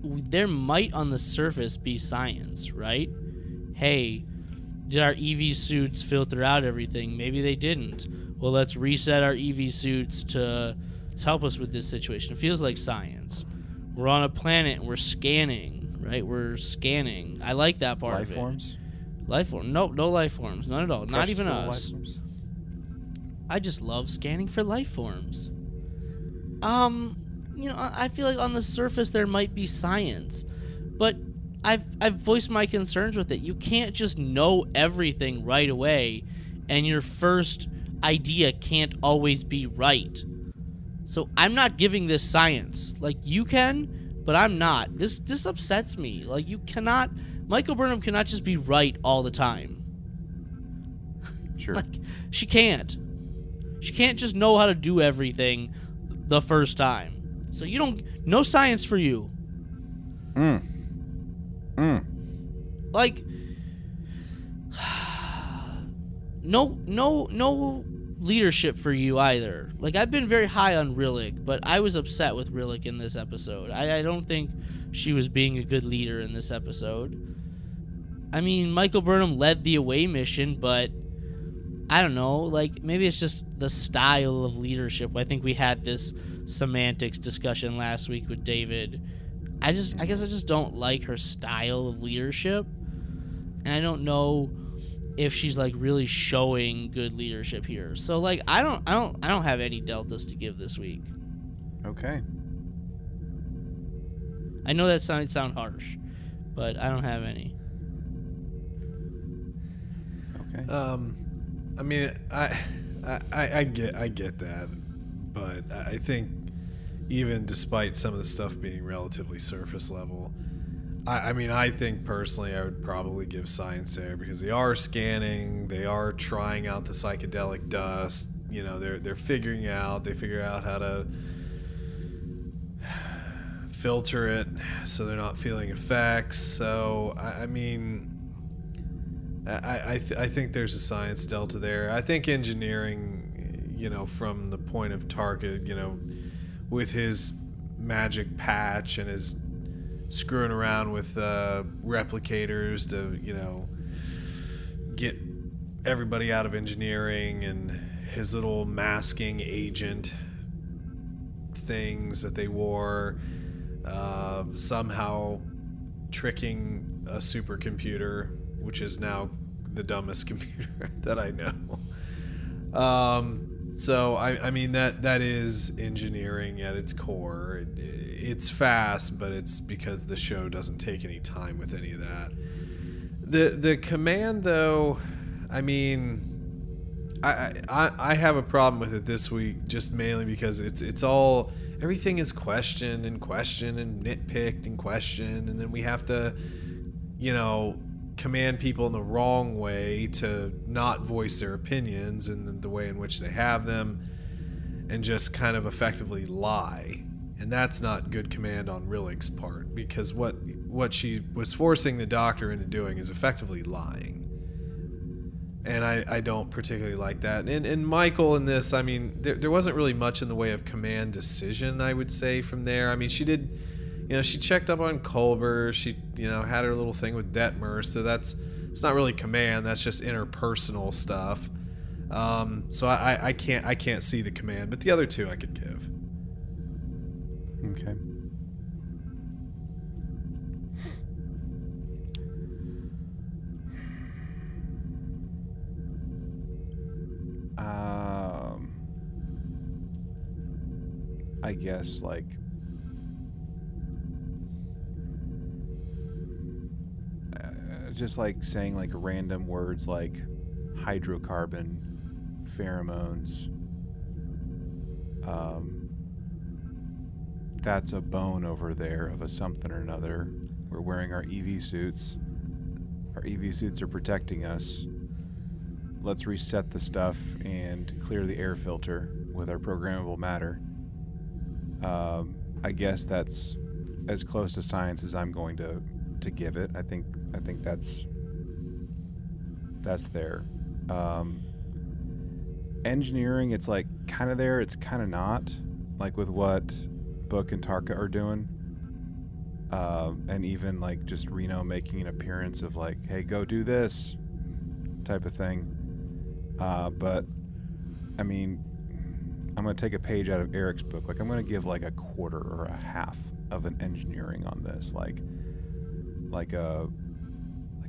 [0.03, 3.09] There might on the surface be science, right?
[3.75, 4.25] Hey,
[4.87, 7.15] did our EV suits filter out everything?
[7.17, 8.07] Maybe they didn't.
[8.37, 10.75] Well, let's reset our EV suits to,
[11.15, 12.33] to help us with this situation.
[12.33, 13.45] It feels like science.
[13.95, 16.25] We're on a planet and we're scanning, right?
[16.25, 17.41] We're scanning.
[17.43, 18.75] I like that part Life of forms.
[19.23, 19.29] it.
[19.29, 19.71] Life form?
[19.71, 20.67] No, no life forms.
[20.67, 21.05] None at all.
[21.05, 21.89] Not even us.
[21.91, 22.19] forms.
[23.49, 25.49] I just love scanning for life forms.
[26.61, 27.22] Um,
[27.55, 30.43] you know, I feel like on the surface there might be science,
[30.97, 31.15] but
[31.63, 33.41] I've I've voiced my concerns with it.
[33.41, 36.23] You can't just know everything right away,
[36.67, 37.67] and your first
[38.03, 40.23] idea can't always be right.
[41.05, 42.95] So I'm not giving this science.
[42.99, 44.97] Like you can, but I'm not.
[44.97, 46.23] This this upsets me.
[46.23, 47.11] Like you cannot.
[47.47, 49.79] Michael Burnham cannot just be right all the time.
[51.57, 51.75] Sure.
[51.75, 51.85] Like
[52.31, 52.97] she can't.
[53.79, 55.73] She can't just know how to do everything
[56.27, 57.12] the first time.
[57.53, 59.29] So you don't no science for you.
[60.33, 60.61] Mm.
[61.75, 62.05] Mm.
[62.91, 63.23] Like
[66.41, 67.85] no no no
[68.19, 69.71] leadership for you either.
[69.77, 73.15] Like I've been very high on Rillak, but I was upset with Rillak in this
[73.15, 73.69] episode.
[73.69, 74.49] I, I don't think
[74.91, 77.29] she was being a good leader in this episode.
[78.31, 80.89] I mean, Michael Burnham led the away mission, but
[81.89, 82.39] I don't know.
[82.39, 85.15] Like maybe it's just the style of leadership.
[85.15, 86.11] I think we had this
[86.45, 89.01] semantics discussion last week with David.
[89.61, 92.65] I just, I guess, I just don't like her style of leadership,
[93.65, 94.51] and I don't know
[95.15, 97.95] if she's like really showing good leadership here.
[97.95, 101.03] So like, I don't, I don't, I don't have any deltas to give this week.
[101.85, 102.21] Okay.
[104.65, 105.97] I know that sounds sound harsh,
[106.55, 107.55] but I don't have any.
[110.55, 110.71] Okay.
[110.71, 111.15] Um,
[111.77, 112.59] I mean, I,
[113.05, 114.69] I, I I get, I get that,
[115.33, 116.29] but I think
[117.09, 120.31] even despite some of the stuff being relatively surface level,
[121.07, 124.75] I, I mean, I think personally, I would probably give science there because they are
[124.75, 128.29] scanning, they are trying out the psychedelic dust.
[128.49, 131.07] You know, they're they're figuring out, they figure out how to
[133.71, 134.47] filter it
[134.85, 136.39] so they're not feeling effects.
[136.39, 138.09] So I, I mean.
[139.45, 141.91] I, I, th- I think there's a science delta there.
[141.91, 143.22] I think engineering,
[143.75, 145.99] you know, from the point of Tarka, you know,
[146.69, 147.33] with his
[147.77, 149.35] magic patch and his
[150.09, 153.67] screwing around with uh, replicators to, you know,
[154.95, 155.17] get
[155.85, 157.71] everybody out of engineering and
[158.11, 160.13] his little masking agent
[161.53, 163.19] things that they wore,
[163.85, 165.39] uh, somehow
[166.11, 169.29] tricking a supercomputer, which is now
[169.73, 171.79] the dumbest computer that I know.
[172.79, 177.65] Um, so I, I mean that that is engineering at its core.
[177.77, 181.99] It, it's fast, but it's because the show doesn't take any time with any of
[181.99, 182.31] that.
[183.21, 184.99] The the command though,
[185.51, 190.59] I mean, I, I I have a problem with it this week just mainly because
[190.59, 191.51] it's it's all
[191.81, 196.33] everything is questioned and questioned and nitpicked and questioned and then we have to
[197.17, 197.77] you know
[198.23, 202.97] command people in the wrong way to not voice their opinions and the way in
[202.97, 203.99] which they have them
[204.89, 207.03] and just kind of effectively lie
[207.39, 210.35] and that's not good command on Rillak's part because what
[210.67, 214.21] what she was forcing the doctor into doing is effectively lying
[215.65, 217.47] and I, I don't particularly like that.
[217.47, 220.51] And, and Michael in this, I mean, there, there wasn't really much in the way
[220.51, 222.89] of command decision, I would say, from there.
[222.89, 223.57] I mean, she did,
[224.09, 225.73] you know, she checked up on Culber.
[225.73, 227.83] She, you know, had her little thing with Detmer.
[227.85, 228.35] So that's,
[228.69, 229.65] it's not really command.
[229.65, 231.49] That's just interpersonal stuff.
[232.11, 235.35] Um, so I, I can't, I can't see the command, but the other two I
[235.35, 235.89] could give.
[237.71, 237.95] Okay.
[247.57, 248.69] Um,
[251.41, 252.25] I guess like
[257.93, 260.21] just like saying like random words like
[260.75, 261.77] hydrocarbon,
[262.57, 263.47] pheromones.
[265.27, 265.89] Um,
[267.61, 270.29] that's a bone over there of a something or another.
[270.69, 272.17] We're wearing our EV suits.
[273.15, 274.85] Our EV suits are protecting us
[276.03, 280.59] let's reset the stuff and clear the air filter with our programmable matter.
[281.81, 283.57] Um, I guess that's
[284.09, 285.81] as close to science as I'm going to
[286.19, 286.71] to give it.
[286.75, 288.05] I think I think that's
[289.81, 290.45] that's there.
[290.89, 291.43] Um,
[292.85, 294.61] engineering, it's like kind of there.
[294.61, 295.53] It's kind of not.
[295.99, 296.73] Like with what
[297.29, 298.47] Book and Tarka are doing.
[299.71, 304.15] Um, and even like just Reno making an appearance of like, hey, go do this
[305.03, 305.67] type of thing.
[306.59, 307.25] Uh, but
[308.19, 308.63] I mean,
[309.57, 311.07] I'm to take a page out of Eric's book.
[311.07, 313.17] Like I'm to give like a quarter or a half
[313.51, 315.21] of an engineering on this, like
[316.29, 316.87] like a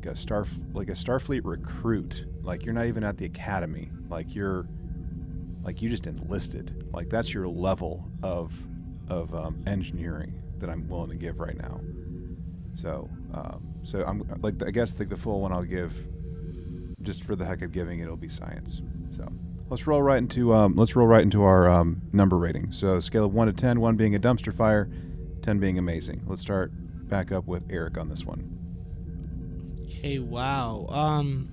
[0.04, 2.26] like a star like a Starfleet recruit.
[2.42, 3.90] Like you're not even at the academy.
[4.08, 4.66] Like you're
[5.62, 6.86] like you just enlisted.
[6.92, 8.54] Like that's your level of
[9.08, 11.80] of um, engineering that I'm willing to give right now.
[12.74, 15.94] So um, so I'm like I guess like the full one I'll give
[17.02, 18.82] just for the heck of giving it, it'll be science.
[19.16, 19.30] So
[19.70, 22.72] let's roll right into um, let's roll right into our um, number rating.
[22.72, 24.90] So scale of one to 10, one being a dumpster fire,
[25.40, 26.22] ten being amazing.
[26.26, 26.72] Let's start
[27.08, 28.53] back up with Eric on this one.
[30.04, 30.84] Okay, wow.
[30.90, 31.48] Um,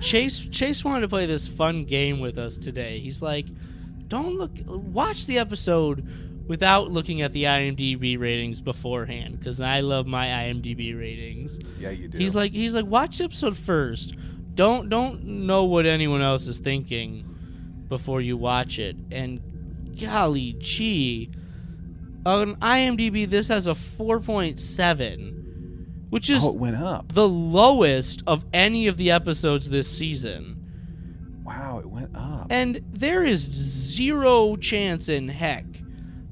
[0.00, 2.98] Chase Chase wanted to play this fun game with us today.
[2.98, 3.44] He's like,
[4.08, 10.06] "Don't look, watch the episode without looking at the IMDb ratings beforehand, because I love
[10.06, 12.16] my IMDb ratings." Yeah, you do.
[12.16, 14.14] He's like, he's like, watch the episode first.
[14.54, 18.96] Don't don't know what anyone else is thinking before you watch it.
[19.10, 19.42] And
[20.00, 21.30] golly gee,
[22.24, 25.41] on IMDb this has a 4.7,
[26.12, 27.10] which is oh, it went up.
[27.12, 31.40] the lowest of any of the episodes this season.
[31.42, 32.48] Wow, it went up.
[32.50, 35.64] And there is zero chance in heck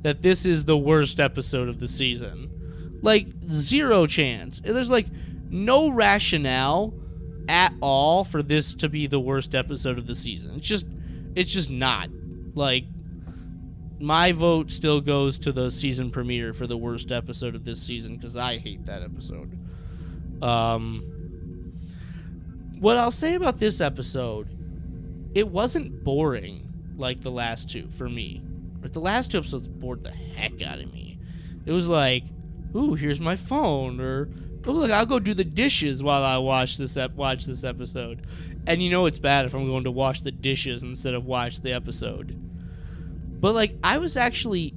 [0.03, 2.99] that this is the worst episode of the season.
[3.01, 4.61] Like zero chance.
[4.63, 5.07] There's like
[5.49, 6.93] no rationale
[7.49, 10.57] at all for this to be the worst episode of the season.
[10.57, 10.85] It's just
[11.35, 12.11] it's just not.
[12.55, 12.85] Like
[13.99, 18.19] my vote still goes to the season premiere for the worst episode of this season
[18.19, 19.57] cuz I hate that episode.
[20.43, 21.11] Um
[22.79, 24.49] what I'll say about this episode,
[25.35, 28.43] it wasn't boring like the last two for me.
[28.81, 31.19] But the last two episodes bored the heck out of me.
[31.67, 32.25] It was like,
[32.75, 34.29] ooh, here's my phone, or
[34.67, 38.27] oh look, I'll go do the dishes while I watch this ep- watch this episode.
[38.67, 41.61] And you know it's bad if I'm going to wash the dishes instead of watch
[41.61, 42.37] the episode.
[43.41, 44.75] But like I was actually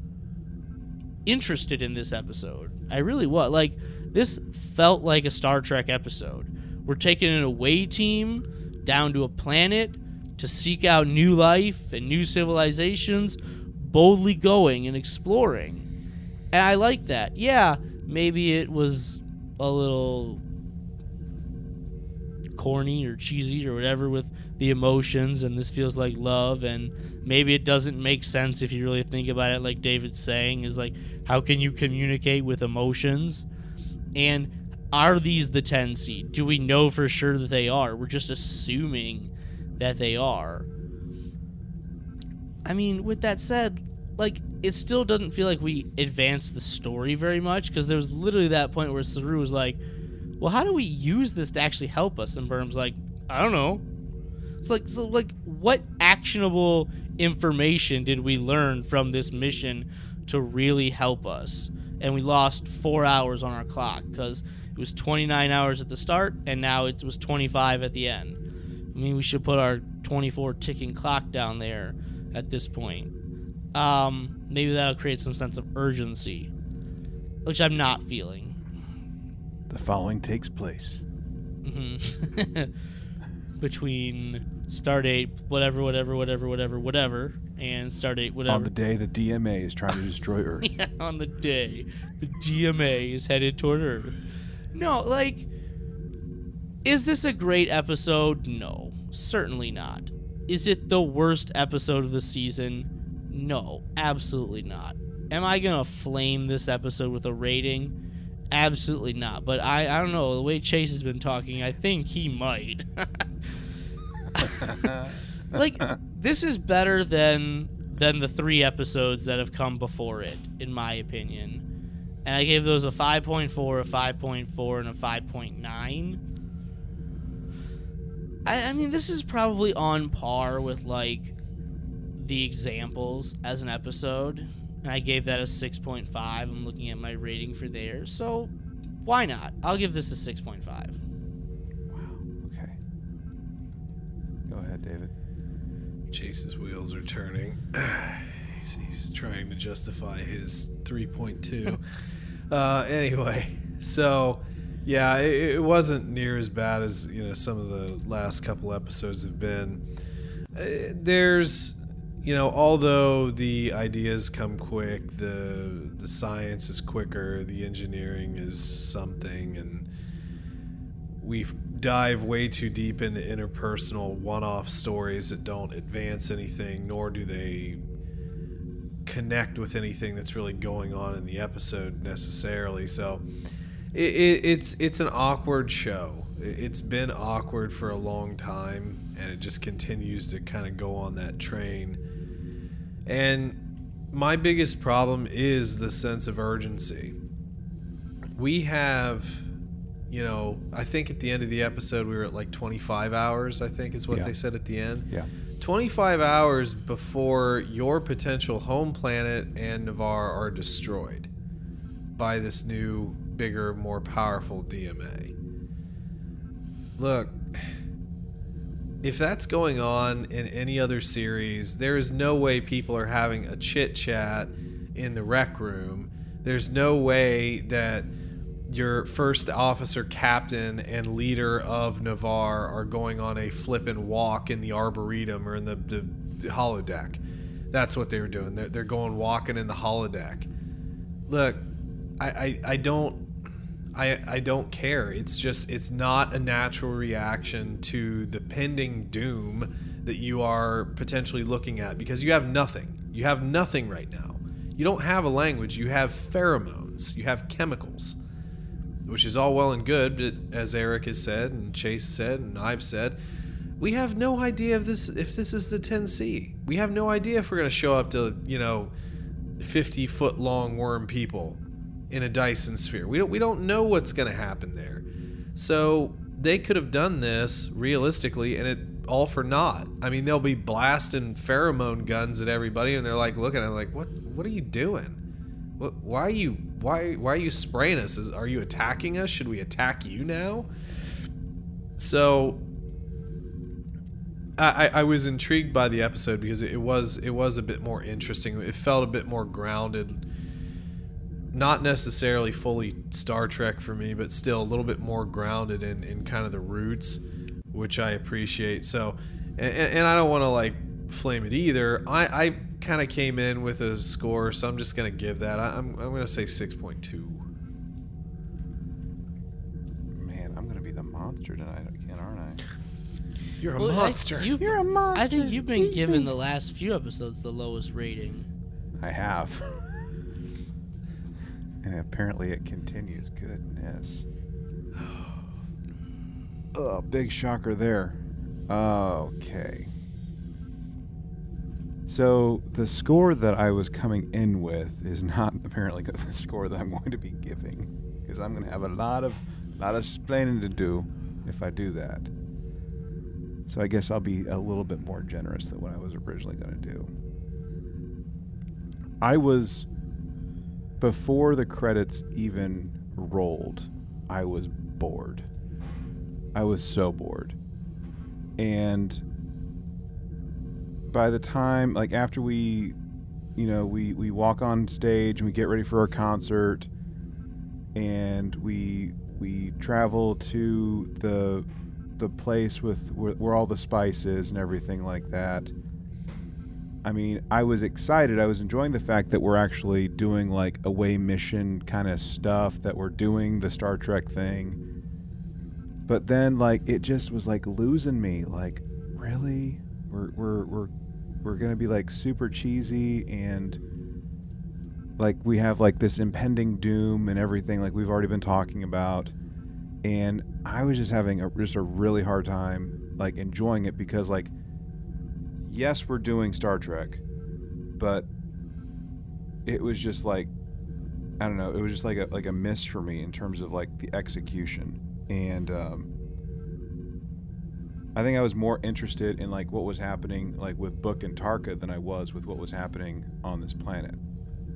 [1.25, 2.71] interested in this episode.
[2.91, 3.51] I really was.
[3.51, 3.73] Like
[4.13, 4.39] this
[4.75, 6.47] felt like a Star Trek episode.
[6.85, 9.95] We're taking an away team down to a planet
[10.37, 15.79] to seek out new life and new civilizations, boldly going and exploring.
[16.51, 17.35] And I like that.
[17.37, 19.21] Yeah, maybe it was
[19.59, 20.39] a little
[22.57, 24.25] corny or cheesy or whatever with
[24.57, 28.85] the emotions and this feels like love and maybe it doesn't make sense if you
[28.85, 30.93] really think about it like David's saying is like
[31.25, 33.45] how can you communicate with emotions
[34.15, 38.29] and are these the 10C do we know for sure that they are we're just
[38.29, 39.35] assuming
[39.77, 40.65] that they are
[42.65, 43.81] I mean, with that said,
[44.17, 48.13] like it still doesn't feel like we advanced the story very much because there was
[48.13, 49.77] literally that point where Saru was like,
[50.39, 52.93] "Well, how do we use this to actually help us?" And Burnham's like,
[53.29, 53.81] "I don't know."
[54.57, 59.91] It's like, so like, what actionable information did we learn from this mission
[60.27, 61.69] to really help us?
[62.03, 65.95] And we lost four hours on our clock because it was 29 hours at the
[65.97, 68.91] start, and now it was 25 at the end.
[68.95, 71.95] I mean, we should put our 24 ticking clock down there
[72.35, 73.13] at this point.
[73.73, 76.51] Um, maybe that'll create some sense of urgency,
[77.43, 78.53] which I'm not feeling.
[79.69, 80.99] The following takes place.
[80.99, 81.95] hmm
[83.59, 88.55] Between Stardate, whatever, whatever, whatever, whatever, whatever, and Stardate, whatever.
[88.55, 90.63] On the day the DMA is trying to destroy Earth.
[90.63, 91.85] Yeah, on the day
[92.19, 94.13] the DMA is headed toward Earth.
[94.73, 95.47] No, like,
[96.83, 98.47] is this a great episode?
[98.47, 100.09] No, certainly not.
[100.47, 103.29] Is it the worst episode of the season?
[103.29, 104.95] No, absolutely not.
[105.31, 108.11] Am I gonna flame this episode with a rating?
[108.51, 109.45] Absolutely not.
[109.45, 110.35] But I, I don't know.
[110.35, 112.83] The way Chase has been talking, I think he might.
[115.51, 115.81] like
[116.23, 120.93] this is better than than the three episodes that have come before it, in my
[120.93, 122.21] opinion.
[122.25, 123.47] And I gave those a 5.4,
[123.81, 126.19] a 5.4, and a 5.9.
[128.47, 131.35] I, I mean, this is probably on par with like
[132.25, 134.39] the examples as an episode.
[134.39, 136.09] And I gave that a 6.5.
[136.15, 138.05] I'm looking at my rating for there.
[138.05, 138.49] So
[139.03, 139.53] why not?
[139.61, 140.65] I'll give this a 6.5.
[140.65, 141.99] Wow.
[142.47, 142.71] Okay.
[144.49, 145.09] Go ahead, David.
[146.13, 147.57] Chase's wheels are turning.
[148.59, 151.77] he's, he's trying to justify his 3.2.
[152.51, 153.47] uh, anyway,
[153.79, 154.39] so
[154.85, 158.73] yeah, it, it wasn't near as bad as you know some of the last couple
[158.73, 159.97] episodes have been.
[160.55, 161.75] Uh, there's,
[162.21, 168.63] you know, although the ideas come quick, the the science is quicker, the engineering is
[168.63, 169.89] something, and
[171.23, 171.45] we
[171.83, 177.77] dive way too deep into interpersonal one-off stories that don't advance anything nor do they
[179.05, 182.87] connect with anything that's really going on in the episode necessarily.
[182.87, 183.21] So
[183.93, 186.25] it, it, it's it's an awkward show.
[186.39, 190.77] It- it's been awkward for a long time and it just continues to kind of
[190.77, 191.97] go on that train.
[193.05, 193.59] And
[194.13, 197.13] my biggest problem is the sense of urgency.
[198.37, 199.42] We have
[200.13, 203.13] you know, I think at the end of the episode we were at like 25
[203.13, 204.25] hours, I think is what Yeah.
[204.25, 205.07] they said at the end.
[205.11, 205.25] Yeah.
[205.59, 211.27] 25 hours before your potential home planet and Ni'Var are destroyed
[212.15, 215.33] by this new, bigger, more powerful DMA.
[216.99, 217.29] Look,
[219.01, 223.47] if that's going on in any other series, there is no way people are having
[223.47, 224.47] a chit chat
[224.93, 226.11] in the rec room.
[226.43, 228.03] There's no way that
[228.73, 234.61] your first officer, captain, and leader of Ni'Var are going on a flippin' walk in
[234.61, 237.19] the arboretum or in the, the, the holodeck.
[237.71, 238.55] That's what they were doing.
[238.55, 240.47] They're, they're going walking in the holodeck.
[241.29, 241.55] Look,
[242.19, 243.23] I, I, I don't
[243.95, 245.11] I, I don't care.
[245.11, 251.43] It's just it's not a natural reaction to the pending doom that you are potentially
[251.43, 252.87] looking at because you have nothing.
[253.11, 254.35] You have nothing right now.
[254.75, 255.77] You don't have a language.
[255.77, 257.15] You have pheromones.
[257.15, 258.15] You have chemicals,
[259.13, 260.17] which is all well and good.
[260.17, 263.19] But as Eric has said and Chase said and I've said,
[263.79, 266.55] we have no idea if this if this is the 10C.
[266.65, 268.91] We have no idea if we're going to show up to you know
[269.59, 271.55] 50 foot long worm people
[272.09, 273.07] in a Dyson sphere.
[273.07, 275.03] We don't we don't know what's going to happen there.
[275.53, 279.87] So they could have done this realistically and it all for naught.
[280.01, 283.71] I mean, they'll be blasting pheromone guns at everybody and they're like looking at it
[283.73, 285.22] like, "What what are you doing?
[285.77, 288.17] What why are you why why are you spraying us?
[288.17, 289.29] Is, are you attacking us?
[289.29, 290.65] Should we attack you now?"
[291.95, 292.59] So
[294.57, 298.03] I, I was intrigued by the episode because it was it was a bit more
[298.03, 298.61] interesting.
[298.61, 300.29] It felt a bit more grounded.
[301.53, 306.03] Not necessarily fully Star Trek for me, but still a little bit more grounded in,
[306.03, 307.19] in kind of the roots,
[307.71, 308.85] which I appreciate.
[308.85, 309.15] So,
[309.57, 310.73] and, and I don't want to like
[311.11, 312.03] flame it either.
[312.07, 315.59] I, I kind of came in with a score, so I'm just gonna give that.
[315.59, 317.27] I, I'm I'm gonna say six point two.
[320.19, 322.63] Man, I'm gonna be the monster tonight again, aren't I?
[323.59, 324.43] You're a Well, monster.
[324.43, 325.23] you've- You're a monster.
[325.23, 328.43] I think you've been given the last few episodes the lowest rating.
[329.01, 329.61] I have.
[331.85, 333.29] and apparently it continues.
[333.29, 334.25] Goodness.
[336.75, 338.15] Oh, big shocker there.
[338.67, 339.85] Okay.
[342.13, 346.79] So the score that I was coming in with is not apparently the score that
[346.79, 349.35] I'm going to be giving, because I'm going to have a lot of
[349.79, 351.03] lot of explaining to do
[351.47, 352.21] if I do that.
[353.65, 356.55] So I guess I'll be a little bit more generous than what I was originally
[356.55, 357.07] going to do.
[359.19, 359.87] I was
[360.99, 363.89] before the credits even rolled,
[364.29, 365.43] I was bored.
[366.53, 367.57] I was so bored.
[368.59, 369.32] And
[371.13, 372.93] by the time like after we
[373.55, 376.87] you know, we we walk on stage and we get ready for our concert
[377.95, 381.63] and we we travel to the
[382.17, 385.69] the place with where, where all the spice is and everything like that.
[387.05, 388.39] I mean, I was excited.
[388.39, 392.81] I was enjoying the fact that we're actually doing like away mission kind of stuff,
[392.81, 395.03] that we're doing the Star Trek thing.
[396.05, 398.45] But then like it just was like losing me.
[398.45, 398.81] Like,
[399.15, 399.79] really?
[400.09, 400.87] We're we're we're
[401.43, 403.79] we're gonna be like super cheesy and
[405.17, 409.31] like we have like this impending doom and everything like we've already been talking about.
[410.03, 414.29] And i was just having a, just a really hard time like enjoying it because
[414.29, 414.47] like
[415.69, 417.19] yes we're doing star trek
[417.97, 418.25] but
[419.65, 420.47] it was just like
[421.41, 423.61] i don't know it was just like a like a miss for me in terms
[423.61, 424.99] of like the execution.
[425.29, 426.12] And um
[428.15, 431.35] I think I was more interested in like what was happening like with Book and
[431.35, 434.15] Tarka than I was with what was happening on this planet.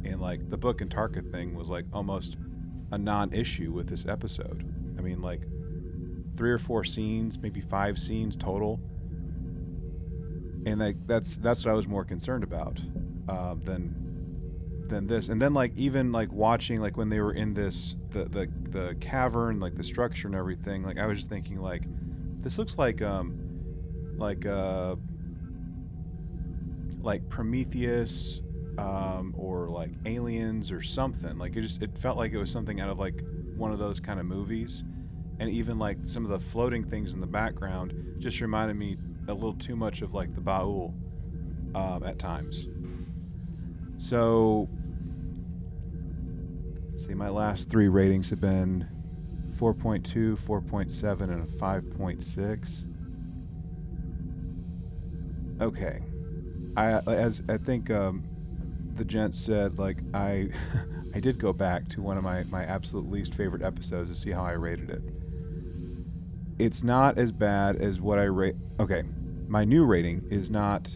[0.03, 2.37] And like the Book and Tarka thing was like almost
[2.91, 4.65] a non-issue with this episode.
[4.97, 5.41] I mean like
[6.35, 8.79] three or four scenes, maybe five scenes total.
[10.65, 12.79] And like that's that's what I was more concerned about
[13.29, 14.07] uh, than
[14.87, 15.29] than this.
[15.29, 18.95] And then like even like watching like when they were in this the the the
[18.99, 21.83] cavern, like the structure and everything, like I was just thinking like
[22.39, 23.37] this looks like um
[24.17, 24.95] like uh
[27.01, 28.41] like Prometheus
[28.77, 31.37] um or like Aliens or something.
[31.37, 33.23] Like it just it felt like it was something out of like
[33.55, 34.83] one of those kind of movies.
[35.39, 38.97] And even like some of the floating things in the background just reminded me
[39.27, 40.93] a little too much of like the Ba'ul
[41.75, 42.67] um, at times.
[43.97, 44.67] So
[46.95, 48.87] see, my last three ratings have been
[49.57, 52.85] 4.2, 4.7, and a 5.6.
[55.61, 56.01] Okay.
[56.75, 58.23] I as I think um,
[58.93, 60.49] the gent said, like I
[61.15, 64.29] I did go back to one of my my absolute least favorite episodes to see
[64.29, 65.01] how I rated it.
[66.59, 68.55] It's not as bad as what I rate.
[68.79, 69.03] Okay,
[69.47, 70.95] my new rating is not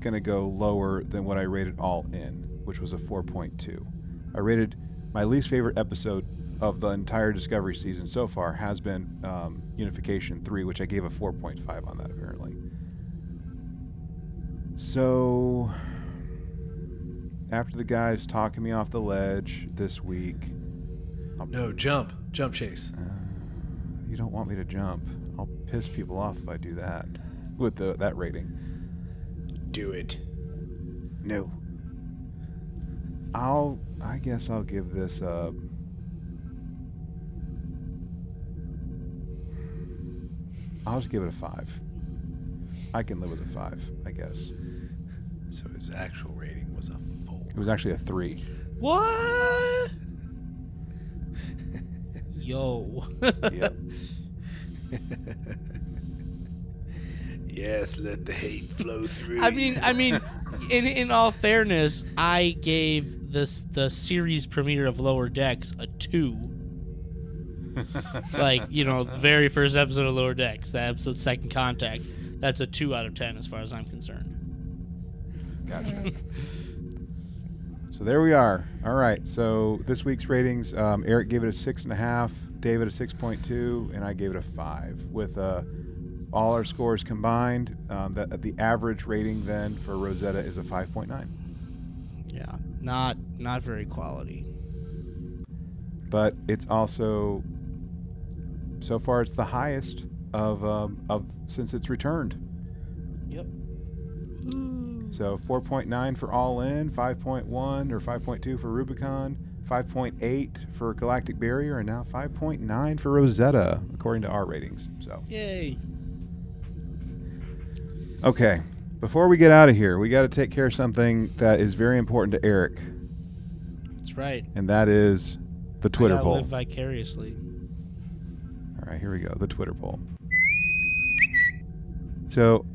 [0.00, 3.84] gonna go lower than what I rated all in, which was a 4.2.
[4.34, 4.76] I rated
[5.12, 6.26] my least favorite episode
[6.60, 11.04] of the entire Discovery season so far has been um, Unification 3, which I gave
[11.04, 12.52] a 4.5 on that apparently.
[14.76, 15.70] So,
[17.52, 20.48] after the guys talking me off the ledge this week,
[21.38, 22.12] I'll No, jump.
[22.32, 22.92] Jump chase.
[22.98, 23.00] uh,
[24.08, 25.06] you don't want me to jump.
[25.38, 27.06] I'll piss people off if I do that
[27.56, 28.50] with the, that rating.
[29.70, 30.18] Do it.
[31.22, 31.50] No.
[33.34, 33.78] I'll.
[34.00, 35.52] I guess I'll give this a.
[40.86, 41.70] I'll just give it a five.
[42.92, 44.50] I can live with a five, I guess.
[45.48, 47.42] So his actual rating was a four.
[47.48, 48.44] It was actually a three.
[48.78, 49.92] What?
[52.36, 53.06] Yo.
[53.52, 53.74] Yep.
[57.48, 59.40] yes, let the hate flow through.
[59.40, 60.20] I mean, I mean,
[60.70, 66.53] in in all fairness, I gave this the series premiere of Lower Decks a two.
[68.38, 72.02] like you know, the very first episode of Lower Decks, that episode Second Contact,
[72.40, 74.30] that's a two out of ten as far as I'm concerned.
[75.66, 76.12] Gotcha.
[77.90, 78.66] so there we are.
[78.84, 79.26] All right.
[79.26, 82.90] So this week's ratings: um, Eric gave it a six and a half, David a
[82.90, 85.02] six point two, and I gave it a five.
[85.10, 85.62] With uh,
[86.32, 90.92] all our scores combined, um, that the average rating then for Rosetta is a five
[90.92, 91.32] point nine.
[92.28, 94.44] Yeah, not not very quality.
[96.08, 97.42] But it's also
[98.84, 102.38] so far it's the highest of um, of since it's returned.
[103.28, 103.46] Yep.
[105.10, 111.86] So 4.9 for All In, 5.1 or 5.2 for Rubicon, 5.8 for Galactic Barrier, and
[111.86, 114.88] now 5.9 for Rosetta, according to our ratings.
[114.98, 115.78] So, Yay.
[118.24, 118.60] okay,
[118.98, 121.74] before we get out of here, we got to take care of something that is
[121.74, 122.80] very important to Eric,
[123.94, 124.44] That's right.
[124.56, 125.38] and that is
[125.80, 126.34] the Twitter I poll.
[126.36, 127.36] live vicariously.
[128.84, 129.34] All right, here we go.
[129.36, 129.98] The Twitter poll.
[132.28, 132.66] So,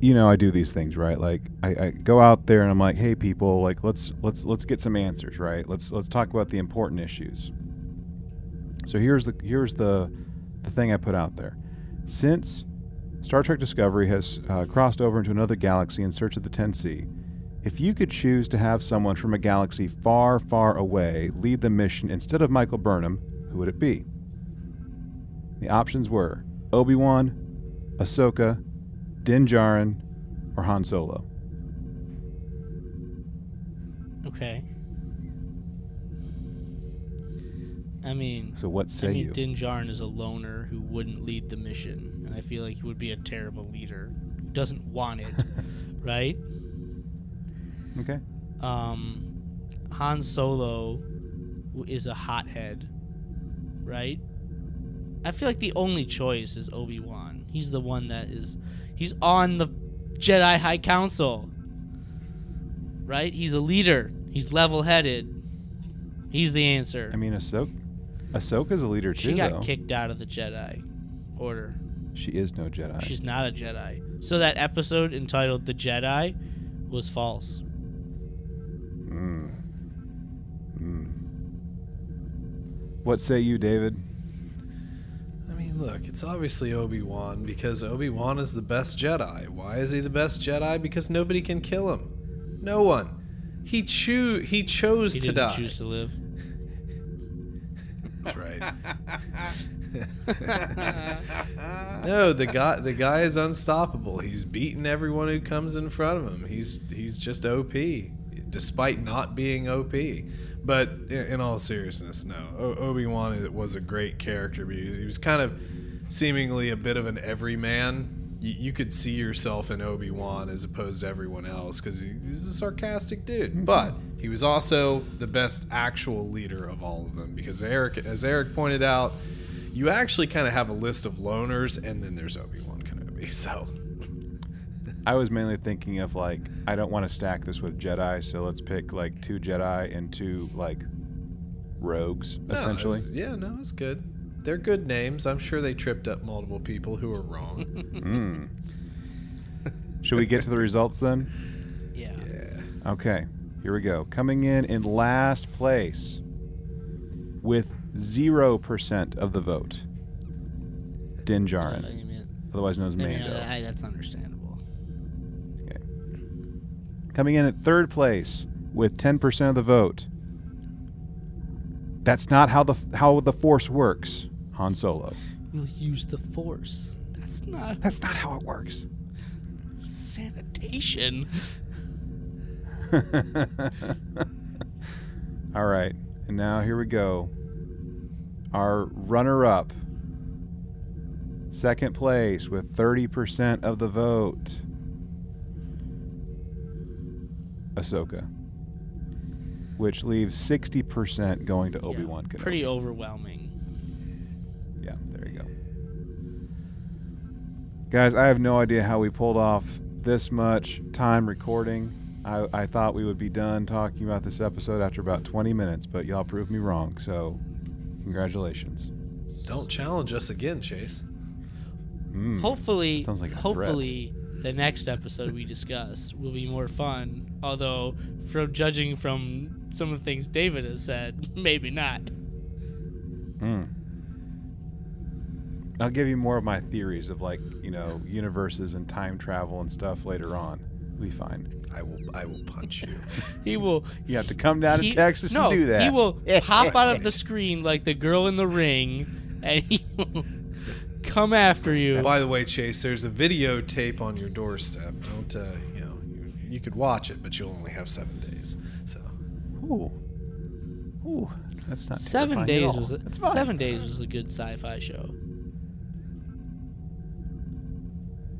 [0.00, 1.18] you know, I do these things, right?
[1.18, 4.64] Like I, I go out there and I'm like, hey people, like let's let's let's
[4.64, 5.66] get some answers, right?
[5.66, 7.52] Let's let's talk about the important issues.
[8.86, 10.12] So here's the here's the
[10.62, 11.56] the thing I put out there.
[12.06, 12.64] Since
[13.22, 17.08] Star Trek Discovery has uh, crossed over into another galaxy in search of the 10C,
[17.64, 21.70] if you could choose to have someone from a galaxy far, far away lead the
[21.70, 23.20] mission instead of Michael Burnham,
[23.50, 24.04] who would it be?
[25.60, 27.34] The options were Obi Wan,
[27.96, 28.62] Ahsoka,
[29.22, 30.00] Din Djarin,
[30.56, 31.24] or Han Solo.
[34.26, 34.62] Okay.
[38.04, 39.32] I mean, So what say I mean, you?
[39.32, 42.82] Din Djarin is a loner who wouldn't lead the mission, and I feel like he
[42.82, 44.12] would be a terrible leader.
[44.40, 45.34] Who doesn't want it,
[46.00, 46.36] right?
[48.00, 48.20] okay.
[48.60, 49.42] Um,
[49.92, 51.02] Han Solo
[51.86, 52.88] is a hothead,
[53.84, 54.20] right?
[55.24, 57.44] I feel like the only choice is Obi Wan.
[57.52, 58.56] He's the one that is,
[58.94, 59.68] he's on the
[60.18, 61.48] Jedi High Council,
[63.04, 63.32] right?
[63.32, 64.12] He's a leader.
[64.30, 65.34] He's level-headed.
[66.30, 67.10] He's the answer.
[67.12, 67.74] I mean, Ahsoka,
[68.32, 69.60] Ahsoka's a leader too, she got though.
[69.60, 70.82] kicked out of the Jedi
[71.38, 71.74] Order.
[72.14, 73.02] She is no Jedi.
[73.04, 74.22] She's not a Jedi.
[74.22, 76.34] So that episode entitled "The Jedi"
[76.90, 77.62] was false.
[79.08, 79.50] Mm.
[80.80, 81.06] Mm.
[83.04, 83.96] What say you, David?
[85.78, 89.48] I mean, look, it's obviously Obi Wan because Obi Wan is the best Jedi.
[89.48, 90.80] Why is he the best Jedi?
[90.82, 92.58] Because nobody can kill him.
[92.60, 93.14] No one.
[93.64, 95.56] He choo- He chose He to didn't die.
[95.56, 96.10] choose to live.
[98.22, 98.60] That's right.
[102.04, 104.18] no, the guy the guy is unstoppable.
[104.18, 106.44] He's beaten everyone who comes in front of him.
[106.46, 107.72] He's he's just OP,
[108.50, 109.92] despite not being OP.
[110.64, 112.36] But in, all seriousness, no.
[112.58, 115.60] O- Obi Wan was a great character because he was kind of
[116.08, 118.36] seemingly a bit of an everyman.
[118.40, 122.12] You, you could see yourself in Obi Wan as opposed to everyone else because he,
[122.26, 123.52] he's a sarcastic dude.
[123.52, 123.64] Mm-hmm.
[123.64, 128.24] But he was also the best actual leader of all of them because Eric, as
[128.24, 129.14] Eric pointed out,
[129.72, 133.32] you actually kind of have a list of loners, and then there's Obi Wan Kenobi.
[133.32, 133.66] So
[135.08, 138.42] I was mainly thinking of like I don't want to stack this with Jedi, so
[138.44, 140.80] let's pick like two Jedi and two like
[141.80, 142.90] rogues, No, essentially.
[142.92, 144.02] was- yeah, no, it's good.
[144.44, 145.26] They're good names.
[145.26, 147.64] I'm sure they tripped up multiple people who were wrong.
[147.98, 148.48] Mm.
[150.02, 151.92] Should we get to the results then?
[151.94, 152.12] Yeah.
[152.26, 152.60] yeah.
[152.92, 153.24] Okay,
[153.62, 154.04] here we go.
[154.10, 156.20] Coming in in last place
[157.42, 159.80] with 0% of the vote,
[161.24, 163.40] Din I Djarin, mean, otherwise known as I mean, Mando.
[163.48, 164.27] I- that's understandable.
[167.18, 170.06] Coming in at third place with 10% of the vote.
[172.04, 175.12] That's not how the how the force works, Han Solo.
[175.52, 176.92] We'll use the Force.
[177.10, 178.86] That's not That's not how it works.
[179.84, 181.28] sanitation.
[185.56, 185.96] All right.
[186.28, 187.30] And now here we go.
[188.54, 189.72] Our runner up.
[191.50, 194.60] Second place with 30% of the vote.
[197.78, 198.28] Ahsoka.
[199.76, 202.38] Which leaves 60% going to Obi Wan Kenobi.
[202.40, 203.52] Pretty overwhelming.
[204.80, 205.44] Yeah, there you go.
[207.90, 209.64] Guys, I have no idea how we pulled off
[210.02, 211.94] this much time recording.
[212.24, 215.86] I, I thought we would be done talking about this episode after about 20 minutes,
[215.86, 217.38] but y'all proved me wrong, so
[218.02, 218.90] congratulations.
[219.46, 221.04] Don't challenge us again, Chase.
[222.12, 222.40] Mm.
[222.40, 223.34] Hopefully, like a threat.
[223.34, 227.28] hopefully, the next episode we discuss will be more fun.
[227.42, 227.94] Although,
[228.28, 232.02] from judging from some of the things David has said, maybe not.
[233.38, 233.68] Mm.
[235.80, 239.60] I'll give you more of my theories of like, you know, universes and time travel
[239.60, 240.60] and stuff later on.
[240.98, 241.62] We'll be fine.
[241.74, 242.94] I will I will punch you.
[243.44, 243.84] He will.
[244.06, 245.82] You have to come down he- to Texas no, and do that.
[245.82, 249.84] He will pop out of the screen like the girl in the ring, and he
[249.96, 250.24] will
[251.08, 252.02] come after you.
[252.02, 254.94] By the way, Chase, there's a videotape on your doorstep.
[255.00, 255.44] Don't uh,
[255.74, 255.98] you know?
[256.06, 258.56] You, you could watch it, but you'll only have seven days.
[258.84, 259.00] So
[259.64, 259.90] Ooh.
[261.06, 261.30] Ooh.
[261.68, 262.80] That's not Seven terrifying at days all.
[262.80, 263.32] was a, That's fine.
[263.32, 265.10] seven days was a good sci-fi show.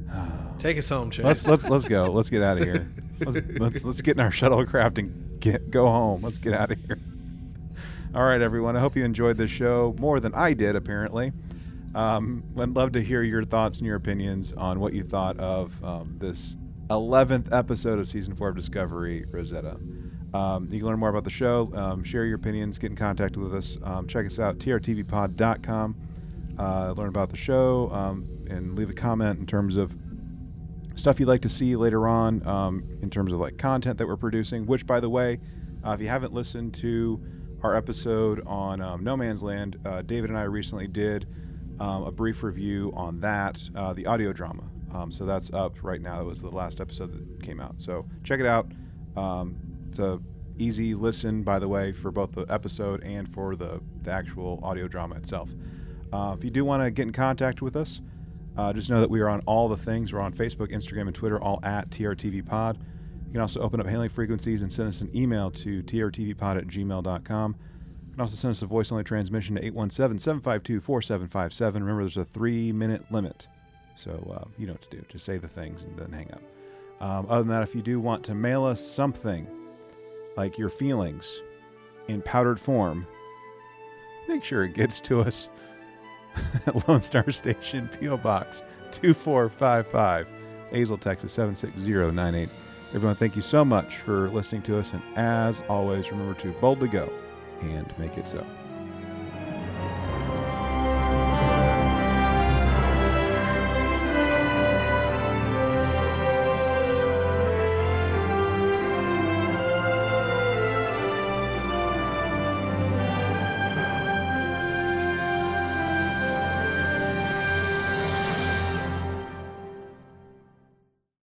[0.59, 1.25] take us home, Chase.
[1.25, 2.05] let's let's let's go.
[2.13, 2.91] Let's get out of here.
[3.21, 6.23] Let's let's let's get in our shuttlecraft and get go home.
[6.23, 6.99] Let's get out of here.
[8.15, 8.77] All right, everyone.
[8.77, 10.77] I hope you enjoyed this show more than I did.
[10.77, 11.33] Apparently,
[11.95, 15.83] um, I'd love to hear your thoughts and your opinions on what you thought of
[15.83, 16.57] um, this
[16.91, 19.79] 11th episode of season four of Discovery Rosetta.
[20.35, 23.37] Um, you can learn more about the show, um, share your opinions, get in contact
[23.37, 23.79] with us.
[23.83, 25.97] Um, check us out, trtvpod.com.
[26.59, 29.97] Uh, learn about the show um, and leave a comment in terms of
[30.97, 34.17] stuff you'd like to see later on um, in terms of like content that we're
[34.17, 34.67] producing.
[34.67, 35.39] Which, by the way,
[35.85, 37.21] uh, if you haven't listened to
[37.63, 41.27] our episode on No Man's Land, uh, David and I recently did
[41.81, 44.65] um, a brief review on that, uh, the audio drama.
[44.93, 46.19] Um, so that's up right now.
[46.19, 47.81] That was the last episode that came out.
[47.81, 48.71] So check it out.
[49.17, 49.57] Um,
[49.89, 50.21] it's a
[50.59, 54.89] easy listen, by the way, for both the episode and for the, the actual audio
[54.89, 55.51] drama itself.
[56.13, 58.01] Uh, if you do want to get in contact with us,
[58.57, 60.13] uh, just know that we are on all the things.
[60.13, 62.79] We're on Facebook, Instagram, and Twitter, all at TRTV Pod.
[63.27, 66.67] You can also open up hailing frequencies and send us an email to trtvpod at
[66.67, 67.57] gmail.com.
[68.19, 71.81] Can also send us a voice only transmission to 817 752 4757.
[71.81, 73.47] Remember, there's a three minute limit.
[73.95, 75.05] So uh, you know what to do.
[75.09, 76.43] Just say the things and then hang up.
[77.01, 79.47] Um, other than that, if you do want to mail us something
[80.37, 81.41] like your feelings
[82.09, 83.07] in powdered form,
[84.27, 85.49] make sure it gets to us
[86.67, 88.17] at Lone Star Station, P.O.
[88.17, 90.29] Box 2455,
[90.73, 92.49] Azle, Texas 76098.
[92.95, 94.93] Everyone, thank you so much for listening to us.
[94.93, 97.09] And as always, remember to boldly go
[97.61, 98.45] and make it so.